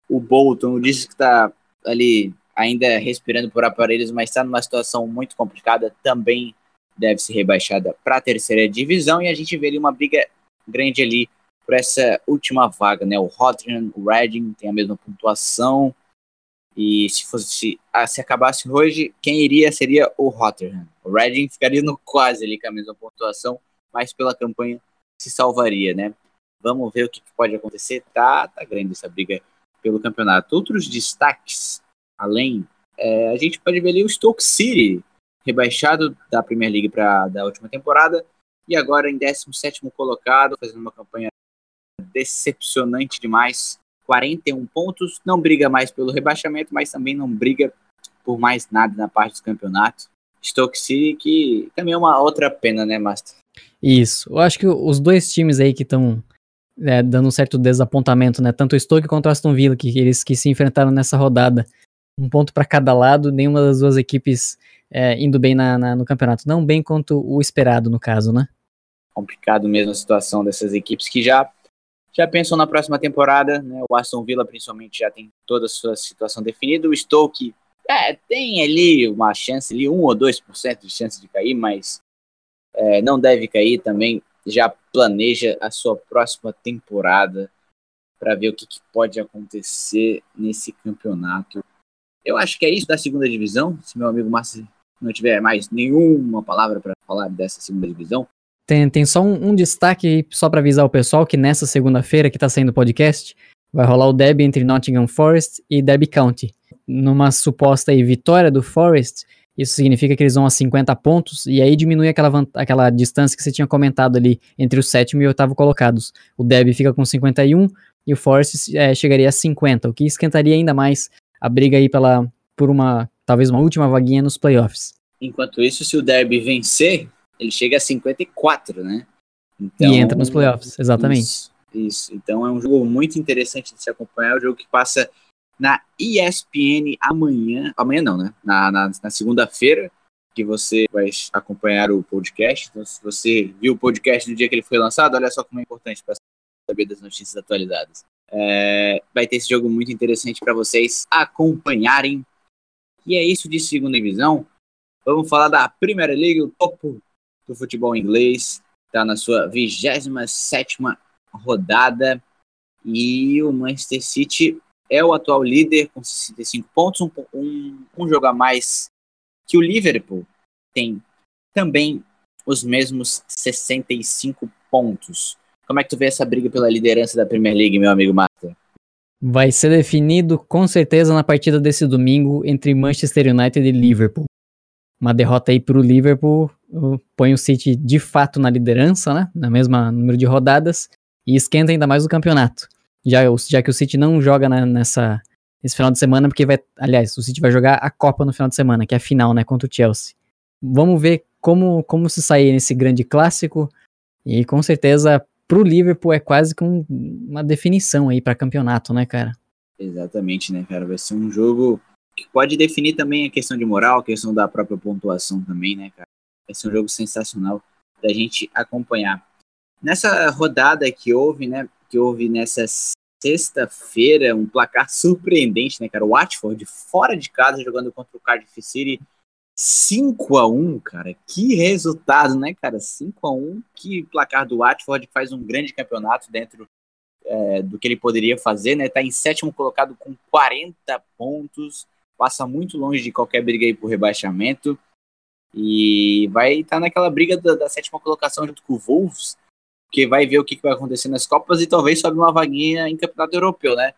O 0.09 0.20
Bolton 0.20 0.80
disse 0.80 1.07
que 1.07 1.15
tá 1.15 1.51
ali 1.86 2.34
ainda 2.55 2.97
respirando 2.97 3.49
por 3.51 3.63
aparelhos, 3.63 4.11
mas 4.11 4.30
está 4.30 4.43
numa 4.43 4.61
situação 4.61 5.07
muito 5.07 5.36
complicada, 5.36 5.93
também 6.01 6.55
deve 6.97 7.19
ser 7.19 7.33
rebaixada 7.33 7.95
para 8.03 8.17
a 8.17 8.21
terceira 8.21 8.67
divisão 8.67 9.21
e 9.21 9.27
a 9.27 9.33
gente 9.33 9.55
vê 9.57 9.67
ali 9.67 9.77
uma 9.77 9.91
briga 9.91 10.25
grande 10.67 11.01
ali 11.01 11.29
por 11.65 11.75
essa 11.75 12.19
última 12.25 12.67
vaga, 12.67 13.05
né? 13.05 13.19
O 13.19 13.25
Rotherham, 13.25 13.91
o 13.95 14.09
Reading 14.09 14.53
tem 14.53 14.69
a 14.69 14.73
mesma 14.73 14.95
pontuação, 14.97 15.93
e 16.77 17.09
se 17.09 17.25
fosse 17.25 17.79
ah, 17.91 18.05
se 18.05 18.21
acabasse 18.21 18.69
hoje, 18.69 19.11
quem 19.19 19.41
iria 19.41 19.71
seria 19.71 20.13
o 20.15 20.29
Rotterdam. 20.29 20.87
O 21.03 21.11
Reading 21.11 21.49
ficaria 21.49 21.81
no 21.81 21.97
quase 21.97 22.45
ali 22.45 22.59
com 22.59 22.67
a 22.67 22.71
mesma 22.71 22.93
pontuação, 22.93 23.59
mas 23.91 24.13
pela 24.13 24.35
campanha 24.35 24.79
se 25.19 25.31
salvaria, 25.31 25.95
né? 25.95 26.13
Vamos 26.61 26.93
ver 26.93 27.05
o 27.05 27.09
que 27.09 27.21
pode 27.35 27.55
acontecer. 27.55 28.03
Tá, 28.13 28.47
tá 28.47 28.63
grande 28.63 28.91
essa 28.91 29.09
briga 29.09 29.41
pelo 29.81 29.99
campeonato. 29.99 30.55
Outros 30.55 30.87
destaques, 30.87 31.81
além, 32.15 32.67
é, 32.95 33.29
a 33.29 33.37
gente 33.37 33.59
pode 33.59 33.79
ver 33.79 33.89
ali 33.89 34.03
o 34.03 34.09
Stoke 34.09 34.43
City, 34.43 35.03
rebaixado 35.47 36.15
da 36.29 36.43
Premier 36.43 36.71
League 36.71 36.89
para 36.89 37.27
da 37.29 37.45
última 37.45 37.69
temporada, 37.69 38.23
e 38.67 38.75
agora 38.75 39.09
em 39.09 39.17
17 39.17 39.81
colocado, 39.95 40.57
fazendo 40.59 40.79
uma 40.79 40.91
campanha 40.91 41.29
decepcionante 42.13 43.19
demais. 43.19 43.79
41 44.05 44.65
pontos, 44.67 45.19
não 45.25 45.39
briga 45.39 45.69
mais 45.69 45.91
pelo 45.91 46.11
rebaixamento, 46.11 46.73
mas 46.73 46.91
também 46.91 47.15
não 47.15 47.29
briga 47.29 47.73
por 48.23 48.37
mais 48.37 48.69
nada 48.69 48.93
na 48.95 49.07
parte 49.07 49.41
do 49.41 49.43
campeonato. 49.43 50.05
Stoke 50.41 50.77
City, 50.77 51.17
que 51.19 51.69
também 51.75 51.93
é 51.93 51.97
uma 51.97 52.19
outra 52.19 52.49
pena, 52.49 52.85
né, 52.85 52.97
Master? 52.97 53.35
Isso. 53.81 54.29
Eu 54.29 54.39
acho 54.39 54.59
que 54.59 54.67
os 54.67 54.99
dois 54.99 55.31
times 55.33 55.59
aí 55.59 55.73
que 55.73 55.83
estão 55.83 56.23
é, 56.79 57.01
dando 57.03 57.27
um 57.27 57.31
certo 57.31 57.57
desapontamento, 57.57 58.41
né? 58.41 58.51
Tanto 58.51 58.75
o 58.75 58.79
Stoke 58.79 59.07
quanto 59.07 59.25
o 59.25 59.29
Aston 59.29 59.53
Villa, 59.53 59.75
que 59.75 59.97
eles 59.99 60.23
que 60.23 60.35
se 60.35 60.49
enfrentaram 60.49 60.91
nessa 60.91 61.17
rodada. 61.17 61.65
Um 62.19 62.29
ponto 62.29 62.53
para 62.53 62.65
cada 62.65 62.93
lado, 62.93 63.31
nenhuma 63.31 63.61
das 63.61 63.79
duas 63.79 63.97
equipes 63.97 64.57
é, 64.91 65.19
indo 65.19 65.39
bem 65.39 65.53
na, 65.53 65.77
na, 65.77 65.95
no 65.95 66.05
campeonato. 66.05 66.43
Não 66.47 66.65
bem 66.65 66.81
quanto 66.81 67.21
o 67.25 67.41
esperado, 67.41 67.89
no 67.89 67.99
caso, 67.99 68.31
né? 68.31 68.47
Complicado 69.13 69.67
mesmo 69.67 69.91
a 69.91 69.95
situação 69.95 70.43
dessas 70.43 70.73
equipes 70.73 71.09
que 71.09 71.21
já 71.21 71.51
já 72.13 72.27
pensam 72.27 72.57
na 72.57 72.65
próxima 72.65 72.97
temporada, 72.97 73.61
né? 73.61 73.83
O 73.88 73.95
Aston 73.95 74.23
Villa, 74.23 74.43
principalmente, 74.43 74.99
já 74.99 75.11
tem 75.11 75.31
toda 75.45 75.67
a 75.67 75.69
sua 75.69 75.95
situação 75.95 76.41
definida. 76.41 76.89
O 76.89 76.95
Stoke 76.95 77.53
é, 77.88 78.13
tem 78.13 78.63
ali 78.63 79.07
uma 79.07 79.35
chance, 79.35 79.71
ali, 79.71 79.88
1 79.88 79.93
ou 79.93 80.15
2% 80.15 80.81
de 80.81 80.89
chance 80.89 81.21
de 81.21 81.27
cair, 81.27 81.53
mas 81.53 82.01
é, 82.73 83.03
não 83.03 83.19
deve 83.19 83.47
cair 83.47 83.79
também. 83.79 84.23
Já 84.47 84.67
planeja 84.91 85.57
a 85.61 85.69
sua 85.69 85.95
próxima 85.95 86.51
temporada 86.51 87.51
para 88.17 88.33
ver 88.33 88.49
o 88.49 88.55
que, 88.55 88.65
que, 88.65 88.79
pode 88.91 89.19
acontecer 89.19 90.23
nesse 90.35 90.71
campeonato. 90.71 91.63
Eu 92.25 92.35
acho 92.35 92.57
que 92.57 92.65
é 92.65 92.69
isso 92.69 92.88
da 92.88 92.97
segunda 92.97 93.29
divisão. 93.29 93.77
Se 93.83 93.95
meu 93.95 94.07
amigo 94.07 94.29
Márcio 94.29 94.67
não 95.01 95.11
tiver 95.11 95.39
mais 95.41 95.69
nenhuma 95.69 96.41
palavra 96.43 96.79
para 96.79 96.93
falar 97.05 97.27
dessa 97.29 97.61
segunda 97.61 97.87
divisão, 97.87 98.27
tem, 98.67 98.89
tem 98.89 99.05
só 99.05 99.21
um, 99.21 99.49
um 99.49 99.55
destaque 99.55 100.27
só 100.29 100.49
para 100.49 100.59
avisar 100.59 100.85
o 100.85 100.89
pessoal 100.89 101.25
que 101.25 101.37
nessa 101.37 101.65
segunda-feira 101.65 102.29
que 102.29 102.35
está 102.35 102.49
saindo 102.49 102.69
o 102.69 102.73
podcast, 102.73 103.33
vai 103.71 103.85
rolar 103.85 104.07
o 104.07 104.13
derby 104.13 104.43
entre 104.43 104.65
Nottingham 104.65 105.07
Forest 105.07 105.63
e 105.69 105.81
Derby 105.81 106.05
County. 106.05 106.53
Numa 106.85 107.31
suposta 107.31 107.91
aí, 107.91 108.03
vitória 108.03 108.51
do 108.51 108.61
Forest, 108.61 109.25
isso 109.57 109.73
significa 109.73 110.15
que 110.15 110.23
eles 110.23 110.35
vão 110.35 110.45
a 110.45 110.49
50 110.49 110.93
pontos, 110.97 111.45
e 111.45 111.61
aí 111.61 111.77
diminui 111.77 112.09
aquela, 112.09 112.45
aquela 112.53 112.89
distância 112.89 113.37
que 113.37 113.43
você 113.43 113.51
tinha 113.51 113.65
comentado 113.65 114.17
ali 114.17 114.39
entre 114.59 114.79
o 114.79 114.83
sétimo 114.83 115.21
e 115.21 115.27
oitavo 115.27 115.55
colocados. 115.55 116.13
O 116.37 116.43
Derby 116.43 116.73
fica 116.73 116.93
com 116.93 117.05
51 117.05 117.67
e 118.05 118.13
o 118.13 118.17
Forest 118.17 118.75
é, 118.77 118.93
chegaria 118.93 119.29
a 119.29 119.31
50, 119.31 119.89
o 119.89 119.93
que 119.93 120.05
esquentaria 120.05 120.53
ainda 120.53 120.73
mais 120.73 121.09
a 121.39 121.47
briga 121.47 121.77
aí 121.77 121.87
pela, 121.87 122.27
por 122.55 122.69
uma, 122.69 123.09
talvez 123.28 123.49
uma 123.49 123.59
última 123.59 123.89
vaguinha 123.89 124.23
nos 124.23 124.38
playoffs. 124.38 124.93
Enquanto 125.19 125.61
isso, 125.61 125.84
se 125.84 125.97
o 125.97 126.01
Derby 126.01 126.39
vencer, 126.39 127.09
ele 127.38 127.51
chega 127.51 127.75
a 127.75 127.80
54, 127.80 128.84
né? 128.84 129.05
Então, 129.59 129.91
e 129.91 129.97
entra 129.97 130.17
nos 130.17 130.30
playoffs, 130.30 130.80
exatamente. 130.80 131.21
Isso, 131.21 131.51
isso, 131.73 132.15
Então 132.15 132.45
é 132.45 132.51
um 132.51 132.61
jogo 132.61 132.86
muito 132.86 133.19
interessante 133.19 133.75
de 133.75 133.84
se 133.84 133.89
acompanhar. 133.89 134.34
É 134.34 134.38
um 134.38 134.41
jogo 134.41 134.55
que 134.55 134.67
passa 134.67 135.09
na 135.59 135.82
ESPN 135.99 136.95
amanhã. 137.01 137.73
Amanhã 137.75 138.01
não, 138.01 138.17
né? 138.17 138.34
Na, 138.43 138.71
na, 138.71 138.91
na 139.03 139.09
segunda-feira, 139.09 139.91
que 140.34 140.43
você 140.43 140.86
vai 140.91 141.09
acompanhar 141.34 141.91
o 141.91 142.03
podcast. 142.03 142.69
Então, 142.69 142.86
se 142.86 143.03
você 143.03 143.53
viu 143.59 143.73
o 143.73 143.78
podcast 143.78 144.30
no 144.30 144.36
dia 144.36 144.47
que 144.47 144.55
ele 144.55 144.63
foi 144.63 144.78
lançado, 144.78 145.15
olha 145.15 145.30
só 145.30 145.43
como 145.43 145.59
é 145.59 145.63
importante 145.63 146.03
para 146.03 146.15
saber 146.69 146.86
das 146.86 147.01
notícias 147.01 147.36
atualizadas. 147.36 148.05
É, 148.32 149.01
vai 149.13 149.25
ter 149.25 149.38
esse 149.38 149.49
jogo 149.49 149.69
muito 149.69 149.91
interessante 149.91 150.39
para 150.39 150.53
vocês 150.53 151.07
acompanharem. 151.09 152.23
E 153.08 153.16
é 153.16 153.24
isso 153.24 153.47
de 153.47 153.58
segunda 153.58 153.97
divisão. 153.97 154.45
Vamos 155.05 155.30
falar 155.30 155.47
da 155.47 155.70
Primeira 155.70 156.14
Liga, 156.14 156.43
o 156.43 156.51
topo 156.51 157.01
do 157.47 157.55
futebol 157.55 157.95
inglês. 157.95 158.62
Está 158.88 159.05
na 159.05 159.16
sua 159.16 159.47
27 159.47 160.78
rodada. 161.32 162.22
E 162.84 163.41
o 163.41 163.53
Manchester 163.53 164.03
City 164.03 164.62
é 164.89 165.03
o 165.03 165.14
atual 165.14 165.41
líder 165.41 165.89
com 165.93 166.03
65 166.03 166.70
pontos, 166.74 167.01
um, 167.01 167.12
um, 167.34 167.86
um 167.97 168.08
jogo 168.10 168.26
a 168.26 168.34
mais 168.34 168.89
que 169.45 169.58
o 169.58 169.62
Liverpool 169.62 170.26
tem 170.74 171.01
também 171.53 172.03
os 172.45 172.64
mesmos 172.64 173.24
65 173.28 174.49
pontos. 174.70 175.38
Como 175.66 175.80
é 175.80 175.84
que 175.84 175.89
tu 175.89 175.97
vê 175.97 176.05
essa 176.05 176.26
briga 176.26 176.49
pela 176.49 176.70
liderança 176.70 177.18
da 177.18 177.26
Premier 177.26 177.55
League, 177.55 177.80
meu 177.80 177.89
amigo 177.89 178.14
Marta? 178.14 178.55
Vai 179.22 179.51
ser 179.51 179.70
definido 179.70 180.38
com 180.38 180.68
certeza 180.68 181.13
na 181.13 181.24
partida 181.24 181.59
desse 181.59 181.88
domingo 181.88 182.45
entre 182.45 182.74
Manchester 182.76 183.34
United 183.34 183.68
e 183.68 183.72
Liverpool. 183.72 184.26
Uma 185.01 185.13
derrota 185.13 185.51
aí 185.51 185.59
para 185.59 185.78
o 185.78 185.82
Liverpool 185.82 186.51
põe 187.15 187.34
o 187.34 187.38
City 187.38 187.76
de 187.76 187.99
fato 187.99 188.39
na 188.39 188.49
liderança, 188.49 189.13
né? 189.13 189.32
Na 189.34 189.49
mesma 189.49 189.91
número 189.91 190.18
de 190.18 190.26
rodadas 190.26 190.89
e 191.26 191.36
esquenta 191.36 191.72
ainda 191.72 191.88
mais 191.88 192.05
o 192.05 192.09
campeonato. 192.09 192.68
Já, 193.05 193.22
já 193.47 193.61
que 193.61 193.70
o 193.70 193.74
City 193.74 193.97
não 193.97 194.22
joga 194.22 194.49
na, 194.49 194.65
nessa 194.65 195.22
esse 195.63 195.76
final 195.76 195.91
de 195.91 195.97
semana, 195.97 196.28
porque 196.28 196.45
vai, 196.45 196.59
aliás, 196.78 197.18
o 197.18 197.22
City 197.22 197.41
vai 197.41 197.51
jogar 197.51 197.76
a 197.76 197.89
Copa 197.89 198.24
no 198.24 198.32
final 198.32 198.47
de 198.47 198.55
semana, 198.55 198.86
que 198.86 198.93
é 198.93 198.97
a 198.97 198.99
final, 198.99 199.34
né, 199.34 199.43
contra 199.43 199.68
o 199.68 199.72
Chelsea. 199.72 200.13
Vamos 200.61 201.01
ver 201.01 201.26
como, 201.41 201.84
como 201.84 202.09
se 202.09 202.22
sair 202.22 202.51
nesse 202.51 202.74
grande 202.74 203.03
clássico 203.03 203.70
e 204.26 204.45
com 204.45 204.61
certeza 204.61 205.24
pro 205.47 205.63
Liverpool 205.63 206.13
é 206.13 206.19
quase 206.19 206.53
com 206.53 206.85
uma 206.89 207.43
definição 207.43 208.09
aí 208.09 208.21
para 208.21 208.35
campeonato, 208.35 208.93
né, 208.93 209.05
cara? 209.05 209.31
Exatamente, 209.79 210.51
né, 210.51 210.65
cara? 210.67 210.85
Vai 210.85 210.97
ser 210.97 211.15
um 211.15 211.31
jogo 211.31 211.79
que 212.15 212.27
pode 212.29 212.57
definir 212.57 212.93
também 212.95 213.27
a 213.27 213.31
questão 213.31 213.57
de 213.57 213.63
moral, 213.63 213.99
a 213.99 214.03
questão 214.03 214.33
da 214.33 214.47
própria 214.47 214.77
pontuação 214.77 215.41
também, 215.41 215.75
né, 215.75 215.91
cara? 215.95 216.07
Vai 216.47 216.55
ser 216.55 216.67
um 216.67 216.71
jogo 216.71 216.89
sensacional 216.89 217.61
da 218.01 218.09
gente 218.09 218.49
acompanhar. 218.53 219.25
Nessa 219.81 220.29
rodada 220.31 220.91
que 220.91 221.13
houve, 221.13 221.47
né? 221.47 221.69
Que 221.89 221.99
houve 221.99 222.27
nessa 222.27 222.65
sexta-feira, 223.21 224.35
um 224.35 224.45
placar 224.45 224.89
surpreendente, 224.89 225.81
né, 225.81 225.87
cara? 225.87 226.05
O 226.05 226.09
Watford 226.09 226.65
fora 226.65 227.15
de 227.15 227.29
casa 227.29 227.63
jogando 227.63 227.91
contra 227.91 228.17
o 228.17 228.19
Cardiff 228.19 228.61
City 228.61 228.99
5 229.58 230.38
a 230.38 230.47
1 230.47 230.80
cara. 230.80 231.16
Que 231.26 231.55
resultado, 231.55 232.38
né, 232.38 232.53
cara? 232.53 232.80
5 232.80 233.28
a 233.28 233.32
1 233.32 233.64
Que 233.74 234.03
placar 234.03 234.47
do 234.47 234.58
Watford 234.58 235.10
faz 235.12 235.32
um 235.32 235.43
grande 235.43 235.74
campeonato 235.74 236.32
dentro 236.32 236.70
é, 237.26 237.62
do 237.62 237.80
que 237.80 237.88
ele 237.88 237.97
poderia 237.97 238.38
fazer, 238.38 238.76
né? 238.76 238.88
Tá 238.88 239.01
em 239.01 239.12
sétimo 239.12 239.51
colocado 239.51 239.95
com 239.95 240.16
40 240.32 241.03
pontos, 241.18 241.88
passa 242.18 242.45
muito 242.45 242.78
longe 242.78 243.01
de 243.01 243.12
qualquer 243.12 243.41
briga 243.41 243.66
aí 243.66 243.74
por 243.74 243.88
rebaixamento. 243.88 244.78
E 245.53 246.28
vai 246.32 246.60
estar 246.60 246.76
tá 246.76 246.80
naquela 246.80 247.10
briga 247.10 247.36
da, 247.36 247.55
da, 247.55 247.70
sétima 247.70 247.99
colocação 247.99 248.45
junto 248.45 248.62
com 248.64 248.74
o 248.74 248.78
Wolves, 248.78 249.38
que 249.91 250.05
vai 250.05 250.28
ver 250.28 250.39
o 250.39 250.45
que, 250.45 250.55
que 250.55 250.62
vai 250.62 250.74
acontecer 250.74 251.08
nas 251.08 251.26
Copas 251.26 251.62
e 251.62 251.68
talvez 251.68 251.99
sobe 251.99 252.18
uma 252.18 252.32
vaguinha 252.32 252.88
em 252.88 252.97
campeonato 252.97 253.36
europeu, 253.36 253.76
né? 253.76 253.93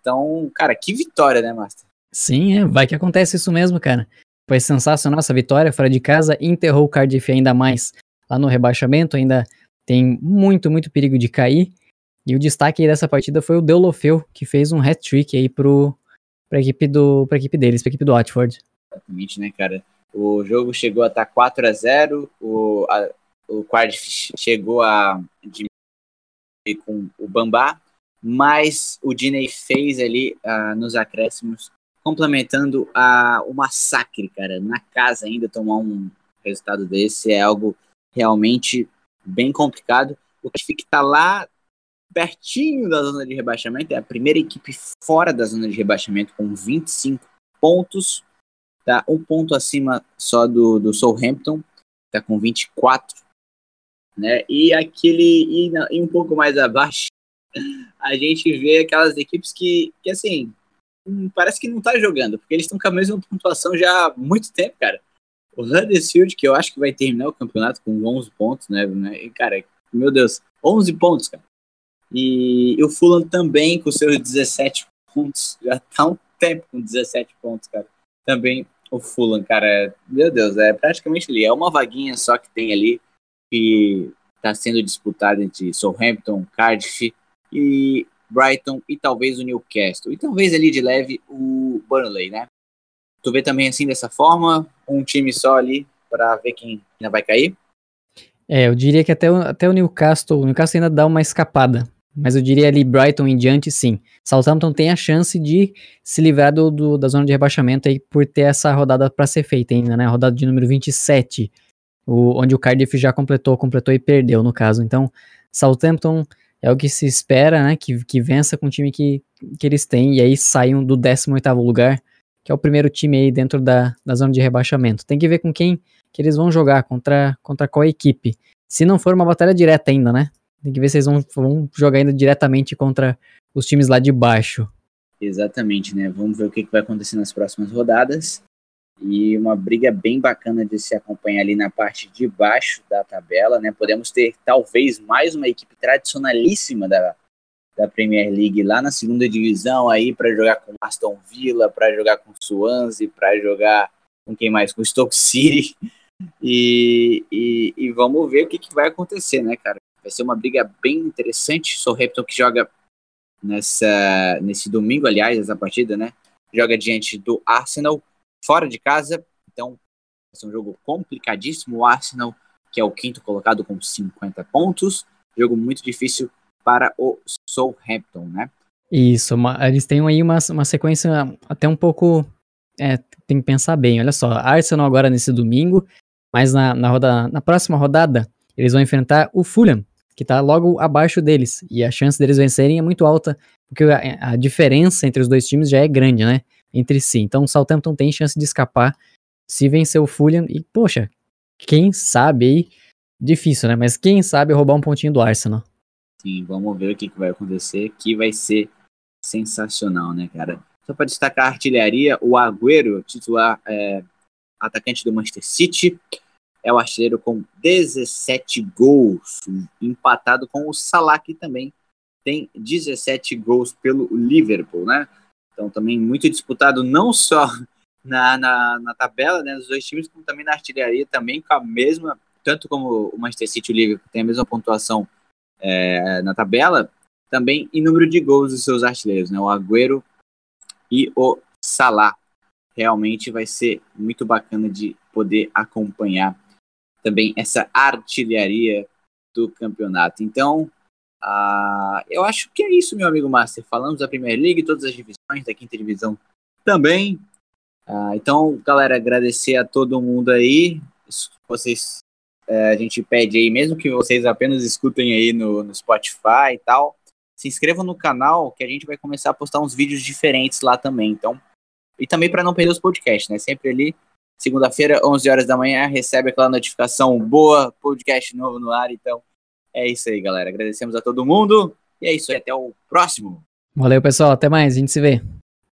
Então, 0.00 0.50
cara, 0.54 0.74
que 0.74 0.94
vitória, 0.94 1.42
né, 1.42 1.52
Master? 1.52 1.86
Sim, 2.12 2.58
é, 2.58 2.64
vai 2.64 2.86
que 2.86 2.94
acontece 2.94 3.36
isso 3.36 3.52
mesmo, 3.52 3.78
cara. 3.78 4.08
Foi 4.48 4.60
sensacional 4.60 5.18
essa 5.18 5.32
vitória 5.32 5.72
fora 5.72 5.88
de 5.88 6.00
casa, 6.00 6.36
enterrou 6.40 6.84
o 6.84 6.88
Cardiff 6.88 7.30
ainda 7.30 7.54
mais 7.54 7.92
lá 8.28 8.38
no 8.38 8.48
rebaixamento, 8.48 9.16
ainda 9.16 9.44
tem 9.86 10.18
muito, 10.20 10.70
muito 10.70 10.90
perigo 10.90 11.18
de 11.18 11.28
cair. 11.28 11.72
E 12.26 12.36
o 12.36 12.38
destaque 12.38 12.86
dessa 12.86 13.08
partida 13.08 13.42
foi 13.42 13.56
o 13.56 13.60
Deulofeu, 13.60 14.24
que 14.32 14.46
fez 14.46 14.72
um 14.72 14.80
hat-trick 14.80 15.36
aí 15.36 15.48
pro, 15.48 15.96
pra 16.48 16.60
equipe, 16.60 16.86
do, 16.86 17.26
pra 17.26 17.38
equipe 17.38 17.58
deles, 17.58 17.82
pra 17.82 17.90
equipe 17.90 18.04
do 18.04 18.12
Watford. 18.12 18.58
Exatamente, 18.92 19.40
né, 19.40 19.52
cara? 19.56 19.82
O 20.12 20.44
jogo 20.44 20.72
chegou 20.72 21.02
a 21.02 21.08
estar 21.08 21.26
4 21.26 21.66
a 21.66 21.72
0 21.72 22.30
o, 22.40 22.86
a, 22.88 23.10
o 23.48 23.64
Cardiff 23.64 24.32
chegou 24.36 24.82
a 24.82 25.20
diminuir 25.42 26.84
com 26.84 27.08
o 27.18 27.28
Bambá, 27.28 27.80
mas 28.22 28.98
o 29.02 29.12
Diney 29.12 29.48
fez 29.48 29.98
ali 29.98 30.36
uh, 30.44 30.76
nos 30.76 30.94
acréscimos, 30.94 31.70
complementando 32.04 32.88
a, 32.94 33.42
o 33.46 33.54
massacre, 33.54 34.28
cara. 34.28 34.60
Na 34.60 34.80
casa 34.80 35.26
ainda 35.26 35.48
tomar 35.48 35.76
um 35.76 36.10
resultado 36.44 36.86
desse 36.86 37.32
é 37.32 37.40
algo 37.40 37.76
realmente 38.14 38.88
bem 39.24 39.52
complicado. 39.52 40.16
O 40.42 40.50
Cardiff 40.50 40.74
está 40.78 41.00
lá 41.00 41.48
pertinho 42.12 42.90
da 42.90 43.02
zona 43.02 43.24
de 43.24 43.34
rebaixamento, 43.34 43.94
é 43.94 43.96
a 43.96 44.02
primeira 44.02 44.38
equipe 44.38 44.76
fora 45.02 45.32
da 45.32 45.46
zona 45.46 45.66
de 45.66 45.74
rebaixamento 45.74 46.34
com 46.34 46.54
25 46.54 47.24
pontos 47.58 48.22
tá 48.84 49.04
um 49.08 49.22
ponto 49.22 49.54
acima 49.54 50.04
só 50.18 50.46
do, 50.46 50.78
do 50.78 50.92
Southampton, 50.92 51.62
tá 52.10 52.20
com 52.20 52.38
24, 52.38 53.16
né? 54.16 54.44
E 54.48 54.74
aquele 54.74 55.22
e, 55.22 55.72
e, 55.90 56.02
um 56.02 56.08
pouco 56.08 56.34
mais 56.34 56.58
abaixo, 56.58 57.06
a 57.98 58.14
gente 58.14 58.58
vê 58.58 58.78
aquelas 58.78 59.16
equipes 59.16 59.52
que, 59.52 59.92
que 60.02 60.10
assim, 60.10 60.52
parece 61.34 61.60
que 61.60 61.68
não 61.68 61.80
tá 61.80 61.98
jogando, 61.98 62.38
porque 62.38 62.54
eles 62.54 62.66
estão 62.66 62.78
com 62.78 62.88
a 62.88 62.92
mesma 62.92 63.20
pontuação 63.20 63.76
já 63.76 64.06
há 64.06 64.14
muito 64.16 64.52
tempo, 64.52 64.76
cara. 64.78 65.00
O 65.56 65.62
Huddersfield, 65.62 66.34
que 66.34 66.48
eu 66.48 66.54
acho 66.54 66.72
que 66.72 66.80
vai 66.80 66.92
terminar 66.92 67.28
o 67.28 67.32
campeonato 67.32 67.82
com 67.82 68.04
11 68.04 68.30
pontos, 68.32 68.68
né? 68.68 68.84
E, 69.16 69.30
cara, 69.30 69.62
meu 69.92 70.10
Deus, 70.10 70.40
11 70.64 70.92
pontos, 70.94 71.28
cara. 71.28 71.42
E, 72.10 72.74
e 72.78 72.84
o 72.84 72.88
Fulham 72.88 73.26
também 73.26 73.80
com 73.80 73.90
seus 73.90 74.18
17 74.18 74.86
pontos. 75.12 75.58
Já 75.62 75.78
tá 75.78 76.06
um 76.06 76.18
tempo 76.38 76.66
com 76.70 76.80
17 76.80 77.34
pontos, 77.40 77.68
cara. 77.68 77.86
Também 78.24 78.66
o 78.90 78.98
Fulham, 79.00 79.42
cara. 79.42 79.94
Meu 80.08 80.30
Deus, 80.30 80.56
é 80.56 80.72
praticamente 80.72 81.30
ali. 81.30 81.44
É 81.44 81.52
uma 81.52 81.70
vaguinha 81.70 82.16
só 82.16 82.38
que 82.38 82.50
tem 82.50 82.72
ali 82.72 83.00
que 83.50 84.10
está 84.36 84.54
sendo 84.54 84.82
disputada 84.82 85.42
entre 85.42 85.72
Southampton, 85.72 86.46
Cardiff 86.56 87.14
e 87.52 88.06
Brighton 88.32 88.80
e 88.88 88.96
talvez 88.96 89.38
o 89.38 89.44
Newcastle. 89.44 90.12
E 90.12 90.16
talvez 90.16 90.54
ali 90.54 90.70
de 90.70 90.80
leve 90.80 91.20
o 91.28 91.82
Burnley, 91.88 92.30
né? 92.30 92.46
Tu 93.22 93.30
vê 93.30 93.42
também 93.42 93.68
assim 93.68 93.86
dessa 93.86 94.08
forma, 94.08 94.66
um 94.88 95.04
time 95.04 95.32
só 95.32 95.56
ali 95.56 95.86
para 96.10 96.36
ver 96.36 96.52
quem 96.52 96.82
ainda 97.00 97.10
vai 97.10 97.22
cair? 97.22 97.54
É, 98.48 98.68
eu 98.68 98.74
diria 98.74 99.04
que 99.04 99.12
até 99.12 99.30
o, 99.30 99.36
até 99.36 99.68
o 99.68 99.72
Newcastle, 99.72 100.40
o 100.40 100.44
Newcastle 100.44 100.78
ainda 100.78 100.90
dá 100.90 101.06
uma 101.06 101.20
escapada. 101.20 101.88
Mas 102.14 102.36
eu 102.36 102.42
diria 102.42 102.68
ali 102.68 102.84
Brighton 102.84 103.26
em 103.26 103.36
diante, 103.36 103.70
sim. 103.70 103.98
Southampton 104.22 104.72
tem 104.72 104.90
a 104.90 104.96
chance 104.96 105.38
de 105.38 105.72
se 106.04 106.20
livrar 106.20 106.52
do, 106.52 106.70
do 106.70 106.98
da 106.98 107.08
zona 107.08 107.24
de 107.24 107.32
rebaixamento 107.32 107.88
aí 107.88 107.98
por 107.98 108.26
ter 108.26 108.42
essa 108.42 108.72
rodada 108.74 109.08
para 109.08 109.26
ser 109.26 109.42
feita 109.42 109.72
ainda, 109.72 109.96
né? 109.96 110.06
Rodada 110.06 110.36
de 110.36 110.44
número 110.44 110.68
27, 110.68 111.50
o, 112.06 112.38
onde 112.38 112.54
o 112.54 112.58
Cardiff 112.58 112.98
já 112.98 113.12
completou, 113.12 113.56
completou 113.56 113.94
e 113.94 113.98
perdeu 113.98 114.42
no 114.42 114.52
caso. 114.52 114.82
Então, 114.82 115.10
Southampton 115.50 116.24
é 116.62 116.70
o 116.70 116.76
que 116.76 116.88
se 116.88 117.06
espera, 117.06 117.62
né? 117.64 117.76
Que, 117.76 118.04
que 118.04 118.20
vença 118.20 118.56
com 118.56 118.66
o 118.66 118.70
time 118.70 118.92
que, 118.92 119.22
que 119.58 119.66
eles 119.66 119.84
têm 119.84 120.16
e 120.16 120.20
aí 120.20 120.36
saiam 120.36 120.84
do 120.84 120.96
18º 120.96 121.56
lugar, 121.56 122.00
que 122.44 122.52
é 122.52 122.54
o 122.54 122.58
primeiro 122.58 122.88
time 122.88 123.16
aí 123.18 123.32
dentro 123.32 123.60
da, 123.60 123.94
da 124.06 124.14
zona 124.14 124.32
de 124.32 124.40
rebaixamento. 124.40 125.04
Tem 125.04 125.18
que 125.18 125.28
ver 125.28 125.40
com 125.40 125.52
quem 125.52 125.80
que 126.12 126.22
eles 126.22 126.36
vão 126.36 126.52
jogar, 126.52 126.84
contra, 126.84 127.36
contra 127.42 127.66
qual 127.66 127.84
equipe. 127.84 128.36
Se 128.68 128.84
não 128.84 128.98
for 128.98 129.14
uma 129.14 129.24
batalha 129.24 129.54
direta 129.54 129.90
ainda, 129.90 130.12
né? 130.12 130.30
Tem 130.62 130.72
que 130.72 130.78
ver 130.78 130.88
se 130.88 130.98
eles 130.98 131.06
vão, 131.06 131.24
vão 131.34 131.68
jogar 131.74 131.98
ainda 131.98 132.12
diretamente 132.12 132.76
contra 132.76 133.18
os 133.54 133.66
times 133.66 133.88
lá 133.88 133.98
de 133.98 134.12
baixo. 134.12 134.68
Exatamente, 135.20 135.96
né? 135.96 136.08
Vamos 136.08 136.38
ver 136.38 136.44
o 136.44 136.50
que, 136.50 136.66
vai 136.70 136.80
acontecer 136.80 137.16
nas 137.16 137.32
próximas 137.32 137.70
rodadas. 137.72 138.42
E 139.04 139.36
uma 139.36 139.56
briga 139.56 139.90
bem 139.90 140.20
bacana 140.20 140.64
de 140.64 140.78
se 140.78 140.94
acompanhar 140.94 141.40
ali 141.40 141.56
na 141.56 141.68
parte 141.68 142.08
de 142.08 142.28
baixo 142.28 142.82
da 142.88 143.02
tabela, 143.02 143.58
né? 143.58 143.72
Podemos 143.72 144.10
ter 144.10 144.34
talvez 144.44 145.00
mais 145.00 145.34
uma 145.34 145.48
equipe 145.48 145.74
tradicionalíssima 145.76 146.88
da, 146.88 147.16
da 147.76 147.88
Premier 147.88 148.30
League 148.30 148.62
lá 148.62 148.80
na 148.80 148.92
segunda 148.92 149.28
divisão 149.28 149.88
aí 149.88 150.14
para 150.14 150.34
jogar 150.34 150.56
com 150.56 150.74
Aston 150.80 151.18
Villa, 151.28 151.68
para 151.68 151.94
jogar 151.94 152.18
com 152.18 152.32
Swansea, 152.40 153.08
para 153.08 153.36
jogar 153.40 153.90
com 154.24 154.36
quem 154.36 154.50
mais? 154.50 154.72
Com 154.72 154.84
Stoke 154.84 155.14
City. 155.14 155.76
E, 156.40 157.24
e, 157.32 157.74
e, 157.76 157.90
vamos 157.90 158.30
ver 158.30 158.44
o 158.44 158.48
que, 158.48 158.56
que 158.56 158.72
vai 158.72 158.86
acontecer, 158.86 159.42
né, 159.42 159.56
cara? 159.56 159.78
Vai 160.00 160.10
ser 160.10 160.22
uma 160.22 160.36
briga 160.36 160.70
bem 160.80 160.98
interessante. 160.98 161.80
Southampton 161.80 162.22
que 162.22 162.36
joga 162.36 162.70
nessa, 163.42 164.38
nesse 164.40 164.70
domingo, 164.70 165.08
aliás, 165.08 165.36
essa 165.36 165.56
partida, 165.56 165.96
né? 165.96 166.12
Joga 166.54 166.78
diante 166.78 167.18
do 167.18 167.42
Arsenal, 167.44 168.00
fora 168.44 168.68
de 168.68 168.78
casa. 168.78 169.24
Então, 169.52 169.78
ser 170.32 170.46
um 170.46 170.52
jogo 170.52 170.78
complicadíssimo. 170.84 171.78
O 171.78 171.86
Arsenal, 171.86 172.34
que 172.70 172.80
é 172.80 172.84
o 172.84 172.90
quinto 172.90 173.22
colocado 173.22 173.64
com 173.64 173.80
50 173.80 174.44
pontos. 174.44 175.04
Jogo 175.36 175.56
muito 175.56 175.82
difícil 175.82 176.30
para 176.64 176.92
o 176.98 177.18
Southampton, 177.48 178.26
né? 178.26 178.50
Isso, 178.90 179.34
eles 179.60 179.86
têm 179.86 180.06
aí 180.06 180.22
uma, 180.22 180.36
uma 180.50 180.64
sequência 180.66 181.10
até 181.48 181.66
um 181.66 181.76
pouco. 181.76 182.26
É, 182.78 182.98
tem 183.26 183.38
que 183.38 183.42
pensar 183.42 183.76
bem. 183.76 184.00
Olha 184.00 184.12
só, 184.12 184.32
Arsenal 184.32 184.84
agora 184.84 185.08
nesse 185.08 185.32
domingo, 185.32 185.86
mas 186.32 186.52
na, 186.52 186.74
na, 186.74 186.90
roda, 186.90 187.28
na 187.28 187.40
próxima 187.40 187.76
rodada 187.76 188.28
eles 188.56 188.72
vão 188.72 188.82
enfrentar 188.82 189.30
o 189.32 189.42
Fulham, 189.42 189.84
que 190.14 190.24
está 190.24 190.40
logo 190.40 190.78
abaixo 190.78 191.22
deles. 191.22 191.64
E 191.70 191.82
a 191.82 191.90
chance 191.90 192.18
deles 192.18 192.36
vencerem 192.36 192.78
é 192.78 192.82
muito 192.82 193.06
alta, 193.06 193.38
porque 193.68 193.84
a, 193.84 194.32
a, 194.32 194.36
diferença 194.36 195.06
entre 195.06 195.22
os 195.22 195.28
dois 195.28 195.46
times 195.46 195.70
já 195.70 195.78
é 195.78 195.88
grande, 195.88 196.24
né? 196.24 196.42
Entre 196.72 197.00
si. 197.00 197.20
Então 197.20 197.44
o 197.44 197.48
Southampton 197.48 197.94
tem 197.94 198.10
chance 198.12 198.38
de 198.38 198.44
escapar 198.44 198.96
se 199.48 199.68
vencer 199.68 200.00
o 200.00 200.06
Fulham. 200.06 200.46
E, 200.48 200.62
poxa, 200.72 201.10
quem 201.58 201.92
sabe 201.92 202.46
aí. 202.46 202.68
Difícil, 203.20 203.68
né? 203.68 203.76
Mas 203.76 203.96
quem 203.96 204.20
sabe 204.22 204.52
roubar 204.52 204.74
um 204.74 204.80
pontinho 204.80 205.12
do 205.12 205.20
Arsenal. 205.20 205.62
Sim, 206.20 206.44
vamos 206.44 206.76
ver 206.76 206.92
o 206.92 206.96
que, 206.96 207.08
vai 207.16 207.30
acontecer, 207.30 207.90
que 207.98 208.16
vai 208.16 208.32
ser 208.32 208.68
sensacional, 209.24 210.12
né, 210.12 210.28
cara? 210.32 210.60
Só 210.84 210.92
para 210.94 211.06
destacar 211.06 211.46
a 211.46 211.48
artilharia, 211.48 212.18
o 212.20 212.36
Agüero, 212.36 213.02
titular 213.04 213.60
é, 213.66 214.02
atacante 214.58 215.04
do 215.04 215.12
Manchester 215.12 215.44
City, 215.44 216.00
é 216.62 216.72
o 216.72 216.78
artilheiro 216.78 217.18
com 217.18 217.44
17 217.62 218.62
gols, 218.76 219.40
empatado 219.80 220.48
com 220.48 220.68
o 220.68 220.72
Salah, 220.72 221.18
que 221.18 221.34
também 221.34 221.72
tem 222.24 222.48
17 222.54 223.34
gols 223.36 223.72
pelo 223.72 224.08
Liverpool, 224.12 224.84
né? 224.84 225.08
Então 225.52 225.70
também 225.70 225.98
muito 225.98 226.28
disputado 226.28 226.82
não 226.82 227.12
só 227.12 227.46
na, 228.04 228.36
na, 228.36 228.78
na 228.80 228.94
tabela, 228.94 229.42
né, 229.42 229.54
dos 229.54 229.68
dois 229.68 229.84
times, 229.84 230.08
como 230.08 230.24
também 230.24 230.44
na 230.44 230.52
artilharia, 230.52 231.06
também 231.06 231.40
com 231.40 231.54
a 231.54 231.62
mesma, 231.62 232.18
tanto 232.42 232.68
como 232.68 233.08
o 233.08 233.18
Manchester 233.18 233.48
City 233.48 233.72
o 233.72 233.74
Liverpool 233.74 234.08
tem 234.12 234.22
a 234.22 234.24
mesma 234.24 234.44
pontuação 234.44 235.06
é, 235.60 236.20
na 236.22 236.34
tabela, 236.34 236.90
também 237.30 237.68
em 237.72 237.82
número 237.82 238.08
de 238.08 238.20
gols 238.20 238.52
dos 238.52 238.64
seus 238.64 238.82
artilheiros, 238.82 239.30
né? 239.30 239.38
O 239.38 239.48
Agüero 239.48 240.04
e 240.90 241.10
o 241.16 241.38
Salah. 241.64 242.14
Realmente 242.76 243.30
vai 243.30 243.46
ser 243.46 243.80
muito 243.94 244.24
bacana 244.24 244.68
de 244.68 244.96
poder 245.12 245.50
acompanhar 245.54 246.36
também 247.02 247.32
essa 247.36 247.68
artilharia 247.72 248.86
do 249.34 249.48
campeonato. 249.50 250.22
Então, 250.22 250.70
uh, 251.22 252.04
eu 252.10 252.24
acho 252.24 252.50
que 252.52 252.62
é 252.62 252.70
isso, 252.70 252.96
meu 252.96 253.06
amigo 253.06 253.28
Master. 253.28 253.64
Falamos 253.64 254.00
da 254.00 254.08
Premier 254.08 254.38
League, 254.38 254.62
todas 254.62 254.84
as 254.84 254.92
divisões, 254.92 255.44
da 255.44 255.54
quinta 255.54 255.76
divisão 255.76 256.18
também. 256.64 257.18
Uh, 257.86 258.14
então, 258.14 258.60
galera, 258.64 258.96
agradecer 258.96 259.56
a 259.56 259.64
todo 259.64 260.00
mundo 260.00 260.30
aí. 260.30 260.80
Vocês, 261.48 262.00
uh, 262.48 262.72
a 262.72 262.76
gente 262.76 263.02
pede 263.02 263.38
aí, 263.38 263.50
mesmo 263.50 263.76
que 263.76 263.90
vocês 263.90 264.24
apenas 264.24 264.64
escutem 264.64 265.12
aí 265.12 265.32
no, 265.32 265.62
no 265.62 265.74
Spotify 265.74 266.54
e 266.54 266.58
tal, 266.58 266.96
se 267.36 267.48
inscrevam 267.48 267.84
no 267.84 267.94
canal 267.94 268.52
que 268.52 268.64
a 268.64 268.68
gente 268.68 268.86
vai 268.86 268.96
começar 268.96 269.30
a 269.30 269.34
postar 269.34 269.60
uns 269.60 269.74
vídeos 269.74 270.02
diferentes 270.02 270.60
lá 270.60 270.76
também. 270.76 271.10
Então, 271.10 271.40
e 271.98 272.06
também 272.06 272.30
para 272.30 272.42
não 272.42 272.54
perder 272.54 272.72
os 272.72 272.80
podcasts, 272.80 273.28
né? 273.28 273.38
Sempre 273.38 273.70
ali 273.70 273.94
Segunda-feira, 274.42 275.00
11 275.04 275.30
horas 275.30 275.46
da 275.46 275.56
manhã, 275.56 275.86
recebe 275.86 276.30
aquela 276.30 276.48
notificação 276.48 277.16
boa, 277.16 277.70
podcast 277.80 278.36
novo 278.36 278.58
no 278.58 278.72
ar. 278.72 278.90
Então, 278.90 279.22
é 279.74 279.86
isso 279.86 280.08
aí, 280.08 280.20
galera. 280.20 280.50
Agradecemos 280.50 280.94
a 280.94 281.00
todo 281.00 281.26
mundo. 281.26 281.76
E 282.00 282.08
é 282.08 282.12
isso 282.12 282.30
aí, 282.32 282.38
até 282.38 282.52
o 282.52 282.72
próximo. 282.88 283.42
Valeu, 283.74 284.02
pessoal. 284.02 284.32
Até 284.32 284.48
mais. 284.48 284.74
A 284.74 284.78
gente 284.78 284.90
se 284.90 285.00
vê. 285.00 285.22